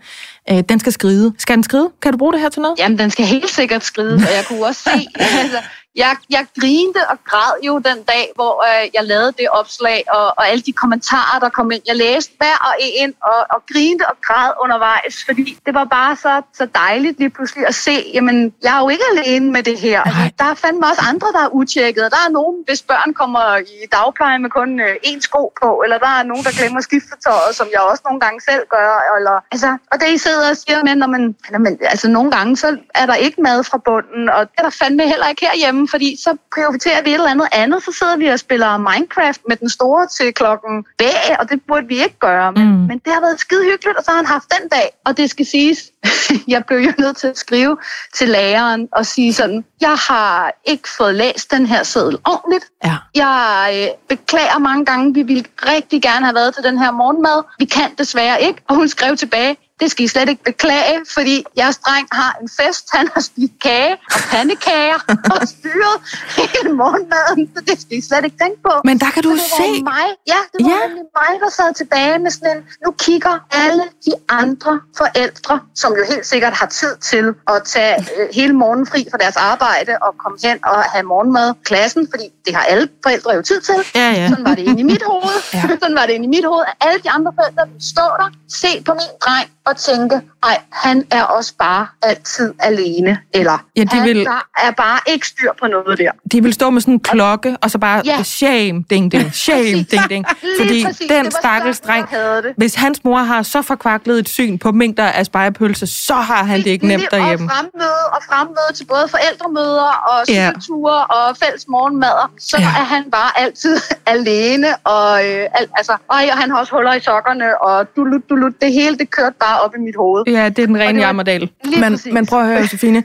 øh, 0.50 0.60
den 0.68 0.80
skal 0.80 0.92
skride. 0.92 1.32
Skal 1.38 1.56
den 1.56 1.62
skride? 1.62 1.88
Kan 2.02 2.12
du 2.12 2.18
bruge 2.18 2.32
det 2.32 2.40
her 2.40 2.48
til 2.48 2.62
noget? 2.62 2.78
Jamen, 2.78 2.98
den 2.98 3.10
skal 3.10 3.24
helt 3.24 3.50
sikkert 3.50 3.84
skride, 3.84 4.14
og 4.14 4.20
jeg 4.20 4.44
kunne 4.48 4.66
også 4.66 4.82
se, 4.82 5.06
altså, 5.42 5.58
jeg, 6.04 6.12
jeg 6.36 6.42
grinte 6.60 7.00
og 7.12 7.16
græd 7.28 7.54
jo 7.68 7.74
den 7.88 7.98
dag, 8.12 8.26
hvor 8.34 8.54
øh, 8.68 8.84
jeg 8.96 9.04
lavede 9.12 9.32
det 9.40 9.46
opslag, 9.60 10.00
og, 10.16 10.26
og 10.38 10.42
alle 10.50 10.62
de 10.68 10.72
kommentarer, 10.72 11.38
der 11.44 11.48
kom 11.48 11.70
ind. 11.74 11.82
Jeg 11.86 11.96
læste 11.96 12.32
hver 12.38 12.56
og 12.68 12.74
en, 13.00 13.12
og, 13.30 13.40
og 13.54 13.60
grinte 13.72 14.04
og 14.10 14.16
græd 14.26 14.50
undervejs, 14.64 15.14
fordi 15.26 15.58
det 15.66 15.74
var 15.74 15.84
bare 15.84 16.16
så, 16.16 16.42
så 16.58 16.64
dejligt 16.74 17.18
lige 17.18 17.30
pludselig 17.30 17.66
at 17.66 17.74
se, 17.74 17.96
jamen, 18.14 18.54
jeg 18.62 18.72
er 18.76 18.80
jo 18.84 18.88
ikke 18.88 19.06
alene 19.14 19.46
med 19.56 19.62
det 19.62 19.78
her. 19.78 20.02
Altså, 20.02 20.30
der 20.38 20.44
er 20.44 20.54
fandme 20.54 20.86
også 20.90 21.02
andre, 21.12 21.28
der 21.36 21.42
er 21.46 21.52
utjekket. 21.60 22.04
Der 22.14 22.22
er 22.26 22.30
nogen, 22.38 22.56
hvis 22.66 22.82
børn 22.82 23.14
kommer 23.14 23.46
i 23.56 23.86
dagpleje 23.92 24.38
med 24.38 24.50
kun 24.50 24.80
øh, 24.80 24.94
én 25.10 25.20
sko 25.20 25.52
på, 25.62 25.68
eller 25.84 25.98
der 25.98 26.12
er 26.18 26.22
nogen, 26.22 26.44
der 26.44 26.52
glemmer 26.58 26.80
skiftetøjet, 26.80 27.52
som 27.58 27.66
jeg 27.72 27.80
også 27.80 28.02
nogle 28.08 28.20
gange 28.20 28.40
selv 28.50 28.62
gør. 28.76 28.92
Eller, 29.16 29.36
altså, 29.52 29.70
og 29.92 30.00
det 30.00 30.08
I 30.08 30.18
sidder 30.18 30.50
og 30.50 30.56
siger, 30.56 30.84
men, 30.84 30.98
når 30.98 31.06
man, 31.06 31.36
når 31.50 31.58
man, 31.58 31.78
altså, 31.92 32.08
nogle 32.08 32.30
gange 32.30 32.56
så 32.56 32.68
er 32.94 33.06
der 33.06 33.14
ikke 33.14 33.42
mad 33.42 33.64
fra 33.64 33.78
bunden, 33.78 34.28
og 34.28 34.40
det 34.50 34.58
er 34.58 34.62
der 34.62 34.76
fandme 34.82 35.02
heller 35.12 35.28
ikke 35.28 35.46
herhjemme, 35.46 35.88
fordi 35.90 36.16
så 36.24 36.36
prioriterer 36.54 37.02
vi 37.02 37.10
et 37.10 37.14
eller 37.14 37.30
andet 37.30 37.48
andet, 37.52 37.82
så 37.82 37.92
sidder 37.98 38.16
vi 38.16 38.26
og 38.26 38.38
spiller 38.38 38.76
Minecraft 38.78 39.40
med 39.48 39.56
den 39.56 39.68
store 39.70 40.06
til 40.06 40.34
klokken 40.34 40.84
bag, 40.98 41.36
og 41.40 41.50
det 41.50 41.60
burde 41.68 41.86
vi 41.86 41.94
ikke 41.94 42.18
gøre. 42.20 42.52
Men, 42.52 42.66
Mm. 42.70 42.76
men 42.76 42.98
det 43.04 43.12
har 43.12 43.20
været 43.20 43.40
skide 43.40 43.64
hyggeligt, 43.64 43.98
og 43.98 44.04
så 44.04 44.10
har 44.10 44.16
han 44.16 44.26
haft 44.26 44.44
den 44.60 44.68
dag, 44.68 44.88
og 45.06 45.16
det 45.16 45.30
skal 45.30 45.46
siges, 45.46 45.78
jeg 46.54 46.64
blev 46.66 46.78
jo 46.78 46.92
nødt 46.98 47.16
til 47.16 47.26
at 47.26 47.38
skrive 47.38 47.76
til 48.14 48.28
læreren 48.28 48.88
og 48.92 49.06
sige 49.06 49.34
sådan, 49.34 49.64
jeg 49.80 49.94
har 49.94 50.52
ikke 50.64 50.88
fået 50.96 51.14
læst 51.14 51.50
den 51.50 51.66
her 51.66 51.82
seddel 51.82 52.18
ordentligt. 52.26 52.64
Ja. 52.84 52.96
Jeg 53.14 53.70
øh, 53.74 54.16
beklager 54.16 54.58
mange 54.58 54.84
gange, 54.84 55.14
vi 55.14 55.22
ville 55.22 55.44
rigtig 55.62 56.02
gerne 56.02 56.24
have 56.26 56.34
været 56.34 56.54
til 56.54 56.64
den 56.64 56.78
her 56.78 56.90
morgenmad. 56.90 57.42
Vi 57.58 57.64
kan 57.64 57.90
desværre 57.98 58.42
ikke. 58.42 58.62
Og 58.68 58.74
hun 58.76 58.88
skrev 58.88 59.16
tilbage, 59.16 59.56
det 59.80 59.90
skal 59.90 60.04
I 60.04 60.08
slet 60.08 60.28
ikke 60.28 60.44
beklage, 60.44 60.96
fordi 61.14 61.44
jeres 61.58 61.78
dreng 61.78 62.06
har 62.12 62.36
en 62.42 62.48
fest. 62.60 62.84
Han 62.92 63.08
har 63.14 63.20
spist 63.20 63.52
kage 63.62 63.92
og 64.14 64.20
pandekager 64.30 64.98
og 65.40 65.48
styret 65.48 65.96
hele 66.36 66.72
morgenmaden, 66.76 67.50
så 67.56 67.60
det 67.68 67.80
skal 67.80 67.96
I 67.98 68.00
slet 68.08 68.24
ikke 68.24 68.36
tænke 68.42 68.62
på. 68.62 68.72
Men 68.84 69.00
der 69.00 69.10
kan 69.14 69.22
du 69.22 69.28
Så 69.30 69.34
det 69.34 69.42
var 69.58 69.76
se. 69.76 69.82
Mig. 69.82 70.06
Ja, 70.26 70.40
det 70.52 70.64
var 70.64 70.70
Ja. 70.70 70.88
mig, 71.20 71.32
der 71.42 71.50
sad 71.50 71.74
tilbage 71.74 72.18
med 72.18 72.30
sådan 72.30 72.56
en, 72.56 72.62
nu 72.86 72.90
kigger 72.98 73.34
alle 73.50 73.82
de 74.06 74.12
andre 74.28 74.80
forældre, 74.96 75.60
som 75.74 75.92
jo 75.98 76.04
helt 76.12 76.26
sikkert 76.26 76.52
har 76.52 76.66
tid 76.66 76.96
til 77.10 77.24
at 77.48 77.62
tage 77.64 77.94
øh, 78.16 78.28
hele 78.34 78.52
morgenen 78.52 78.86
fri 78.86 79.06
fra 79.10 79.18
deres 79.18 79.36
arbejde 79.36 79.92
og 80.02 80.14
komme 80.22 80.38
hen 80.44 80.58
og 80.64 80.82
have 80.82 81.02
morgenmad 81.02 81.50
i 81.54 81.64
klassen, 81.64 82.08
fordi 82.10 82.24
det 82.46 82.54
har 82.54 82.62
alle 82.62 82.88
forældre 83.02 83.30
jo 83.34 83.42
tid 83.42 83.60
til. 83.60 83.74
Ja, 83.94 84.10
ja. 84.10 84.28
Sådan 84.28 84.44
var 84.44 84.54
det 84.54 84.62
inde 84.62 84.80
i 84.80 84.82
mit 84.82 85.02
hoved. 85.06 85.36
Ja. 85.54 85.62
Sådan 85.82 85.96
var 85.96 86.06
det 86.06 86.12
inde 86.12 86.24
i 86.24 86.28
mit 86.28 86.44
hoved. 86.44 86.64
At 86.68 86.74
alle 86.88 87.00
de 87.04 87.10
andre 87.10 87.32
forældre 87.38 87.62
stå 87.92 88.02
der, 88.20 88.28
se 88.48 88.82
på 88.86 88.92
min 88.92 89.10
dreng 89.24 89.48
og 89.70 89.76
tænke, 89.76 90.20
ej, 90.42 90.58
han 90.72 91.04
er 91.10 91.22
også 91.22 91.52
bare 91.58 91.86
altid 92.02 92.54
alene. 92.58 93.18
Eller 93.34 93.64
Ja, 93.76 93.82
de 93.82 93.88
han, 93.96 94.08
vil- 94.08 94.24
der 94.24 94.46
er 94.58 94.70
bare 94.70 94.98
ikke 95.06 95.26
styr 95.26 95.50
på 95.60 95.66
noget 95.66 95.98
der. 95.98 96.10
De 96.32 96.42
vil 96.42 96.52
stå 96.54 96.70
med 96.70 96.80
sådan 96.80 96.94
en 96.94 97.00
klokke, 97.00 97.56
og 97.62 97.70
så 97.70 97.78
bare 97.78 98.02
Ja. 98.04 98.22
shame, 98.22 98.84
ding, 98.90 99.12
ding, 99.12 99.34
shame, 99.44 99.82
ding, 99.90 100.08
ding. 100.10 100.24
Fordi 100.60 100.84
præcis. 100.84 101.08
Den 101.08 101.30
stakkels 101.30 101.80
dreng, 101.80 102.08
hvis 102.56 102.74
hans 102.74 103.04
mor 103.04 103.18
har 103.18 103.42
så 103.42 103.62
forkvaklet 103.62 104.18
et 104.18 104.28
syn 104.28 104.58
på 104.58 104.72
mængder 104.72 105.04
af 105.04 105.26
spejepølse, 105.26 105.86
så 105.86 106.14
har 106.14 106.44
han 106.44 106.58
det 106.58 106.66
ikke 106.66 106.86
nemt 106.86 107.04
derhjemme. 107.10 107.44
Og 107.44 107.50
fremmøde, 107.50 108.04
og 108.12 108.18
fremmøde 108.28 108.72
til 108.74 108.84
både 108.84 109.08
forældremøder 109.10 109.90
og 110.10 110.28
Ja. 110.28 110.48
cykelture 110.50 111.04
og 111.06 111.36
fælles 111.36 111.64
morgenmader. 111.68 112.30
Så 112.40 112.56
Ja. 112.58 112.62
ja. 112.62 112.68
er 112.68 112.84
han 112.84 113.10
bare 113.10 113.40
altid 113.40 113.76
alene. 114.14 114.76
Og, 114.84 115.28
øh, 115.28 115.46
al, 115.58 115.66
altså, 115.76 115.96
og 116.08 116.16
han 116.16 116.50
har 116.50 116.58
også 116.58 116.72
huller 116.76 116.94
i 116.94 117.00
sokkerne, 117.00 117.62
og 117.62 117.96
dulut, 117.96 118.22
dulut. 118.30 118.52
Det 118.60 118.72
hele, 118.72 118.98
det 118.98 119.10
kørte 119.10 119.36
bare 119.40 119.59
op 119.64 119.74
i 119.74 119.80
mit 119.80 119.96
hoved. 119.96 120.24
Ja, 120.26 120.48
det 120.48 120.58
er 120.62 120.66
den 120.66 120.78
rene 120.78 121.00
jammerdal. 121.00 121.50
Men, 121.64 121.92
præcis. 121.92 122.12
men 122.12 122.26
prøv 122.26 122.40
at 122.40 122.46
høre, 122.46 122.58
Josefine. 122.58 123.04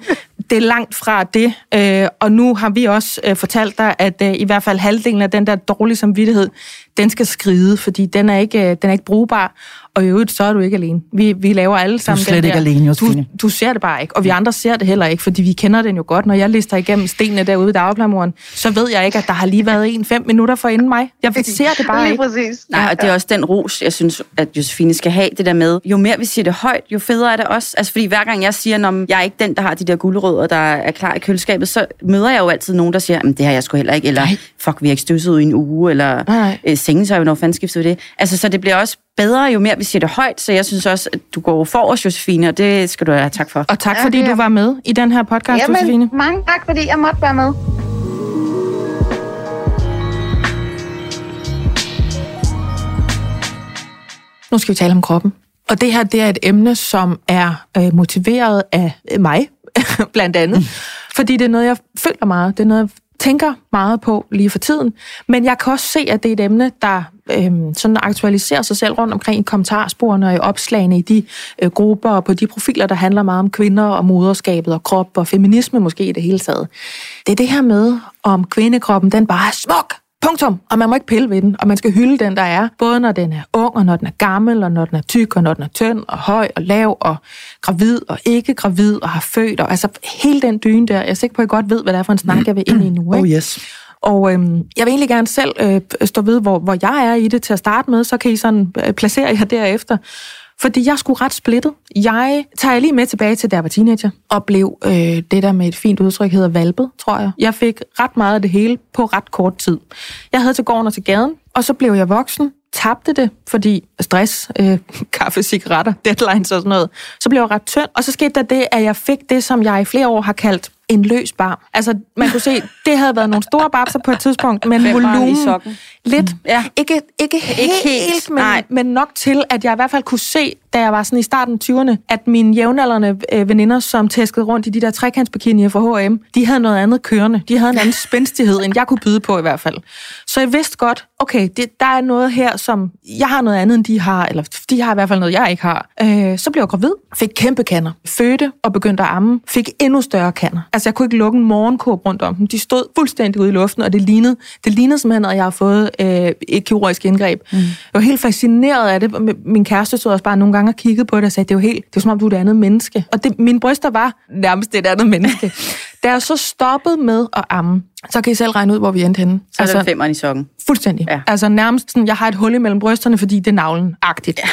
Det 0.49 0.55
er 0.55 0.61
langt 0.61 0.95
fra 0.95 1.23
det, 1.23 1.53
øh, 1.73 2.07
og 2.19 2.31
nu 2.31 2.55
har 2.55 2.69
vi 2.69 2.85
også 2.85 3.21
øh, 3.23 3.35
fortalt 3.35 3.77
dig, 3.77 3.95
at 3.99 4.21
øh, 4.21 4.33
i 4.39 4.43
hvert 4.43 4.63
fald 4.63 4.79
halvdelen 4.79 5.21
af 5.21 5.31
den 5.31 5.47
der 5.47 5.55
dårlige 5.55 5.95
samvittighed, 5.95 6.49
den 6.97 7.09
skal 7.09 7.25
skride, 7.25 7.77
fordi 7.77 8.05
den 8.05 8.29
er 8.29 8.37
ikke, 8.37 8.59
øh, 8.59 8.77
den 8.81 8.89
er 8.89 8.91
ikke 8.91 9.05
brugbar. 9.05 9.55
Og 9.95 10.03
i 10.03 10.07
øvrigt, 10.07 10.31
så 10.31 10.43
er 10.43 10.53
du 10.53 10.59
ikke 10.59 10.75
alene. 10.77 11.01
Vi, 11.13 11.33
vi 11.33 11.53
laver 11.53 11.77
alle 11.77 11.99
sammen 11.99 12.23
slet 12.25 12.35
den 12.35 12.43
ikke 12.43 12.53
der. 12.53 12.59
alene, 12.59 12.79
du, 12.79 12.85
Josefine. 12.85 13.25
du 13.41 13.49
ser 13.49 13.73
det 13.73 13.81
bare 13.81 14.01
ikke, 14.01 14.17
og 14.17 14.23
vi 14.23 14.29
andre 14.29 14.51
ser 14.53 14.75
det 14.75 14.87
heller 14.87 15.05
ikke, 15.05 15.23
fordi 15.23 15.41
vi 15.41 15.53
kender 15.53 15.81
den 15.81 15.95
jo 15.95 16.03
godt. 16.07 16.25
Når 16.25 16.33
jeg 16.33 16.49
lister 16.49 16.77
igennem 16.77 17.07
stenene 17.07 17.43
derude 17.43 17.69
i 17.69 17.71
dagplejemoren, 17.71 18.33
så 18.55 18.71
ved 18.71 18.89
jeg 18.91 19.05
ikke, 19.05 19.17
at 19.17 19.27
der 19.27 19.33
har 19.33 19.45
lige 19.45 19.65
været 19.65 19.93
en 19.95 20.05
fem 20.05 20.23
minutter 20.27 20.55
for 20.55 20.69
inden 20.69 20.89
mig. 20.89 21.11
Jeg 21.23 21.33
ser 21.45 21.69
det 21.77 21.85
bare 21.87 22.01
Lige 22.01 22.11
ikke. 22.11 22.23
præcis. 22.23 22.65
Nej, 22.69 22.87
og 22.91 23.01
det 23.01 23.09
er 23.09 23.13
også 23.13 23.27
den 23.29 23.45
ros, 23.45 23.81
jeg 23.81 23.93
synes, 23.93 24.21
at 24.37 24.47
Josefine 24.57 24.93
skal 24.93 25.11
have, 25.11 25.29
det 25.37 25.45
der 25.45 25.53
med, 25.53 25.79
jo 25.85 25.97
mere 25.97 26.15
vi 26.19 26.25
siger 26.25 26.43
det 26.43 26.53
højt, 26.53 26.81
jo 26.91 26.99
federe 26.99 27.33
er 27.33 27.37
det 27.37 27.45
også. 27.45 27.75
Altså, 27.77 27.91
fordi 27.91 28.05
hver 28.05 28.23
gang 28.23 28.43
jeg 28.43 28.53
siger, 28.53 28.87
at 28.87 29.09
jeg 29.09 29.17
er 29.19 29.23
ikke 29.23 29.35
den, 29.39 29.53
der 29.53 29.61
har 29.61 29.73
de 29.73 29.83
der 29.83 29.95
gulerødder, 29.95 30.47
der 30.47 30.55
er 30.55 30.91
klar 30.91 31.13
i 31.13 31.19
køleskabet, 31.19 31.69
så 31.69 31.85
møder 32.03 32.29
jeg 32.29 32.39
jo 32.39 32.49
altid 32.49 32.73
nogen, 32.73 32.93
der 32.93 32.99
siger, 32.99 33.19
at 33.19 33.37
det 33.37 33.45
har 33.45 33.53
jeg 33.53 33.63
sgu 33.63 33.77
heller 33.77 33.93
ikke, 33.93 34.07
eller 34.07 34.25
Nej. 34.25 34.37
fuck, 34.59 34.81
vi 34.81 34.87
har 34.87 34.91
ikke 34.91 35.01
støvset 35.01 35.31
ud 35.31 35.39
i 35.39 35.43
en 35.43 35.53
uge, 35.53 35.91
eller 35.91 36.23
øh, 36.67 36.77
sengetøj, 36.77 37.23
når 37.23 37.35
fanden 37.35 37.53
skifter 37.53 37.79
vi 37.83 37.89
det. 37.89 37.99
Altså, 38.19 38.37
så 38.37 38.47
det 38.49 38.61
bliver 38.61 38.75
også 38.75 38.97
bedre, 39.17 39.43
jo 39.43 39.59
mere 39.59 39.77
vi 39.77 39.83
siger 39.83 39.99
det 39.99 40.09
højt, 40.09 40.41
så 40.41 40.51
jeg 40.51 40.65
synes 40.65 40.85
også, 40.85 41.09
at 41.13 41.19
du 41.35 41.39
går 41.39 41.63
for 41.63 41.91
os, 41.91 42.05
Josefine, 42.05 42.49
og 42.49 42.57
det 42.57 42.89
skal 42.89 43.07
du 43.07 43.11
have 43.11 43.29
tak 43.29 43.49
for. 43.49 43.65
Og 43.69 43.79
tak, 43.79 43.97
Ja, 43.97 44.03
fordi 44.03 44.25
du 44.25 44.35
var 44.35 44.49
med 44.49 44.75
i 44.85 44.93
den 44.93 45.11
her 45.11 45.23
podcast, 45.23 45.67
Josefine. 45.69 45.91
Jamen, 45.91 46.09
mange 46.13 46.43
tak, 46.47 46.65
fordi 46.65 46.87
jeg 46.87 46.99
måtte 46.99 47.21
være 47.21 47.33
med. 47.33 47.53
Nu 54.51 54.57
skal 54.57 54.71
vi 54.71 54.75
tale 54.75 54.91
om 54.91 55.01
kroppen. 55.01 55.33
Og 55.69 55.81
det 55.81 55.93
her, 55.93 56.03
det 56.03 56.21
er 56.21 56.29
et 56.29 56.37
emne, 56.43 56.75
som 56.75 57.19
er 57.27 57.65
øh, 57.77 57.93
motiveret 57.95 58.63
af 58.71 58.91
øh, 59.11 59.21
mig, 59.21 59.49
blandt 60.13 60.35
andet. 60.35 60.59
Mm. 60.59 60.65
Fordi 61.15 61.37
det 61.37 61.45
er 61.45 61.49
noget, 61.49 61.65
jeg 61.65 61.77
føler 61.99 62.25
meget. 62.25 62.57
Det 62.57 62.63
er 62.63 62.67
noget, 62.67 62.91
tænker 63.25 63.53
meget 63.71 64.01
på 64.01 64.25
lige 64.31 64.49
for 64.49 64.59
tiden. 64.59 64.93
Men 65.27 65.45
jeg 65.45 65.57
kan 65.57 65.73
også 65.73 65.87
se, 65.87 65.99
at 66.09 66.23
det 66.23 66.29
er 66.29 66.33
et 66.33 66.39
emne, 66.39 66.71
der 66.81 67.03
øh, 67.31 67.51
sådan 67.73 67.97
aktualiserer 68.03 68.61
sig 68.61 68.77
selv 68.77 68.93
rundt 68.93 69.13
omkring 69.13 69.39
i 69.39 69.43
kommentarsporene 69.43 70.27
og 70.27 70.33
i 70.33 70.37
opslagene 70.37 70.97
i 70.97 71.01
de 71.01 71.23
øh, 71.61 71.69
grupper 71.69 72.09
og 72.09 72.23
på 72.23 72.33
de 72.33 72.47
profiler, 72.47 72.87
der 72.87 72.95
handler 72.95 73.23
meget 73.23 73.39
om 73.39 73.49
kvinder 73.49 73.83
og 73.83 74.05
moderskabet 74.05 74.73
og 74.73 74.83
krop 74.83 75.17
og 75.17 75.27
feminisme 75.27 75.79
måske 75.79 76.05
i 76.05 76.11
det 76.11 76.23
hele 76.23 76.39
taget. 76.39 76.67
Det 77.25 77.31
er 77.31 77.35
det 77.35 77.47
her 77.47 77.61
med, 77.61 77.97
om 78.23 78.43
kvindekroppen 78.43 79.11
den 79.11 79.27
bare 79.27 79.47
er 79.47 79.53
smuk, 79.53 79.93
Punktum. 80.25 80.59
Og 80.69 80.79
man 80.79 80.89
må 80.89 80.95
ikke 80.95 81.07
pille 81.07 81.29
ved 81.29 81.41
den, 81.41 81.55
og 81.59 81.67
man 81.67 81.77
skal 81.77 81.91
hylde 81.91 82.17
den, 82.17 82.37
der 82.37 82.41
er. 82.41 82.67
Både 82.79 82.99
når 82.99 83.11
den 83.11 83.33
er 83.33 83.41
ung, 83.53 83.75
og 83.75 83.85
når 83.85 83.95
den 83.95 84.07
er 84.07 84.11
gammel, 84.11 84.63
og 84.63 84.71
når 84.71 84.85
den 84.85 84.97
er 84.97 85.01
tyk, 85.01 85.35
og 85.35 85.43
når 85.43 85.53
den 85.53 85.63
er 85.63 85.67
tynd, 85.67 86.03
og 86.07 86.17
høj, 86.17 86.47
og 86.55 86.61
lav, 86.61 86.97
og 86.99 87.15
gravid, 87.61 88.01
og 88.07 88.19
ikke 88.25 88.53
gravid, 88.53 89.03
og 89.03 89.09
har 89.09 89.21
født. 89.21 89.59
Og 89.59 89.71
altså 89.71 89.87
hele 90.23 90.41
den 90.41 90.59
dyne 90.63 90.87
der. 90.87 90.95
Jeg 90.95 91.09
er 91.09 91.13
sikker 91.13 91.35
på, 91.35 91.41
at 91.41 91.45
I 91.45 91.47
godt 91.47 91.69
ved, 91.69 91.83
hvad 91.83 91.93
det 91.93 91.99
er 91.99 92.03
for 92.03 92.11
en 92.11 92.17
snak, 92.17 92.47
jeg 92.47 92.55
vil 92.55 92.63
ind 92.67 92.83
i 92.83 92.89
nu. 92.89 93.13
Ikke? 93.13 93.23
Oh 93.23 93.29
yes. 93.29 93.59
Og 94.01 94.33
øhm, 94.33 94.63
jeg 94.77 94.85
vil 94.85 94.91
egentlig 94.91 95.09
gerne 95.09 95.27
selv 95.27 95.51
øh, 95.59 95.81
stå 96.03 96.21
ved, 96.21 96.41
hvor, 96.41 96.59
hvor 96.59 96.77
jeg 96.81 97.05
er 97.05 97.13
i 97.13 97.27
det 97.27 97.43
til 97.43 97.53
at 97.53 97.59
starte 97.59 97.91
med, 97.91 98.03
så 98.03 98.17
kan 98.17 98.31
I 98.31 98.35
sådan 98.35 98.73
øh, 98.87 98.93
placere 98.93 99.37
jer 99.39 99.45
derefter. 99.45 99.97
Fordi 100.61 100.87
jeg 100.87 100.99
skulle 100.99 101.21
ret 101.21 101.33
splittet. 101.33 101.73
Jeg 101.95 102.45
tager 102.57 102.79
lige 102.79 102.93
med 102.93 103.05
tilbage 103.05 103.35
til, 103.35 103.51
da 103.51 103.55
jeg 103.55 103.63
var 103.63 103.69
teenager, 103.69 104.09
og 104.29 104.45
blev 104.45 104.77
øh, 104.85 104.91
det 104.91 105.31
der 105.31 105.51
med 105.51 105.67
et 105.67 105.75
fint 105.75 105.99
udtryk 105.99 106.31
hedder 106.31 106.47
valpet, 106.47 106.89
tror 106.99 107.19
jeg. 107.19 107.31
Jeg 107.37 107.53
fik 107.53 107.81
ret 107.99 108.17
meget 108.17 108.35
af 108.35 108.41
det 108.41 108.51
hele 108.51 108.77
på 108.93 109.05
ret 109.05 109.31
kort 109.31 109.57
tid. 109.57 109.77
Jeg 110.31 110.41
havde 110.41 110.53
til 110.53 110.63
gården 110.63 110.87
og 110.87 110.93
til 110.93 111.03
gaden, 111.03 111.33
og 111.53 111.63
så 111.63 111.73
blev 111.73 111.93
jeg 111.93 112.09
voksen, 112.09 112.51
tabte 112.73 113.13
det, 113.13 113.29
fordi 113.47 113.87
stress, 113.99 114.51
øh, 114.59 114.77
kaffe, 115.19 115.43
cigaretter, 115.43 115.93
deadlines 116.05 116.51
og 116.51 116.59
sådan 116.59 116.69
noget. 116.69 116.89
Så 117.19 117.29
blev 117.29 117.41
jeg 117.41 117.51
ret 117.51 117.65
tynd, 117.65 117.87
og 117.95 118.03
så 118.03 118.11
skete 118.11 118.31
der 118.35 118.41
det, 118.41 118.67
at 118.71 118.83
jeg 118.83 118.95
fik 118.95 119.19
det, 119.29 119.43
som 119.43 119.63
jeg 119.63 119.81
i 119.81 119.85
flere 119.85 120.07
år 120.07 120.21
har 120.21 120.33
kaldt 120.33 120.71
en 120.89 121.03
løs 121.03 121.33
bar. 121.33 121.69
Altså, 121.73 121.93
man 122.17 122.29
kunne 122.29 122.39
se, 122.39 122.61
det 122.85 122.97
havde 122.97 123.15
været 123.15 123.29
nogle 123.29 123.43
store 123.43 123.69
babser 123.69 123.99
på 124.05 124.11
et 124.11 124.19
tidspunkt, 124.19 124.65
men 124.65 124.93
volumen 124.93 125.37
lidt. 126.05 126.31
Ja. 126.45 126.63
Ikke, 126.77 127.01
ikke, 127.19 127.39
helt, 127.39 127.73
helt, 127.83 128.29
men, 128.29 128.35
nej. 128.37 128.63
men 128.69 128.85
nok 128.85 129.15
til, 129.15 129.43
at 129.49 129.63
jeg 129.63 129.73
i 129.73 129.75
hvert 129.75 129.91
fald 129.91 130.03
kunne 130.03 130.19
se, 130.19 130.55
da 130.75 130.79
jeg 130.79 130.91
var 130.91 131.03
sådan 131.03 131.19
i 131.19 131.21
starten 131.21 131.53
af 131.53 131.69
20'erne, 131.69 131.97
at 132.09 132.27
mine 132.27 132.55
jævnaldrende 132.55 133.17
øh, 133.33 133.49
veninder, 133.49 133.79
som 133.79 134.07
tæskede 134.07 134.45
rundt 134.45 134.67
i 134.67 134.69
de 134.69 134.81
der 134.81 134.91
trekantsbikinier 134.91 135.69
fra 135.69 135.79
H&M, 135.79 136.17
de 136.35 136.45
havde 136.45 136.59
noget 136.59 136.77
andet 136.77 137.01
kørende. 137.01 137.41
De 137.47 137.57
havde 137.57 137.71
en 137.71 137.77
anden 137.77 137.93
spændstighed, 138.07 138.59
end 138.63 138.73
jeg 138.75 138.87
kunne 138.87 138.99
byde 139.03 139.19
på 139.19 139.37
i 139.37 139.41
hvert 139.41 139.59
fald. 139.59 139.75
Så 140.27 140.39
jeg 140.39 140.53
vidste 140.53 140.77
godt, 140.77 141.07
okay, 141.19 141.49
det, 141.57 141.79
der 141.79 141.85
er 141.85 142.01
noget 142.01 142.31
her, 142.31 142.57
som 142.57 142.91
jeg 143.19 143.27
har 143.27 143.41
noget 143.41 143.57
andet, 143.57 143.75
end 143.75 143.83
de 143.85 143.99
har, 143.99 144.25
eller 144.25 144.43
de 144.69 144.81
har 144.81 144.91
i 144.91 144.93
hvert 144.93 145.07
fald 145.07 145.19
noget, 145.19 145.33
jeg 145.33 145.47
ikke 145.49 145.63
har. 145.63 145.89
Øh, 146.01 146.37
så 146.39 146.51
blev 146.51 146.61
jeg 146.61 146.69
gravid, 146.69 146.91
fik 147.15 147.29
kæmpe 147.35 147.63
kander, 147.63 147.91
fødte 148.05 148.51
og 148.63 148.73
begyndte 148.73 149.03
at 149.03 149.09
amme, 149.09 149.39
fik 149.47 149.69
endnu 149.79 150.01
større 150.01 150.31
kander. 150.31 150.61
Altså, 150.73 150.89
jeg 150.89 150.95
kunne 150.95 151.05
ikke 151.05 151.17
lukke 151.17 151.37
en 151.37 151.43
morgenkurv 151.43 152.01
rundt 152.05 152.21
om 152.21 152.35
dem. 152.35 152.47
De 152.47 152.59
stod 152.59 152.83
fuldstændig 152.97 153.41
ude 153.41 153.49
i 153.49 153.51
luften, 153.51 153.83
og 153.83 153.93
det 153.93 154.01
lignede, 154.01 154.35
det 154.65 154.73
lignede 154.73 154.99
simpelthen, 154.99 155.25
at 155.25 155.35
jeg 155.35 155.43
har 155.43 155.49
fået 155.49 155.89
øh, 155.99 156.31
et 156.47 156.65
kirurgisk 156.65 157.05
indgreb. 157.05 157.41
Mm. 157.51 157.57
Jeg 157.57 157.65
var 157.93 157.99
helt 157.99 158.21
fascineret 158.21 158.89
af 158.89 158.99
det. 158.99 159.11
Min 159.45 159.65
kæreste 159.65 159.97
stod 159.97 160.11
også 160.11 160.23
bare 160.23 160.37
nogle 160.37 160.53
gange 160.53 160.64
og 160.67 160.75
kiggede 160.75 161.05
på 161.05 161.17
det 161.17 161.25
og 161.25 161.31
sagde, 161.31 161.47
det 161.47 161.55
er 161.55 161.55
jo 161.55 161.59
helt, 161.59 161.85
det 161.85 161.95
er 161.95 162.01
som 162.01 162.11
om, 162.11 162.19
du 162.19 162.25
er 162.27 162.31
et 162.31 162.37
andet 162.37 162.55
menneske. 162.55 163.05
Og 163.11 163.23
det, 163.23 163.39
mine 163.39 163.59
bryster 163.59 163.89
var 163.89 164.23
nærmest 164.29 164.75
et 164.75 164.87
andet 164.87 165.07
menneske. 165.07 165.51
da 166.03 166.11
jeg 166.11 166.21
så 166.21 166.37
stoppede 166.37 166.97
med 166.97 167.27
at 167.33 167.43
amme, 167.49 167.83
så 168.09 168.21
kan 168.21 168.31
I 168.31 168.35
selv 168.35 168.51
regne 168.51 168.73
ud, 168.73 168.79
hvor 168.79 168.91
vi 168.91 169.01
endte 169.03 169.17
henne. 169.17 169.39
Så 169.51 169.63
er 169.63 169.67
det 169.67 169.85
femmeren 169.85 170.11
i 170.11 170.13
sokken. 170.13 170.49
Fuldstændig. 170.67 171.07
Ja. 171.09 171.21
Altså 171.27 171.49
nærmest 171.49 171.91
sådan, 171.91 172.07
jeg 172.07 172.15
har 172.15 172.27
et 172.27 172.35
hul 172.35 172.53
imellem 172.53 172.79
brysterne, 172.79 173.17
fordi 173.17 173.39
det 173.39 173.47
er 173.47 173.55
navlen-agtigt. 173.55 174.39
Ja. 174.43 174.49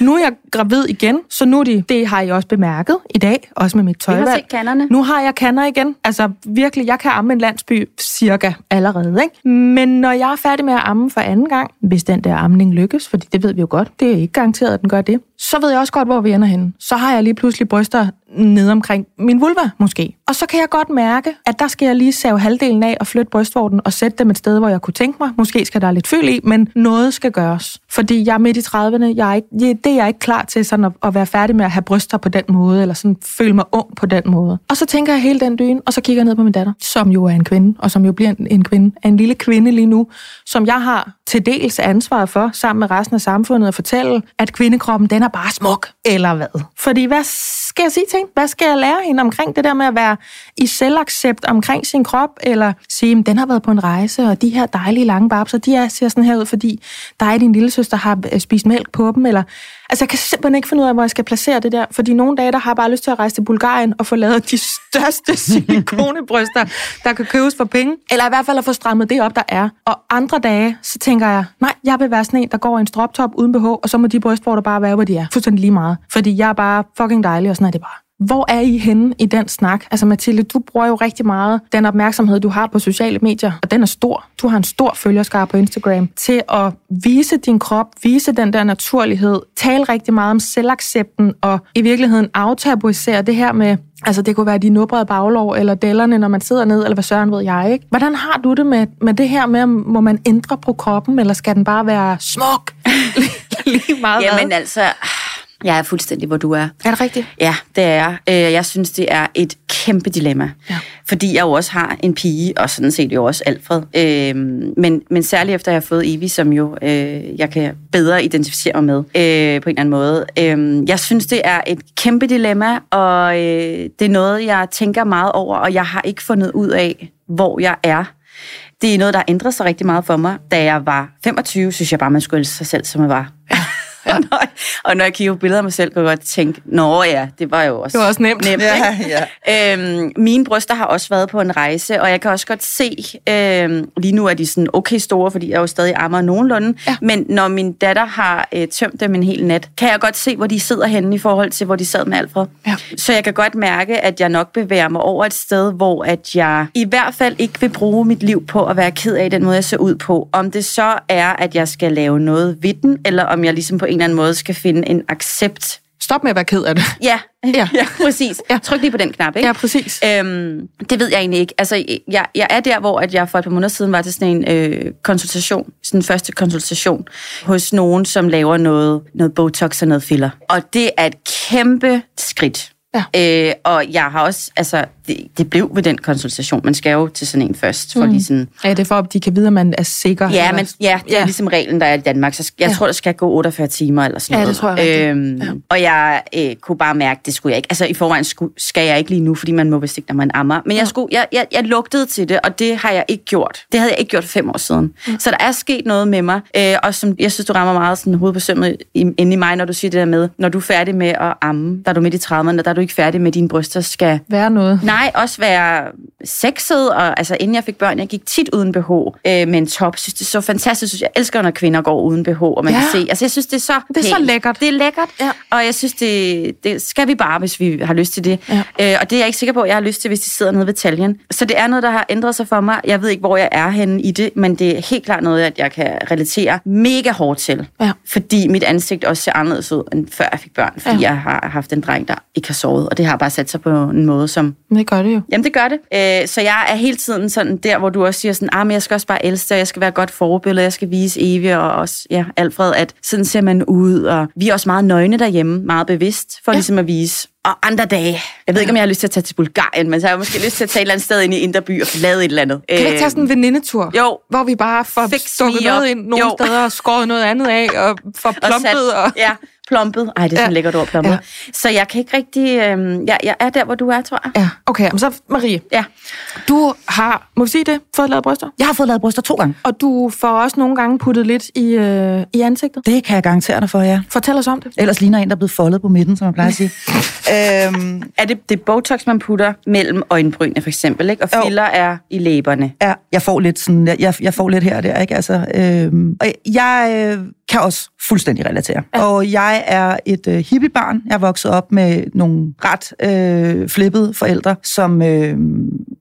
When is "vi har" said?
4.08-4.34, 227.60-227.94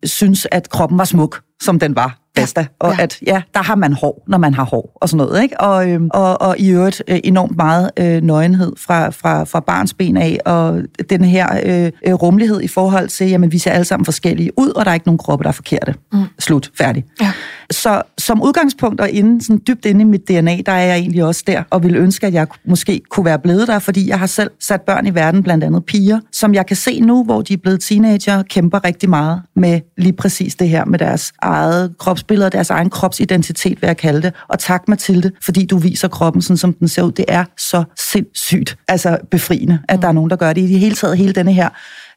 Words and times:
synes, 0.03 0.47
at 0.51 0.69
kroppen 0.69 0.97
var 0.97 1.05
smuk, 1.05 1.41
som 1.61 1.79
den 1.79 1.95
var. 1.95 2.17
Basta. 2.35 2.65
Og 2.79 2.93
Ja. 2.97 3.03
at 3.03 3.17
ja, 3.27 3.41
der 3.53 3.63
har 3.63 3.75
man 3.75 3.93
hår, 3.93 4.23
når 4.27 4.37
man 4.37 4.53
har 4.53 4.63
hår, 4.63 4.97
og 5.01 5.09
sådan 5.09 5.25
noget. 5.25 5.43
Ikke? 5.43 5.59
Og, 5.61 5.89
øhm, 5.89 6.09
og, 6.13 6.41
og 6.41 6.59
i 6.59 6.69
øvrigt 6.69 7.03
øh, 7.07 7.19
enormt 7.23 7.55
meget 7.57 7.91
øh, 7.99 8.21
nøgenhed 8.21 8.73
fra, 8.77 9.09
fra, 9.09 9.43
fra 9.43 9.59
barns 9.59 9.93
ben 9.93 10.17
af, 10.17 10.39
og 10.45 10.81
den 11.09 11.23
her 11.25 11.47
øh, 11.65 11.91
øh, 12.07 12.13
rummelighed 12.13 12.61
i 12.61 12.67
forhold 12.67 13.07
til, 13.07 13.29
jamen 13.29 13.51
vi 13.51 13.57
ser 13.57 13.71
alle 13.71 13.85
sammen 13.85 14.05
forskellige 14.05 14.51
ud, 14.59 14.69
og 14.69 14.85
der 14.85 14.91
er 14.91 14.95
ikke 14.95 15.07
nogen 15.07 15.17
kroppe, 15.17 15.43
der 15.43 15.49
er 15.49 15.53
forkerte. 15.53 15.95
Mm. 16.13 16.19
Slut. 16.39 16.71
Færdig. 16.77 17.05
Ja 17.21 17.31
så 17.73 18.01
som 18.17 18.43
udgangspunkt 18.43 19.01
og 19.01 19.09
inden, 19.09 19.41
sådan 19.41 19.61
dybt 19.67 19.85
inde 19.85 20.01
i 20.01 20.03
mit 20.03 20.27
DNA, 20.27 20.57
der 20.65 20.71
er 20.71 20.85
jeg 20.85 20.97
egentlig 20.97 21.23
også 21.23 21.43
der, 21.47 21.63
og 21.69 21.83
vil 21.83 21.95
ønske, 21.95 22.27
at 22.27 22.33
jeg 22.33 22.47
måske 22.65 23.01
kunne 23.09 23.25
være 23.25 23.39
blevet 23.39 23.67
der, 23.67 23.79
fordi 23.79 24.09
jeg 24.09 24.19
har 24.19 24.25
selv 24.25 24.51
sat 24.59 24.81
børn 24.81 25.07
i 25.07 25.15
verden, 25.15 25.43
blandt 25.43 25.63
andet 25.63 25.85
piger, 25.85 26.19
som 26.31 26.53
jeg 26.53 26.65
kan 26.65 26.75
se 26.75 26.99
nu, 26.99 27.23
hvor 27.23 27.41
de 27.41 27.53
er 27.53 27.57
blevet 27.57 27.81
teenager, 27.81 28.43
kæmper 28.43 28.85
rigtig 28.85 29.09
meget 29.09 29.41
med 29.55 29.79
lige 29.97 30.13
præcis 30.13 30.55
det 30.55 30.69
her 30.69 30.85
med 30.85 30.99
deres 30.99 31.33
eget 31.41 31.93
kropsbillede, 31.99 32.49
deres 32.49 32.69
egen 32.69 32.89
kropsidentitet, 32.89 33.81
vil 33.81 33.87
jeg 33.87 33.97
kalde 33.97 34.21
det. 34.21 34.33
Og 34.47 34.59
tak, 34.59 34.87
Mathilde, 34.87 35.31
fordi 35.41 35.65
du 35.65 35.77
viser 35.77 36.07
kroppen 36.07 36.41
sådan, 36.41 36.57
som 36.57 36.73
den 36.73 36.87
ser 36.87 37.03
ud. 37.03 37.11
Det 37.11 37.25
er 37.27 37.45
så 37.57 37.83
sindssygt, 37.97 38.77
altså 38.87 39.17
befriende, 39.31 39.79
at 39.89 40.01
der 40.01 40.07
er 40.07 40.11
nogen, 40.11 40.29
der 40.29 40.35
gør 40.35 40.53
det. 40.53 40.61
I 40.61 40.67
det 40.67 40.79
hele 40.79 40.95
taget, 40.95 41.17
hele 41.17 41.33
denne 41.33 41.53
her 41.53 41.69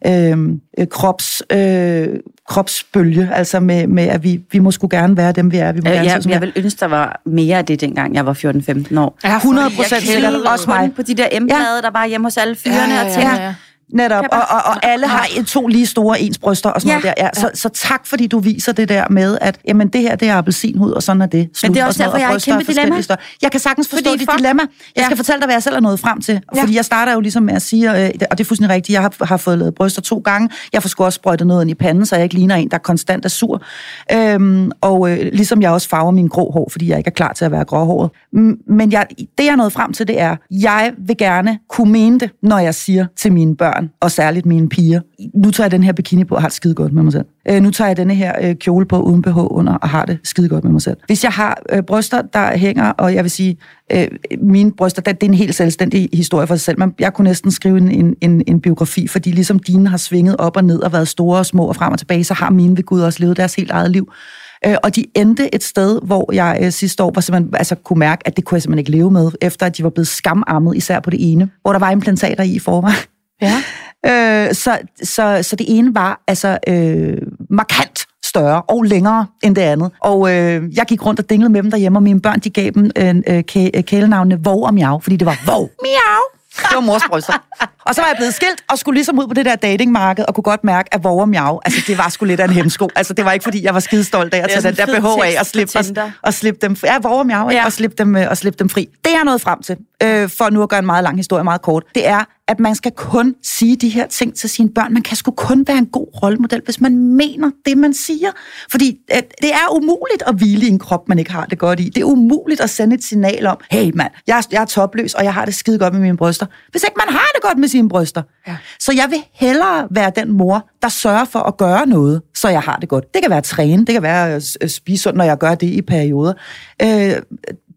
øh, 0.07 0.87
krops, 0.91 1.43
øh, 1.53 2.09
kropsbølge, 2.49 3.31
altså 3.35 3.61
med, 3.61 3.87
med 3.87 4.05
at 4.05 4.23
vi, 4.25 4.41
vi 4.53 4.59
må 4.59 4.71
sgu 4.71 4.89
gerne 4.91 5.17
være 5.17 5.33
dem, 5.33 5.53
vi 5.53 5.57
er. 5.57 5.73
Vi 5.73 5.81
må 5.85 5.91
Øh, 5.91 5.97
gerne 5.97 6.23
se, 6.23 6.31
jeg, 6.31 6.41
vil 6.41 6.53
ønske, 6.57 6.81
der 6.81 6.87
var 6.87 7.21
mere 7.27 7.59
af 7.59 7.65
det, 7.65 7.81
dengang 7.81 8.15
jeg 8.15 8.27
var 8.27 8.33
14-15 8.33 9.01
år. 9.01 9.19
Ja, 9.25 9.37
100 9.37 9.65
fordi 9.65 9.77
procent 9.77 9.93
jeg 9.93 10.13
sikkert 10.13 10.35
også 10.35 10.65
mig. 10.71 10.93
På 10.97 11.03
de 11.03 11.15
der 11.15 11.41
M-blade, 11.41 11.83
der 11.83 11.91
var 11.93 12.07
hjemme 12.07 12.27
hos 12.27 12.37
alle 12.37 12.55
fyrene 12.57 12.79
Ja, 12.79 12.95
ja, 12.95 13.01
og 13.01 13.07
ja, 13.07 13.15
tænkte, 13.15 13.37
ja, 13.37 13.45
ja. 13.47 13.55
Netop, 13.93 14.25
og, 14.33 14.39
og, 14.39 14.63
og 14.65 14.77
alle 14.87 15.07
har 15.07 15.27
to 15.47 15.67
lige 15.67 15.87
store 15.87 16.21
ens 16.21 16.39
bryster 16.39 16.71
og 16.71 16.81
sådan 16.81 16.97
Ja. 16.97 17.01
noget 17.01 17.17
der. 17.17 17.25
Ja, 17.25 17.31
så, 17.41 17.51
så 17.55 17.69
tak, 17.69 18.07
fordi 18.07 18.27
du 18.27 18.39
viser 18.39 18.73
det 18.73 18.89
der 18.89 19.05
med, 19.11 19.39
at 19.41 19.59
jamen, 19.69 19.89
det 19.89 20.01
her 20.01 20.17
det 20.17 20.29
er 20.29 20.35
appelsinhud, 20.35 20.91
og 20.91 21.03
sådan 21.03 21.23
er 21.23 21.27
det. 21.27 21.49
Slut, 21.55 21.75
det 21.75 21.81
er 21.81 21.85
og 21.85 21.89
også 21.89 22.03
noget, 22.03 22.13
derfor, 22.13 22.19
jeg 22.19 22.29
og 22.29 22.33
i 22.33 22.35
bryster 22.35 22.57
kæmpe 22.57 22.73
dilemma. 22.73 23.01
større. 23.01 23.19
Jeg 23.43 23.51
kan 23.51 23.61
sagtens 23.61 23.89
forstå 23.89 24.05
Fordi 24.11 24.19
dit 24.19 24.31
fuck- 24.31 24.37
dilemma. 24.37 24.63
Jeg 24.97 25.05
skal 25.05 25.15
Ja. 25.15 25.19
fortælle 25.19 25.41
dig, 25.41 25.47
hvad 25.47 25.55
jeg 25.55 25.63
selv 25.63 25.77
er 25.77 25.81
nået 25.81 26.01
frem 26.01 26.21
til. 26.21 26.41
Fordi 26.59 26.77
jeg 26.77 26.85
starter 26.85 27.13
jo 27.13 27.21
ligesom 27.21 27.43
med 27.43 27.55
at 27.55 27.63
sige, 27.63 27.91
øh, 28.05 28.11
og 28.31 28.39
det 28.39 28.45
er 28.45 28.49
fuldstændig 28.49 28.75
rigtigt, 28.75 28.95
jeg 28.95 29.03
har, 29.03 29.25
har 29.25 29.37
fået 29.37 29.59
lavet 29.59 29.75
bryster 29.75 30.03
to 30.03 30.19
gange. 30.25 30.49
Jeg 30.73 30.83
får 30.83 30.89
sgu 30.89 31.05
også 31.05 31.17
sprøjtet 31.17 31.47
noget 31.47 31.63
ind 31.63 31.71
i 31.71 31.75
panden, 31.75 32.07
så 32.07 32.15
jeg 32.17 32.23
ikke 32.23 32.35
ligner 32.35 32.55
en, 32.55 32.69
der 32.71 32.79
konstant 32.79 33.25
er 33.25 33.29
sur. 33.29 33.63
Øhm, 34.13 34.71
og 34.81 35.11
øh, 35.11 35.19
ligesom 35.33 35.63
jeg 35.63 35.71
også 35.71 35.89
farver 35.89 36.11
min 36.11 36.29
grå 36.29 36.51
hår, 36.53 36.69
fordi 36.73 36.89
jeg 36.91 36.99
ikke 36.99 37.09
er 37.09 37.13
klar 37.13 37.33
til 37.33 37.45
at 37.45 37.51
være 37.51 37.65
gråhåret. 37.65 38.11
Men 38.69 38.93
jeg, 38.93 39.07
det, 39.39 39.45
jeg 39.45 39.47
er 39.53 39.57
nået 39.57 39.73
frem 39.73 39.93
til, 39.93 40.09
det 40.09 40.21
er, 40.21 40.37
jeg 40.51 40.93
vil 40.99 41.17
gerne 41.19 41.59
kunne 41.69 41.93
mene 41.93 42.21
det, 42.21 42.31
når 42.43 42.59
jeg 42.59 42.75
siger 42.75 43.07
til 43.17 43.33
mine 43.33 43.57
børn, 43.57 43.76
og 44.01 44.11
særligt 44.11 44.47
mine 44.47 44.69
piger, 44.69 45.01
nu 45.35 45.51
tager 45.51 45.65
jeg 45.65 45.71
den 45.71 45.83
her 45.83 45.93
bikini 45.93 46.25
på 46.25 46.35
og 46.35 46.41
har 46.41 46.49
det 46.49 46.57
skide 46.57 46.75
godt 46.75 46.93
med 46.93 47.03
mig 47.03 47.13
selv. 47.13 47.25
Øh, 47.49 47.63
nu 47.63 47.71
tager 47.71 47.89
jeg 47.89 47.97
denne 47.97 48.15
her 48.15 48.33
øh, 48.43 48.55
kjole 48.55 48.87
på 48.87 49.03
uden 49.03 49.23
BH 49.23 49.37
under 49.37 49.75
og 49.75 49.89
har 49.89 50.05
det 50.05 50.19
skide 50.25 50.49
godt 50.49 50.65
med 50.65 50.73
mig 50.73 50.83
selv. 50.83 50.97
Hvis 51.07 51.25
jeg 51.25 51.33
har 51.33 51.63
øh, 51.73 51.83
bryster, 51.83 52.23
der 52.23 52.57
hænger, 52.57 52.91
og 52.91 53.15
jeg 53.15 53.25
vil 53.25 53.31
sige, 53.31 53.57
øh, 53.93 54.09
mine 54.41 54.73
bryster, 54.73 55.03
det, 55.03 55.21
det 55.21 55.27
er 55.27 55.31
en 55.31 55.35
helt 55.35 55.55
selvstændig 55.55 56.09
historie 56.13 56.47
for 56.47 56.55
sig 56.55 56.65
selv. 56.65 56.79
Men 56.79 56.95
jeg 56.99 57.15
kunne 57.15 57.29
næsten 57.29 57.51
skrive 57.51 57.79
en, 57.79 57.91
en, 57.91 58.15
en, 58.21 58.43
en 58.47 58.61
biografi, 58.61 59.09
fordi 59.09 59.31
ligesom 59.31 59.59
dine 59.59 59.89
har 59.89 59.97
svinget 59.97 60.37
op 60.39 60.57
og 60.57 60.65
ned 60.65 60.83
og 60.83 60.93
været 60.93 61.09
store 61.09 61.39
og 61.39 61.47
små 61.47 61.65
og 61.65 61.77
frem 61.77 61.93
og 61.93 61.99
tilbage, 61.99 62.25
så 62.25 62.35
har 62.35 62.51
mine 62.51 62.77
ved 62.77 62.85
Gud 62.85 63.01
også 63.01 63.21
levet 63.21 63.37
deres 63.37 63.55
helt 63.55 63.71
eget 63.71 63.91
liv. 63.91 64.13
Øh, 64.67 64.77
og 64.83 64.97
de 64.97 65.05
endte 65.15 65.55
et 65.55 65.65
sted, 65.65 66.01
hvor 66.03 66.33
jeg 66.33 66.59
øh, 66.63 66.73
sidste 66.73 67.03
år 67.03 67.13
var 67.15 67.21
simpelthen, 67.21 67.55
altså, 67.55 67.75
kunne 67.75 67.99
mærke, 67.99 68.27
at 68.27 68.37
det 68.37 68.45
kunne 68.45 68.57
jeg 68.57 68.63
simpelthen 68.63 68.79
ikke 68.79 68.91
leve 68.91 69.11
med, 69.11 69.31
efter 69.41 69.67
at 69.67 69.77
de 69.77 69.83
var 69.83 69.91
blevet 69.91 70.09
skamarmet, 70.09 70.77
især 70.77 71.01
på 71.01 71.11
det 71.11 71.33
ene, 71.33 71.51
hvor 71.63 71.73
der 71.73 71.79
var 71.79 71.91
implantater 71.91 72.45
i 72.45 72.57
i 72.57 72.59
forvejen. 72.59 72.97
Ja. 73.43 73.63
Øh, 74.07 74.55
så, 74.55 74.79
så, 75.03 75.39
så 75.43 75.57
det 75.57 75.67
ene 75.69 75.95
var 75.95 76.21
altså 76.29 76.59
øh, 76.69 77.17
markant 77.51 78.07
større 78.25 78.63
og 78.63 78.83
længere 78.85 79.27
end 79.45 79.57
det 79.57 79.63
andet. 79.63 79.91
Og 80.01 80.33
øh, 80.35 80.77
jeg 80.77 80.87
gik 80.87 81.07
rundt 81.07 81.21
og 81.21 81.31
dinglede 81.31 81.53
med 81.53 81.63
dem 81.63 81.71
derhjemme, 81.71 81.99
og 81.99 82.03
mine 82.03 82.21
børn 82.21 82.41
de 82.41 82.51
gav 82.51 82.71
dem 82.71 82.91
øh, 82.97 83.15
øh, 83.27 83.43
kæ- 83.53 83.81
kælenavnene 83.81 84.45
Vov 84.45 84.65
og 84.65 84.75
Miau, 84.75 85.01
fordi 85.01 85.17
det 85.17 85.27
var 85.27 85.39
Vov. 85.47 85.71
Miau. 85.85 86.23
Det 86.57 86.75
var 86.75 86.81
mors 86.81 87.03
bryster. 87.09 87.33
Og 87.87 87.95
så 87.95 88.01
var 88.01 88.09
jeg 88.09 88.17
blevet 88.17 88.35
skilt 88.35 88.65
og 88.71 88.79
skulle 88.79 88.97
ligesom 88.97 89.19
ud 89.19 89.27
på 89.29 89.35
det 89.35 89.45
der 89.45 89.57
datingmarked 89.57 90.25
og 90.29 90.35
kunne 90.35 90.43
godt 90.43 90.65
mærke, 90.65 90.95
at 90.95 91.05
Vov 91.05 91.21
og 91.21 91.29
Miau, 91.29 91.61
altså 91.65 91.81
det 91.87 91.99
var 91.99 92.09
sgu 92.09 92.25
lidt 92.25 92.41
af 92.41 92.45
en 92.45 92.51
hemsko. 92.51 92.89
Altså 92.97 93.15
det 93.15 93.25
var 93.25 93.33
ikke, 93.33 93.43
fordi 93.43 93.65
jeg 93.65 93.75
var 93.75 93.81
skidestolt 93.81 94.35
af 94.35 94.39
at 94.39 94.51
tage 94.51 94.63
den 94.63 94.77
der 94.77 94.87
fed 94.87 95.05
af 95.25 95.41
og 95.41 95.47
slippe, 95.47 95.79
og, 95.79 96.11
og 96.23 96.35
slippe 96.35 96.67
dem, 96.67 96.77
ja, 96.85 96.99
Vov 97.03 97.19
og 97.19 97.27
Miau, 97.27 97.51
ja. 97.51 97.57
Ja. 97.57 97.65
og 97.65 97.73
slippe 97.73 97.97
dem, 97.99 98.17
øh, 98.17 98.27
og 98.31 98.37
slippe 98.37 98.59
dem 98.59 98.69
fri. 98.69 98.89
Det 99.05 99.11
er 99.13 99.17
jeg 99.17 99.25
nået 99.25 99.41
frem 99.41 99.63
til, 99.63 99.77
øh, 100.03 100.29
for 100.29 100.51
nu 100.51 100.63
at 100.63 100.69
gøre 100.69 100.79
en 100.81 100.87
meget 100.87 101.05
lang 101.05 101.17
historie 101.17 101.45
meget 101.45 101.63
kort. 101.63 101.85
Det 101.95 102.07
er, 102.07 102.25
at 102.49 102.61
man 102.61 102.75
skal 102.75 102.93
kun 102.93 103.35
sige 103.43 103.77
de 103.77 103.89
her 103.89 104.07
ting 104.07 104.35
til 104.35 104.51
sine 104.51 104.71
børn. 104.75 104.93
Man 104.93 105.03
kan 105.03 105.17
sgu 105.17 105.31
kun 105.31 105.65
være 105.69 105.79
en 105.79 105.87
god 105.87 106.07
rollemodel, 106.23 106.61
hvis 106.65 106.81
man 106.81 106.97
mener 106.97 107.51
det, 107.67 107.79
man 107.79 107.95
siger. 107.95 108.29
Fordi 108.71 108.99
øh, 109.15 109.23
det 109.43 109.51
er 109.53 109.75
umuligt 109.75 110.23
at 110.27 110.35
hvile 110.35 110.67
i 110.67 110.69
en 110.69 110.79
krop, 110.79 111.09
man 111.09 111.19
ikke 111.19 111.33
har 111.33 111.47
det 111.47 111.59
godt 111.59 111.81
i. 111.81 111.85
Det 111.89 112.01
er 112.01 112.05
umuligt 112.05 112.61
at 112.61 112.71
sende 112.71 112.95
et 112.97 113.05
signal 113.05 113.47
om, 113.47 113.57
hey 113.71 113.91
mand, 113.95 114.13
jeg, 114.27 114.39
er- 114.39 114.49
jeg 114.53 114.61
er 114.63 114.65
topløs, 114.67 115.15
og 115.15 115.25
jeg 115.25 115.35
har 115.35 115.45
det 115.45 115.55
skide 115.55 115.79
godt 115.79 115.93
med 115.95 116.01
mine 116.03 116.17
bryster. 116.17 116.47
Hvis 116.71 116.83
ikke 116.83 116.97
man 117.07 117.15
har 117.15 117.27
det 117.35 117.43
godt 117.43 117.59
med 117.59 117.69
sine 117.69 117.89
bryster. 117.89 118.23
Ja. 118.49 118.57
Så 118.81 118.93
jeg 118.93 119.07
vil 119.11 119.19
hellere 119.35 119.89
være 119.91 120.13
den 120.17 120.33
mor, 120.33 120.69
der 120.83 120.89
sørger 120.89 121.25
for 121.25 121.39
at 121.39 121.57
gøre 121.57 121.87
noget, 121.87 122.23
så 122.35 122.49
jeg 122.49 122.61
har 122.63 122.77
det 122.77 122.89
godt. 122.89 123.05
Det 123.15 123.23
kan 123.23 123.31
være 123.31 123.39
at 123.39 123.45
træne, 123.45 123.87
det 123.87 123.93
kan 123.93 124.03
være 124.03 124.35
at 124.61 124.71
spise 124.71 125.03
sundt, 125.03 125.17
når 125.17 125.25
jeg 125.25 125.39
gør 125.39 125.55
det 125.55 125.67
i 125.67 125.83
perioder. 125.83 126.33
Øh, 126.83 127.13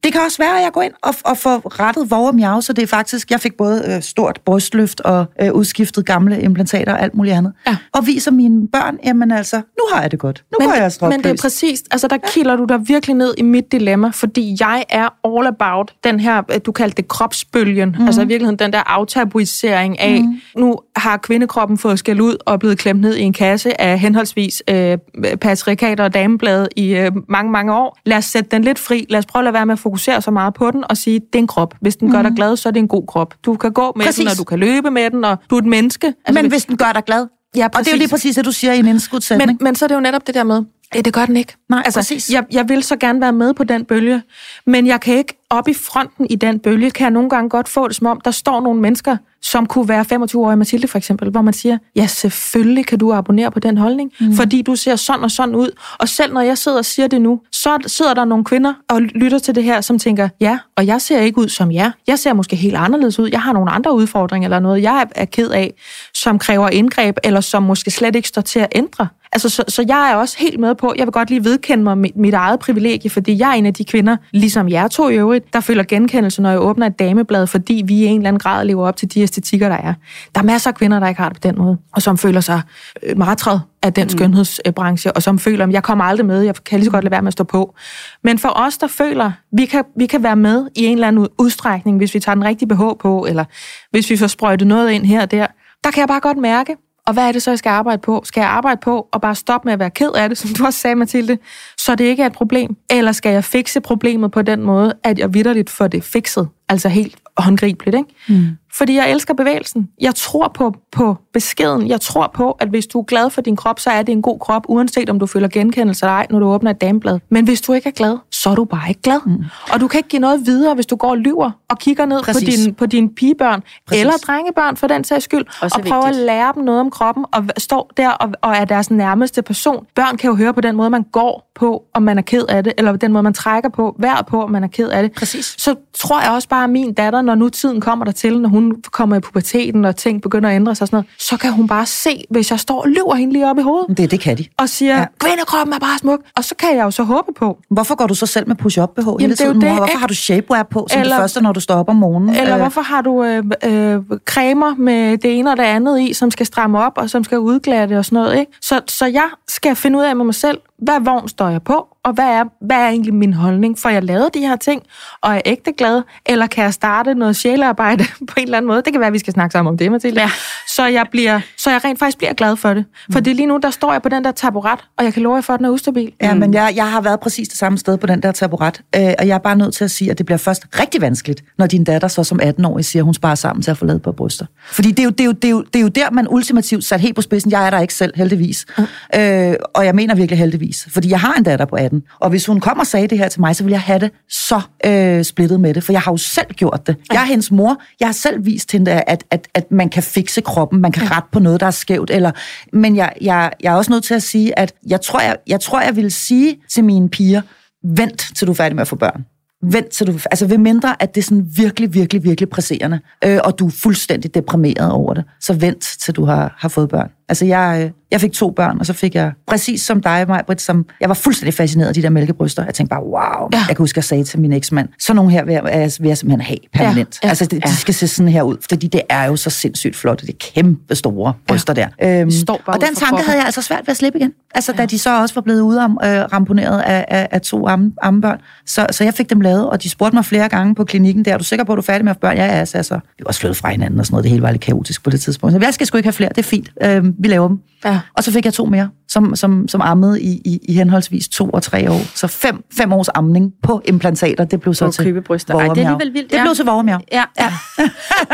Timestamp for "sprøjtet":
94.27-94.67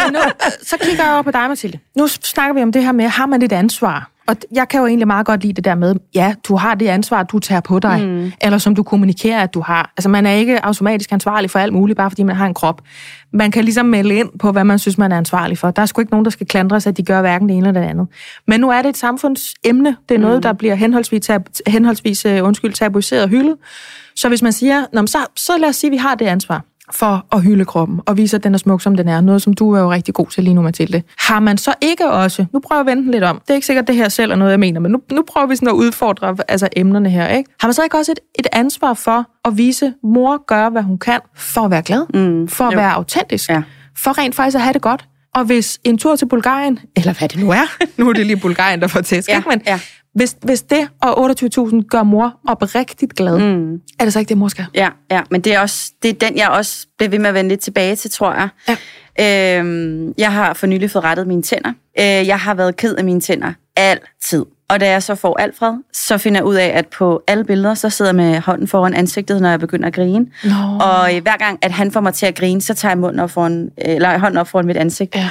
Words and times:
Men 0.05 0.13
nu, 0.13 0.19
så 0.63 0.75
kigger 0.81 1.03
jeg 1.03 1.13
over 1.13 1.21
på 1.21 1.31
dig, 1.31 1.47
Mathilde. 1.49 1.79
Nu 1.97 2.07
snakker 2.07 2.53
vi 2.53 2.61
om 2.61 2.71
det 2.71 2.83
her 2.83 2.91
med, 2.91 3.05
har 3.05 3.25
man 3.25 3.41
et 3.41 3.51
ansvar? 3.51 4.14
Og 4.27 4.35
jeg 4.51 4.67
kan 4.67 4.79
jo 4.79 4.85
egentlig 4.85 5.07
meget 5.07 5.25
godt 5.25 5.41
lide 5.41 5.53
det 5.53 5.65
der 5.65 5.75
med, 5.75 5.95
ja, 6.15 6.33
du 6.47 6.55
har 6.55 6.75
det 6.75 6.87
ansvar, 6.87 7.23
du 7.23 7.39
tager 7.39 7.61
på 7.61 7.79
dig, 7.79 8.07
mm. 8.07 8.31
eller 8.41 8.57
som 8.57 8.75
du 8.75 8.83
kommunikerer, 8.83 9.43
at 9.43 9.53
du 9.53 9.61
har. 9.61 9.93
Altså, 9.97 10.09
man 10.09 10.25
er 10.25 10.31
ikke 10.31 10.65
automatisk 10.65 11.11
ansvarlig 11.11 11.51
for 11.51 11.59
alt 11.59 11.73
muligt, 11.73 11.97
bare 11.97 12.09
fordi 12.09 12.23
man 12.23 12.35
har 12.35 12.45
en 12.45 12.53
krop. 12.53 12.81
Man 13.33 13.51
kan 13.51 13.63
ligesom 13.63 13.85
melde 13.85 14.15
ind 14.15 14.29
på, 14.39 14.51
hvad 14.51 14.63
man 14.63 14.79
synes, 14.79 14.97
man 14.97 15.11
er 15.11 15.17
ansvarlig 15.17 15.57
for. 15.57 15.71
Der 15.71 15.81
er 15.81 15.85
sgu 15.85 16.01
ikke 16.01 16.11
nogen, 16.11 16.25
der 16.25 16.31
skal 16.31 16.47
klandres, 16.47 16.87
at 16.87 16.97
de 16.97 17.03
gør 17.03 17.21
hverken 17.21 17.49
det 17.49 17.57
ene 17.57 17.67
eller 17.67 17.81
det 17.81 17.87
andet. 17.87 18.07
Men 18.47 18.59
nu 18.59 18.69
er 18.69 18.81
det 18.81 18.89
et 18.89 18.97
samfundsemne. 18.97 19.97
Det 20.09 20.15
er 20.15 20.19
noget, 20.19 20.43
der 20.43 20.53
bliver 20.53 20.75
henholdsvis, 20.75 21.29
tab- 21.29 21.49
henholdsvis 21.67 22.25
uh, 22.25 22.31
undskyld, 22.41 22.73
tabuiseret 22.73 23.23
og 23.23 23.29
hyldet. 23.29 23.55
Så 24.15 24.27
hvis 24.27 24.41
man 24.41 24.51
siger, 24.51 24.85
Nå, 24.93 25.07
så, 25.07 25.17
så 25.35 25.57
lad 25.57 25.69
os 25.69 25.75
sige, 25.75 25.89
at 25.89 25.91
vi 25.91 25.97
har 25.97 26.15
det 26.15 26.25
ansvar 26.25 26.63
for 26.93 27.25
at 27.35 27.41
hylde 27.43 27.65
kroppen 27.65 27.99
og 28.05 28.17
vise, 28.17 28.35
at 28.37 28.43
den 28.43 28.53
er 28.53 28.57
smuk, 28.57 28.81
som 28.81 28.95
den 28.95 29.07
er. 29.07 29.21
Noget, 29.21 29.41
som 29.41 29.53
du 29.53 29.71
er 29.73 29.79
jo 29.79 29.91
rigtig 29.91 30.13
god 30.13 30.27
til 30.27 30.43
lige 30.43 30.53
nu, 30.53 30.61
Mathilde. 30.61 31.01
Har 31.19 31.39
man 31.39 31.57
så 31.57 31.73
ikke 31.81 32.09
også, 32.11 32.45
nu 32.53 32.59
prøver 32.59 32.81
jeg 32.83 32.91
at 32.91 32.97
vente 32.97 33.11
lidt 33.11 33.23
om, 33.23 33.41
det 33.41 33.49
er 33.49 33.53
ikke 33.53 33.67
sikkert, 33.67 33.87
det 33.87 33.95
her 33.95 34.09
selv 34.09 34.31
er 34.31 34.35
noget, 34.35 34.51
jeg 34.51 34.59
mener, 34.59 34.79
men 34.79 34.91
nu, 34.91 34.99
nu 35.11 35.23
prøver 35.27 35.47
vi 35.47 35.55
sådan 35.55 35.67
at 35.67 35.73
udfordre 35.73 36.35
altså, 36.47 36.67
emnerne 36.75 37.09
her. 37.09 37.27
Ikke? 37.27 37.49
Har 37.59 37.67
man 37.67 37.73
så 37.73 37.83
ikke 37.83 37.97
også 37.97 38.11
et, 38.11 38.19
et 38.39 38.47
ansvar 38.51 38.93
for 38.93 39.25
at 39.47 39.57
vise, 39.57 39.93
mor 40.03 40.45
gør, 40.45 40.69
hvad 40.69 40.81
hun 40.81 40.97
kan, 40.97 41.19
for 41.35 41.61
at 41.61 41.71
være 41.71 41.81
glad, 41.81 42.05
mm, 42.13 42.47
for 42.47 42.63
at 42.63 42.73
jo. 42.73 42.77
være 42.79 42.91
autentisk, 42.93 43.49
Ja. 43.49 43.61
for 43.97 44.17
rent 44.17 44.35
faktisk 44.35 44.55
at 44.55 44.61
have 44.61 44.73
det 44.73 44.81
godt? 44.81 45.05
Og 45.35 45.43
hvis 45.45 45.79
en 45.83 45.97
tur 45.97 46.15
til 46.15 46.25
Bulgarien, 46.25 46.79
eller 46.95 47.13
hvad 47.13 47.29
det 47.29 47.39
nu 47.39 47.51
er, 47.51 47.75
nu 47.97 48.09
er 48.09 48.13
det 48.13 48.25
lige 48.25 48.37
Bulgarien, 48.37 48.81
der 48.81 48.87
får 48.87 49.01
tæsk, 49.01 49.29
Ja, 49.29 49.37
ikke? 49.37 49.49
men 49.49 49.61
ja. 49.67 49.79
Hvis, 50.15 50.37
hvis 50.41 50.61
det 50.61 50.87
og 51.01 51.31
28.000 51.31 51.81
gør 51.81 52.03
mor 52.03 52.33
oprigtigt 52.47 53.15
glad, 53.15 53.37
mm. 53.39 53.73
er 53.99 54.03
det 54.03 54.13
så 54.13 54.19
ikke 54.19 54.29
det, 54.29 54.37
mor 54.37 54.47
skal? 54.47 54.65
Ja, 54.73 54.89
ja, 55.11 55.21
men 55.31 55.41
det 55.41 55.53
er, 55.53 55.59
også, 55.59 55.91
det 56.03 56.09
er 56.09 56.27
den, 56.27 56.37
jeg 56.37 56.49
også 56.49 56.87
bliver 56.97 57.09
ved 57.09 57.19
med 57.19 57.29
at 57.29 57.33
vende 57.33 57.49
lidt 57.49 57.59
tilbage 57.59 57.95
til, 57.95 58.11
tror 58.11 58.33
jeg. 58.33 58.49
Ja. 59.17 59.59
Øhm, 59.59 60.13
jeg 60.17 60.33
har 60.33 60.53
for 60.53 60.67
nylig 60.67 60.91
fået 60.91 61.03
rettet 61.03 61.27
mine 61.27 61.41
tænder. 61.41 61.69
Øh, 61.99 62.05
jeg 62.05 62.39
har 62.39 62.53
været 62.53 62.75
ked 62.75 62.95
af 62.95 63.03
mine 63.03 63.21
tænder 63.21 63.53
altid. 63.75 64.45
Og 64.69 64.79
da 64.79 64.89
jeg 64.89 65.03
så 65.03 65.15
får 65.15 65.39
Alfred, 65.39 65.73
så 65.93 66.17
finder 66.17 66.39
jeg 66.39 66.45
ud 66.45 66.55
af, 66.55 66.67
at 66.67 66.87
på 66.87 67.23
alle 67.27 67.43
billeder, 67.43 67.73
så 67.73 67.89
sidder 67.89 68.09
jeg 68.09 68.15
med 68.15 68.39
hånden 68.39 68.67
foran 68.67 68.93
ansigtet, 68.93 69.41
når 69.41 69.49
jeg 69.49 69.59
begynder 69.59 69.87
at 69.87 69.93
grine. 69.93 70.27
Nå. 70.43 70.79
Og 70.81 71.15
øh, 71.15 71.21
hver 71.21 71.37
gang, 71.37 71.59
at 71.61 71.71
han 71.71 71.91
får 71.91 71.99
mig 72.01 72.13
til 72.13 72.25
at 72.25 72.35
grine, 72.35 72.61
så 72.61 72.73
tager 72.73 72.91
jeg 72.91 72.97
munden 72.97 73.19
op 73.19 73.31
foran, 73.31 73.69
eller 73.77 74.17
hånden 74.17 74.37
op 74.37 74.47
foran 74.47 74.65
mit 74.65 74.77
ansigt. 74.77 75.15
Ja. 75.15 75.29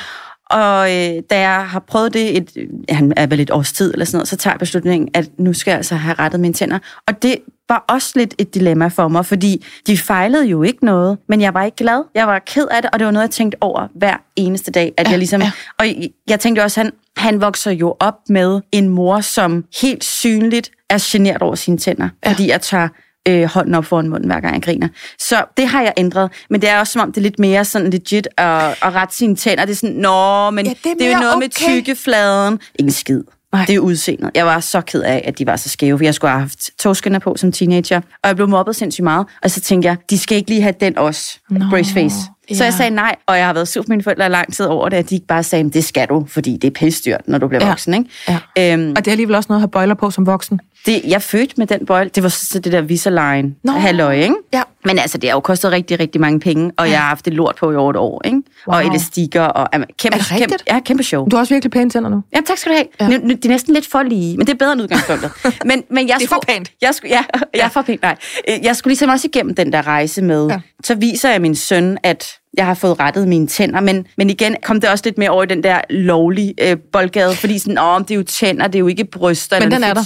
Og 0.55 0.91
øh, 0.97 1.23
da 1.31 1.41
jeg 1.41 1.67
har 1.69 1.79
prøvet 1.89 2.15
det, 2.15 2.37
et, 2.37 2.51
han 2.89 3.13
er 3.17 3.27
vel 3.27 3.41
et 3.41 3.51
års 3.51 3.73
tid 3.73 3.93
eller 3.93 4.05
sådan 4.05 4.17
noget, 4.17 4.29
så 4.29 4.37
tager 4.37 4.55
jeg 4.55 4.59
beslutningen, 4.59 5.09
at 5.15 5.31
nu 5.39 5.53
skal 5.53 5.71
jeg 5.71 5.77
altså 5.77 5.95
have 5.95 6.15
rettet 6.19 6.41
mine 6.41 6.55
tænder. 6.55 6.79
Og 7.09 7.23
det 7.23 7.37
var 7.69 7.85
også 7.89 8.13
lidt 8.17 8.35
et 8.39 8.55
dilemma 8.55 8.87
for 8.89 9.09
mig, 9.09 9.27
fordi 9.27 9.65
de 9.87 9.99
fejlede 9.99 10.47
jo 10.47 10.63
ikke 10.63 10.85
noget, 10.85 11.19
men 11.29 11.41
jeg 11.41 11.55
var 11.55 11.65
ikke 11.65 11.77
glad. 11.77 12.03
Jeg 12.15 12.27
var 12.27 12.39
ked 12.39 12.67
af 12.71 12.83
det, 12.83 12.91
og 12.93 12.99
det 12.99 13.05
var 13.07 13.11
noget, 13.13 13.23
jeg 13.27 13.31
tænkte 13.31 13.57
over 13.61 13.89
hver 13.95 14.17
eneste 14.37 14.71
dag. 14.71 14.93
At 14.97 15.07
Ja, 15.07 15.11
jeg 15.11 15.19
ligesom, 15.19 15.41
ja. 15.43 15.51
Og 15.79 15.87
jeg- 16.29 16.41
tænkte 16.41 16.63
også, 16.63 16.81
han, 16.81 16.91
han 17.17 17.41
vokser 17.41 17.71
jo 17.71 17.97
op 18.01 18.15
med 18.29 18.61
en 18.73 18.89
mor, 18.89 19.21
som 19.21 19.65
helt 19.83 20.05
synligt 20.05 20.71
er 20.91 20.99
genert 21.13 21.43
over 21.43 21.55
sine 21.55 21.79
tænder, 21.79 22.09
ja. 22.25 22.31
fordi 22.31 22.49
jeg 22.49 22.61
tager 22.61 22.89
øh, 23.29 23.45
hånden 23.45 23.75
op 23.75 23.85
foran 23.85 24.09
munden, 24.09 24.27
hver 24.31 24.41
gang 24.41 24.55
jeg 24.55 24.63
griner. 24.63 24.89
Så 25.19 25.45
det 25.57 25.67
har 25.69 25.83
jeg 25.83 25.93
ændret. 25.97 26.31
Men 26.51 26.61
det 26.61 26.69
er 26.69 26.79
også 26.79 26.93
som 26.93 27.03
om, 27.03 27.13
det 27.13 27.17
er 27.17 27.23
lidt 27.23 27.39
mere 27.39 27.65
sådan 27.65 27.91
legit 27.91 28.29
at, 28.37 28.47
at 28.67 28.95
rette 28.95 29.17
sine 29.17 29.37
tænder. 29.37 29.65
Det 29.65 29.73
er 29.73 29.77
sådan, 29.77 29.97
nå, 29.97 30.51
men 30.51 30.67
Ja, 30.67 30.73
det 30.85 30.91
er 30.91 30.95
det, 30.99 31.07
er 31.07 31.13
jo 31.13 31.19
noget 31.23 31.39
med 31.39 31.47
okay." 31.47 31.75
tykkefladen. 31.75 32.61
Ingen 32.79 32.93
skid. 32.93 33.23
Nej. 33.53 33.65
Det 33.67 33.75
er 33.75 33.79
udseendet. 33.79 34.31
Jeg 34.35 34.47
var 34.47 34.61
så 34.61 34.81
ked 34.81 35.03
af, 35.03 35.23
at 35.25 35.39
de 35.39 35.47
var 35.47 35.57
så 35.57 35.69
skæve, 35.69 35.99
for 35.99 36.05
jeg 36.05 36.15
skulle 36.15 36.31
have 36.31 36.41
haft 36.41 36.71
togskinner 36.79 37.19
på 37.19 37.35
som 37.37 37.53
teenager, 37.53 37.97
og 38.23 38.29
jeg 38.29 38.37
blev 38.37 38.49
mobbet 38.49 38.77
sindssygt 38.77 39.05
meget. 39.05 39.27
Og 39.43 39.51
så 39.51 39.61
tænkte 39.61 39.89
jeg, 39.89 39.97
de 40.11 40.19
skal 40.19 40.37
ikke 40.37 40.51
lige 40.51 40.63
have 40.63 40.75
den 40.81 40.99
også, 40.99 41.39
Nå, 41.51 41.65
braceface. 41.71 42.17
Så 42.53 42.59
ja. 42.59 42.65
jeg 42.65 42.75
sagde 42.75 42.91
nej, 42.91 43.15
og 43.27 43.37
jeg 43.39 43.47
har 43.47 43.53
været 43.53 43.69
sur 43.69 43.83
på 43.83 43.87
mine 43.89 44.03
forældre 44.03 44.29
lang 44.29 44.55
tid 44.55 44.67
over 44.67 44.89
det, 44.89 44.97
at 44.97 45.11
de 45.11 45.15
ikke 45.15 45.27
bare 45.27 45.43
sagde, 45.43 45.71
det 45.71 45.85
skal 45.85 46.09
du, 46.09 46.27
fordi 46.29 46.53
det 46.57 46.65
er 46.69 46.71
pissedyrt, 46.71 47.21
når 47.29 47.39
du 47.39 47.49
bliver 47.49 47.65
ja. 47.65 47.69
voksen. 47.71 47.95
Ikke? 47.95 48.11
Ja. 48.57 48.73
Øhm, 48.75 48.91
Og 48.91 48.97
det 48.97 49.07
er 49.07 49.11
alligevel 49.11 49.35
også 49.37 49.47
noget 49.51 49.59
at 49.59 49.63
have 49.63 49.71
bøjler 49.71 49.95
på 49.95 50.11
som 50.11 50.27
voksen. 50.27 50.61
Det, 50.87 51.03
jeg 51.05 51.23
fødte 51.23 51.55
med 51.57 51.67
den 51.67 51.87
bøjle, 51.87 52.11
det 52.15 52.23
var 52.23 52.29
så 52.29 52.59
det 52.59 52.73
der 52.73 52.81
Visalign 52.81 53.57
Nå. 53.65 53.73
halløj, 53.73 54.15
ikke? 54.15 54.35
Ja. 54.53 54.63
Men 54.85 54.99
altså, 54.99 55.19
det 55.19 55.31
har 55.31 55.37
jo 55.37 55.41
kostet 55.41 55.73
rigtig, 55.73 56.01
rigtig 56.01 56.21
mange 56.21 56.41
penge, 56.41 56.73
og 56.77 56.87
ja. 56.87 56.93
jeg 56.93 57.01
har 57.01 57.09
haft 57.09 57.25
det 57.25 57.33
lort 57.33 57.57
på 57.57 57.73
i 57.73 57.77
over 57.77 57.91
et 57.91 57.97
år, 57.97 58.23
ikke? 58.25 58.43
Wow. 58.69 58.77
Og 58.77 58.87
elastikker, 58.87 59.43
og 59.43 59.69
jamen, 59.73 59.89
kæmpe, 59.99 60.15
Er 60.19 60.21
det 60.21 60.39
kæmpe, 60.39 60.55
ja, 60.69 60.81
kæmpe 60.81 61.03
show. 61.03 61.29
Du 61.29 61.37
har 61.37 61.41
også 61.41 61.55
virkelig 61.55 61.71
pæne 61.71 61.91
tænder 61.91 62.11
nu. 62.11 62.23
Ja, 62.35 62.41
tak 62.47 62.59
skal 62.59 62.73
du 62.73 62.77
have. 62.77 62.87
Ja. 63.01 63.05
Ja. 63.05 63.19
Nu, 63.19 63.27
nu, 63.27 63.35
de 63.35 63.39
er 63.45 63.49
næsten 63.49 63.75
lidt 63.75 63.87
for 63.87 64.03
lige, 64.03 64.37
men 64.37 64.47
det 64.47 64.53
er 64.53 64.59
bedre 64.59 64.73
end 64.73 64.83
udgangspunktet. 64.83 65.31
men, 65.65 65.83
men 65.91 66.09
jeg 66.09 66.17
Det 66.19 66.25
er 66.25 66.29
for 66.29 66.35
skulle, 66.43 66.55
pænt. 66.57 66.71
Jeg 66.83 66.95
skulle, 66.95 67.15
ja, 67.15 67.23
jeg 67.55 67.65
er 67.65 67.69
for 67.69 67.83
pænt, 67.83 68.03
nej. 68.03 68.17
Øh, 68.49 68.65
Jeg 68.65 68.77
skulle 68.77 68.91
ligesom 68.91 69.09
også 69.09 69.29
igennem 69.35 69.55
den 69.55 69.73
der 69.73 69.87
rejse 69.87 70.23
med, 70.23 70.47
Ja. 70.47 70.53
ja. 70.55 70.61
så 70.85 70.95
viser 70.95 71.31
jeg 71.31 71.41
min 71.41 71.55
søn, 71.55 71.99
at 72.03 72.27
jeg 72.57 72.67
har 72.67 72.75
fået 72.75 73.01
rettet 73.01 73.29
mine 73.29 73.47
tænder, 73.47 73.81
men, 73.81 74.07
men 74.17 74.31
igen 74.31 74.57
kom 74.63 74.81
det 74.81 74.91
også 74.91 75.03
lidt 75.05 75.19
mere 75.19 75.31
over 75.31 75.43
i 75.43 75.47
den 75.47 75.63
der 75.63 75.81
lovlige 75.91 76.71
øh, 76.71 76.77
boldgade, 76.93 77.35
fordi 77.35 77.59
sådan, 77.59 77.79
åh, 77.79 78.01
det 78.01 78.11
er 78.11 78.15
jo 78.15 78.23
tænder, 78.23 78.67
det 78.67 78.75
er 78.75 78.81
jo 78.81 78.87
ikke 78.87 79.05
bryster 79.05 79.57
Men 79.57 79.63
eller 79.63 79.77
den 79.77 79.85
er 79.85 79.95
der. 79.95 80.03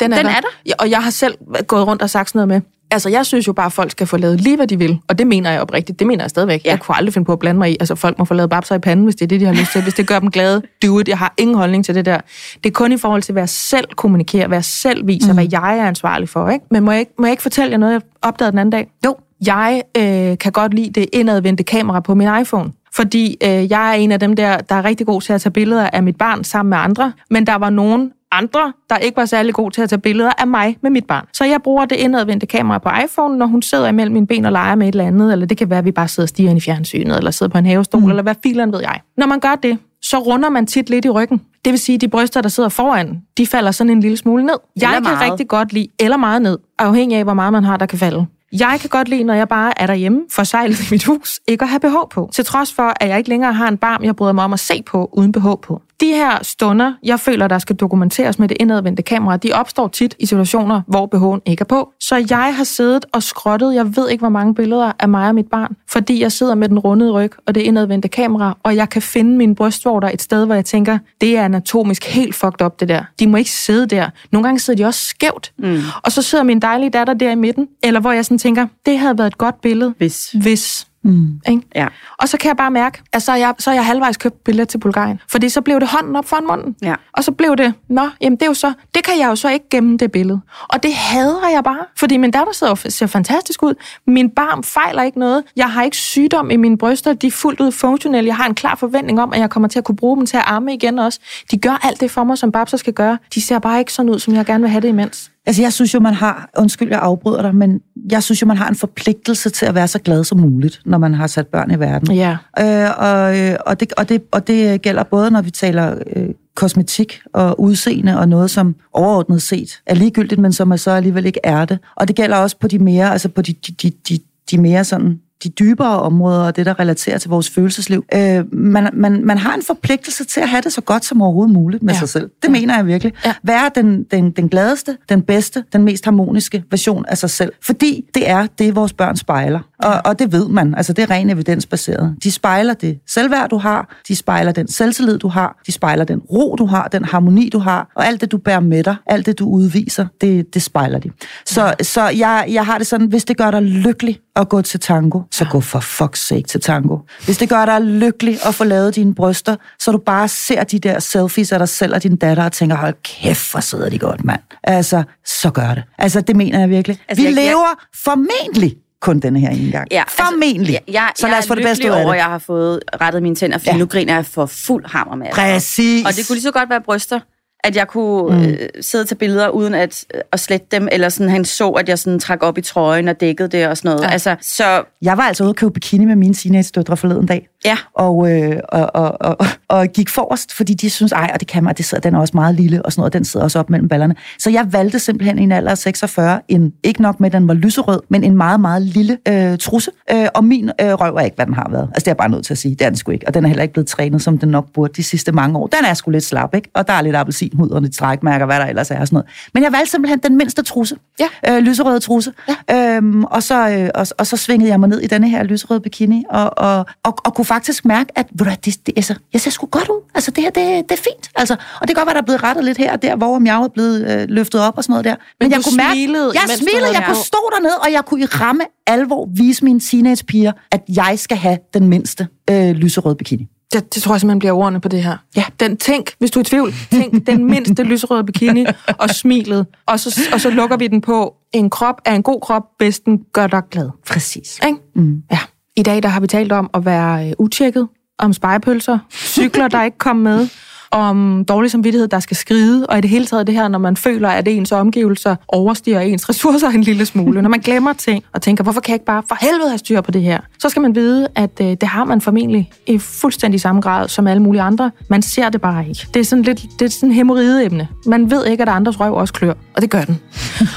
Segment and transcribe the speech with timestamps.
[0.00, 0.32] Den er, den der.
[0.32, 0.48] er der.
[0.66, 1.34] Ja, og jeg har selv
[1.66, 4.06] gået rundt og sagt sådan noget med, altså jeg synes jo bare, at folk skal
[4.06, 4.98] få lavet lige, hvad de vil.
[5.08, 5.98] Og det mener jeg oprigtigt.
[5.98, 6.64] Det mener jeg stadigvæk.
[6.64, 6.70] Ja.
[6.70, 7.76] Jeg kunne aldrig finde på at blande mig i.
[7.80, 9.72] Altså folk må få lavet babser i panden, hvis det er det, de har lyst
[9.72, 9.82] til.
[9.82, 11.08] Hvis det gør dem glade, do it.
[11.08, 12.20] Jeg har ingen holdning til det der.
[12.54, 15.34] Det er kun i forhold til, hvad jeg selv kommunikerer, hvad jeg selv viser, mm.
[15.34, 16.48] hvad jeg er ansvarlig for.
[16.48, 16.64] Ikke?
[16.70, 18.86] Men må jeg, ikke, må jeg ikke fortælle jer noget, jeg opdagede den anden dag?
[19.06, 19.16] Jo.
[19.46, 22.72] Jeg øh, kan godt lide det indadvendte kamera på min iPhone.
[22.94, 25.52] Fordi øh, jeg er en af dem der, der er rigtig god til at tage
[25.52, 27.12] billeder af mit barn sammen med andre.
[27.30, 30.46] Men der var nogen andre, der ikke var særlig god til at tage billeder af
[30.46, 31.26] mig med mit barn.
[31.32, 34.52] Så jeg bruger det indadvendte kamera på iPhone, når hun sidder imellem mine ben og
[34.52, 36.50] leger med et eller andet, eller det kan være, at vi bare sidder og stiger
[36.50, 38.08] ind i fjernsynet, eller sidder på en havestol, mm.
[38.08, 39.00] eller hvad filen ved jeg.
[39.16, 41.40] Når man gør det, så runder man tit lidt i ryggen.
[41.64, 44.46] Det vil sige, at de bryster, der sidder foran, de falder sådan en lille smule
[44.46, 44.54] ned.
[44.76, 45.30] Eller jeg kan meget.
[45.32, 48.26] rigtig godt lide, eller meget ned, afhængig af, hvor meget man har, der kan falde.
[48.52, 51.68] Jeg kan godt lide, når jeg bare er derhjemme, forsejlet i mit hus, ikke at
[51.68, 52.30] have behov på.
[52.32, 54.60] Til trods for, at jeg ikke længere har en barm, jeg bryder mig om at
[54.60, 55.82] se på, uden behov på.
[56.00, 60.14] De her stunder, jeg føler, der skal dokumenteres med det indadvendte kamera, de opstår tit
[60.18, 61.92] i situationer, hvor BH'en ikke er på.
[62.00, 65.34] Så jeg har siddet og skrottet, jeg ved ikke, hvor mange billeder af mig og
[65.34, 68.88] mit barn, fordi jeg sidder med den rundede ryg og det indadvendte kamera, og jeg
[68.88, 72.80] kan finde mine brystvorter et sted, hvor jeg tænker, det er anatomisk helt fucked up,
[72.80, 73.04] det der.
[73.18, 74.10] De må ikke sidde der.
[74.32, 75.52] Nogle gange sidder de også skævt.
[75.58, 75.78] Mm.
[76.02, 78.98] Og så sidder min dejlige datter der i midten, eller hvor jeg sådan tænker, det
[78.98, 80.30] havde været et godt billede, Hvis.
[80.42, 81.40] hvis Mm.
[81.48, 81.62] ikke?
[81.74, 81.86] Ja.
[82.18, 84.44] Og så kan jeg bare mærke, at så er jeg, så er jeg halvvejs købt
[84.44, 85.20] billet til Bulgarien.
[85.28, 86.76] Fordi så blev det hånden op foran munden.
[86.82, 86.94] Ja.
[87.12, 89.48] Og så blev det, nå, jamen det er jo så, det kan jeg jo så
[89.50, 90.40] ikke gemme det billede.
[90.68, 93.74] Og det hader jeg bare, fordi min datter sidder og ser fantastisk ud.
[94.06, 95.44] Min barm fejler ikke noget.
[95.56, 97.12] Jeg har ikke sygdom i mine bryster.
[97.12, 98.28] De er fuldt ud funktionelle.
[98.28, 100.36] Jeg har en klar forventning om, at jeg kommer til at kunne bruge dem til
[100.36, 101.20] at arme igen også.
[101.50, 103.18] De gør alt det for mig, som babser skal gøre.
[103.34, 105.30] De ser bare ikke sådan ud, som jeg gerne vil have det imens.
[105.50, 106.50] Altså, jeg synes jo, man har...
[106.58, 107.80] Undskyld, jeg afbryder dig, men
[108.10, 110.98] jeg synes jo, man har en forpligtelse til at være så glad som muligt, når
[110.98, 112.14] man har sat børn i verden.
[112.14, 112.36] Ja.
[112.58, 116.28] Øh, og, øh, og, det, og, det, og det gælder både, når vi taler øh,
[116.54, 121.26] kosmetik og udseende og noget, som overordnet set er ligegyldigt, men som er så alligevel
[121.26, 121.78] ikke er det.
[121.96, 124.18] Og det gælder også på de mere, altså på de, de, de, de,
[124.50, 128.04] de mere sådan de dybere områder og det, der relaterer til vores følelsesliv.
[128.14, 131.54] Øh, man, man, man har en forpligtelse til at have det så godt som overhovedet
[131.54, 131.98] muligt med Ja.
[131.98, 132.30] sig selv.
[132.42, 133.12] Det mener jeg virkelig.
[133.24, 133.34] Ja.
[133.42, 137.52] Være den, den, den gladeste, den bedste, den mest harmoniske version af sig selv.
[137.62, 139.60] Fordi det er det, vores børn spejler.
[139.78, 140.74] Og, og det ved man.
[140.74, 142.14] Altså, det er ren evidensbaseret.
[142.22, 144.00] De spejler det selvværd, du har.
[144.08, 145.60] De spejler den selvtillid, du har.
[145.66, 146.88] De spejler den ro, du har.
[146.88, 147.90] Den harmoni, du har.
[147.96, 148.96] Og alt det, du bærer med dig.
[149.06, 151.10] Alt det, du udviser, det, det spejler de.
[151.46, 154.80] Så, så jeg, jeg har det sådan, hvis det gør dig lykkelig at gå til
[154.80, 156.98] tango, så gå for fuck's sake til tango.
[157.24, 160.78] Hvis det gør dig lykkelig at få lavet dine bryster, så du bare ser de
[160.78, 163.98] der selfies af dig selv og din datter og tænker, hold kæft, hvor sidder de
[163.98, 164.40] godt, mand.
[164.62, 165.82] Altså, så gør det.
[165.98, 166.98] Altså, det mener jeg virkelig.
[167.08, 169.88] Altså, Vi jeg- jeg- lever formentlig kun denne her ene gang.
[169.90, 170.74] Ja, formentlig.
[170.76, 172.16] Altså, jeg, så jeg lad os få det bedste ud af det.
[172.16, 173.74] jeg har fået rettet mine tænder, fordi Ja.
[173.74, 173.78] ja.
[173.78, 175.26] nu griner jeg for fuld hammer med.
[175.32, 176.06] Præcis.
[176.06, 177.20] Og det kunne lige så godt være bryster,
[177.64, 178.44] at jeg kunne mm.
[178.44, 181.68] øh, sidde og tage billeder uden at, øh, at slette dem, eller sådan, han så,
[181.68, 184.02] at jeg sådan trak op i trøjen og dækkede det og sådan noget.
[184.02, 184.12] Ja.
[184.12, 187.48] Altså, så Jeg var altså ude og købe bikini med mine teenage-døtre forleden dag.
[187.64, 191.48] ja, og, øh, og, og, og, og gik forrest, fordi de synes, ej, og det
[191.48, 193.58] kan man, det sidder, den er også meget lille, og sådan noget, den sidder også
[193.58, 194.14] op mellem ballerne.
[194.38, 197.48] Så jeg valgte simpelthen i en alder af 46, en, ikke nok med, at den
[197.48, 201.20] var lyserød, men en meget, meget lille øh, trusse, øh, og min øh, røv er
[201.20, 201.88] ikke, hvad den har været.
[201.94, 203.34] Altså, det er jeg bare nødt til at sige, det er den sgu ikke, og
[203.34, 205.66] den er heller ikke blevet trænet, som den nok burde de sidste mange år.
[205.66, 206.70] Den er sgu lidt slap, ikke?
[206.74, 207.16] Og der er lidt
[207.50, 209.28] appelsinhud og lidt strækmærker, hvad der ellers er og sådan noget.
[209.54, 211.56] Men jeg valgte simpelthen den mindste trusse, Ja.
[211.56, 212.32] øh, lyserøde trusse,
[212.68, 212.96] ja.
[212.96, 215.80] øhm, og, så, øh, og, og så svingede jeg mig ned i denne her lyserøde
[215.80, 219.40] bikini, og, og, og, og kunne faktisk mærke, at ved du, det, det, altså, jeg
[219.40, 220.10] ser sgu godt ud.
[220.14, 221.30] Altså, det her, det, det er fint.
[221.36, 223.42] Altså, og det kan godt være, der er blevet rettet lidt her og der, hvor
[223.44, 225.14] jeg er blevet øh, løftet op og sådan noget der.
[225.40, 228.20] Men, du jeg kunne mærke, smilede, jeg smilede, jeg kunne stå dernede, og jeg kunne
[228.22, 233.48] i ramme alvor vise mine teenagepiger, at jeg skal have den mindste øh, lyserøde bikini.
[233.72, 235.16] Det, det tror jeg simpelthen bliver ordene på det her.
[235.36, 235.44] Ja.
[235.60, 238.66] Den, tænk, hvis du er i tvivl, tænk den mindste lyserøde bikini
[238.98, 241.34] og smilet, og så, og så lukker vi den på.
[241.52, 243.90] En krop er en god krop, hvis den gør dig glad.
[244.06, 244.60] Præcis.
[244.66, 244.78] Ikke?
[244.94, 245.22] Mm.
[245.32, 245.38] Ja.
[245.76, 249.82] I dag der har vi talt om at være øh, utjekket, om spejepølser, cykler, der
[249.84, 250.48] ikke kom med,
[250.90, 253.96] om dårlig samvittighed, der skal skride, og i det hele taget det her, når man
[253.96, 257.42] føler, at ens omgivelser overstiger ens ressourcer en lille smule.
[257.42, 260.00] Når man glemmer ting og tænker, hvorfor kan jeg ikke bare for helvede have styr
[260.00, 260.40] på det her?
[260.58, 264.26] Så skal man vide, at øh, det har man formentlig i fuldstændig samme grad som
[264.26, 264.90] alle mulige andre.
[265.08, 266.06] Man ser det bare ikke.
[266.14, 267.88] Det er sådan lidt det er sådan hemorrideemne.
[268.06, 270.20] Man ved ikke, at andres røv også klør, og det gør den.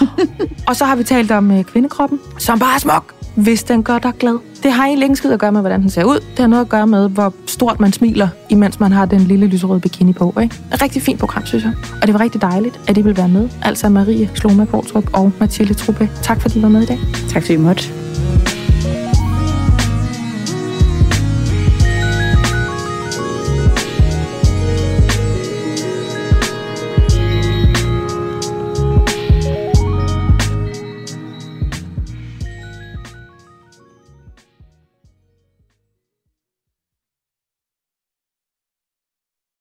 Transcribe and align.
og 0.67 0.75
så 0.75 0.85
har 0.85 0.95
vi 0.95 1.03
talt 1.03 1.31
om 1.31 1.51
øh, 1.51 1.63
kvindekroppen, 1.63 2.19
som 2.37 2.59
bare 2.59 2.75
er 2.75 2.79
smuk, 2.79 3.13
hvis 3.35 3.63
den 3.63 3.83
gør 3.83 3.99
dig 3.99 4.13
glad. 4.19 4.52
Det 4.63 4.71
har 4.71 4.85
egentlig 4.85 5.05
ikke 5.05 5.15
skid 5.15 5.31
at 5.31 5.39
gøre 5.39 5.51
med, 5.51 5.61
hvordan 5.61 5.81
den 5.81 5.89
ser 5.89 6.03
ud. 6.03 6.15
Det 6.15 6.39
har 6.39 6.47
noget 6.47 6.63
at 6.63 6.69
gøre 6.69 6.87
med, 6.87 7.09
hvor 7.09 7.33
stort 7.47 7.79
man 7.79 7.91
smiler, 7.93 8.27
imens 8.49 8.79
man 8.79 8.91
har 8.91 9.05
den 9.05 9.19
lille 9.19 9.47
lyserøde 9.47 9.79
bikini 9.79 10.13
på. 10.13 10.33
Ikke? 10.41 10.55
Et 10.73 10.81
rigtig 10.81 11.01
fint 11.01 11.19
program, 11.19 11.45
synes 11.45 11.63
jeg. 11.63 11.73
Og 12.01 12.07
det 12.07 12.13
var 12.13 12.19
rigtig 12.19 12.41
dejligt, 12.41 12.79
at 12.87 12.97
I 12.97 13.01
ville 13.01 13.17
være 13.17 13.29
med. 13.29 13.49
Altså 13.61 13.89
Marie 13.89 14.29
Sloma 14.35 14.65
Kortrup 14.65 15.09
og 15.13 15.31
Mathilde 15.39 15.73
Truppe. 15.73 16.09
Tak 16.21 16.41
fordi 16.41 16.59
I 16.59 16.61
var 16.61 16.69
med 16.69 16.81
i 16.81 16.85
dag. 16.85 16.99
tak 17.29 17.41
fordi 17.41 17.53
I 17.53 17.57
måtte. 17.57 17.83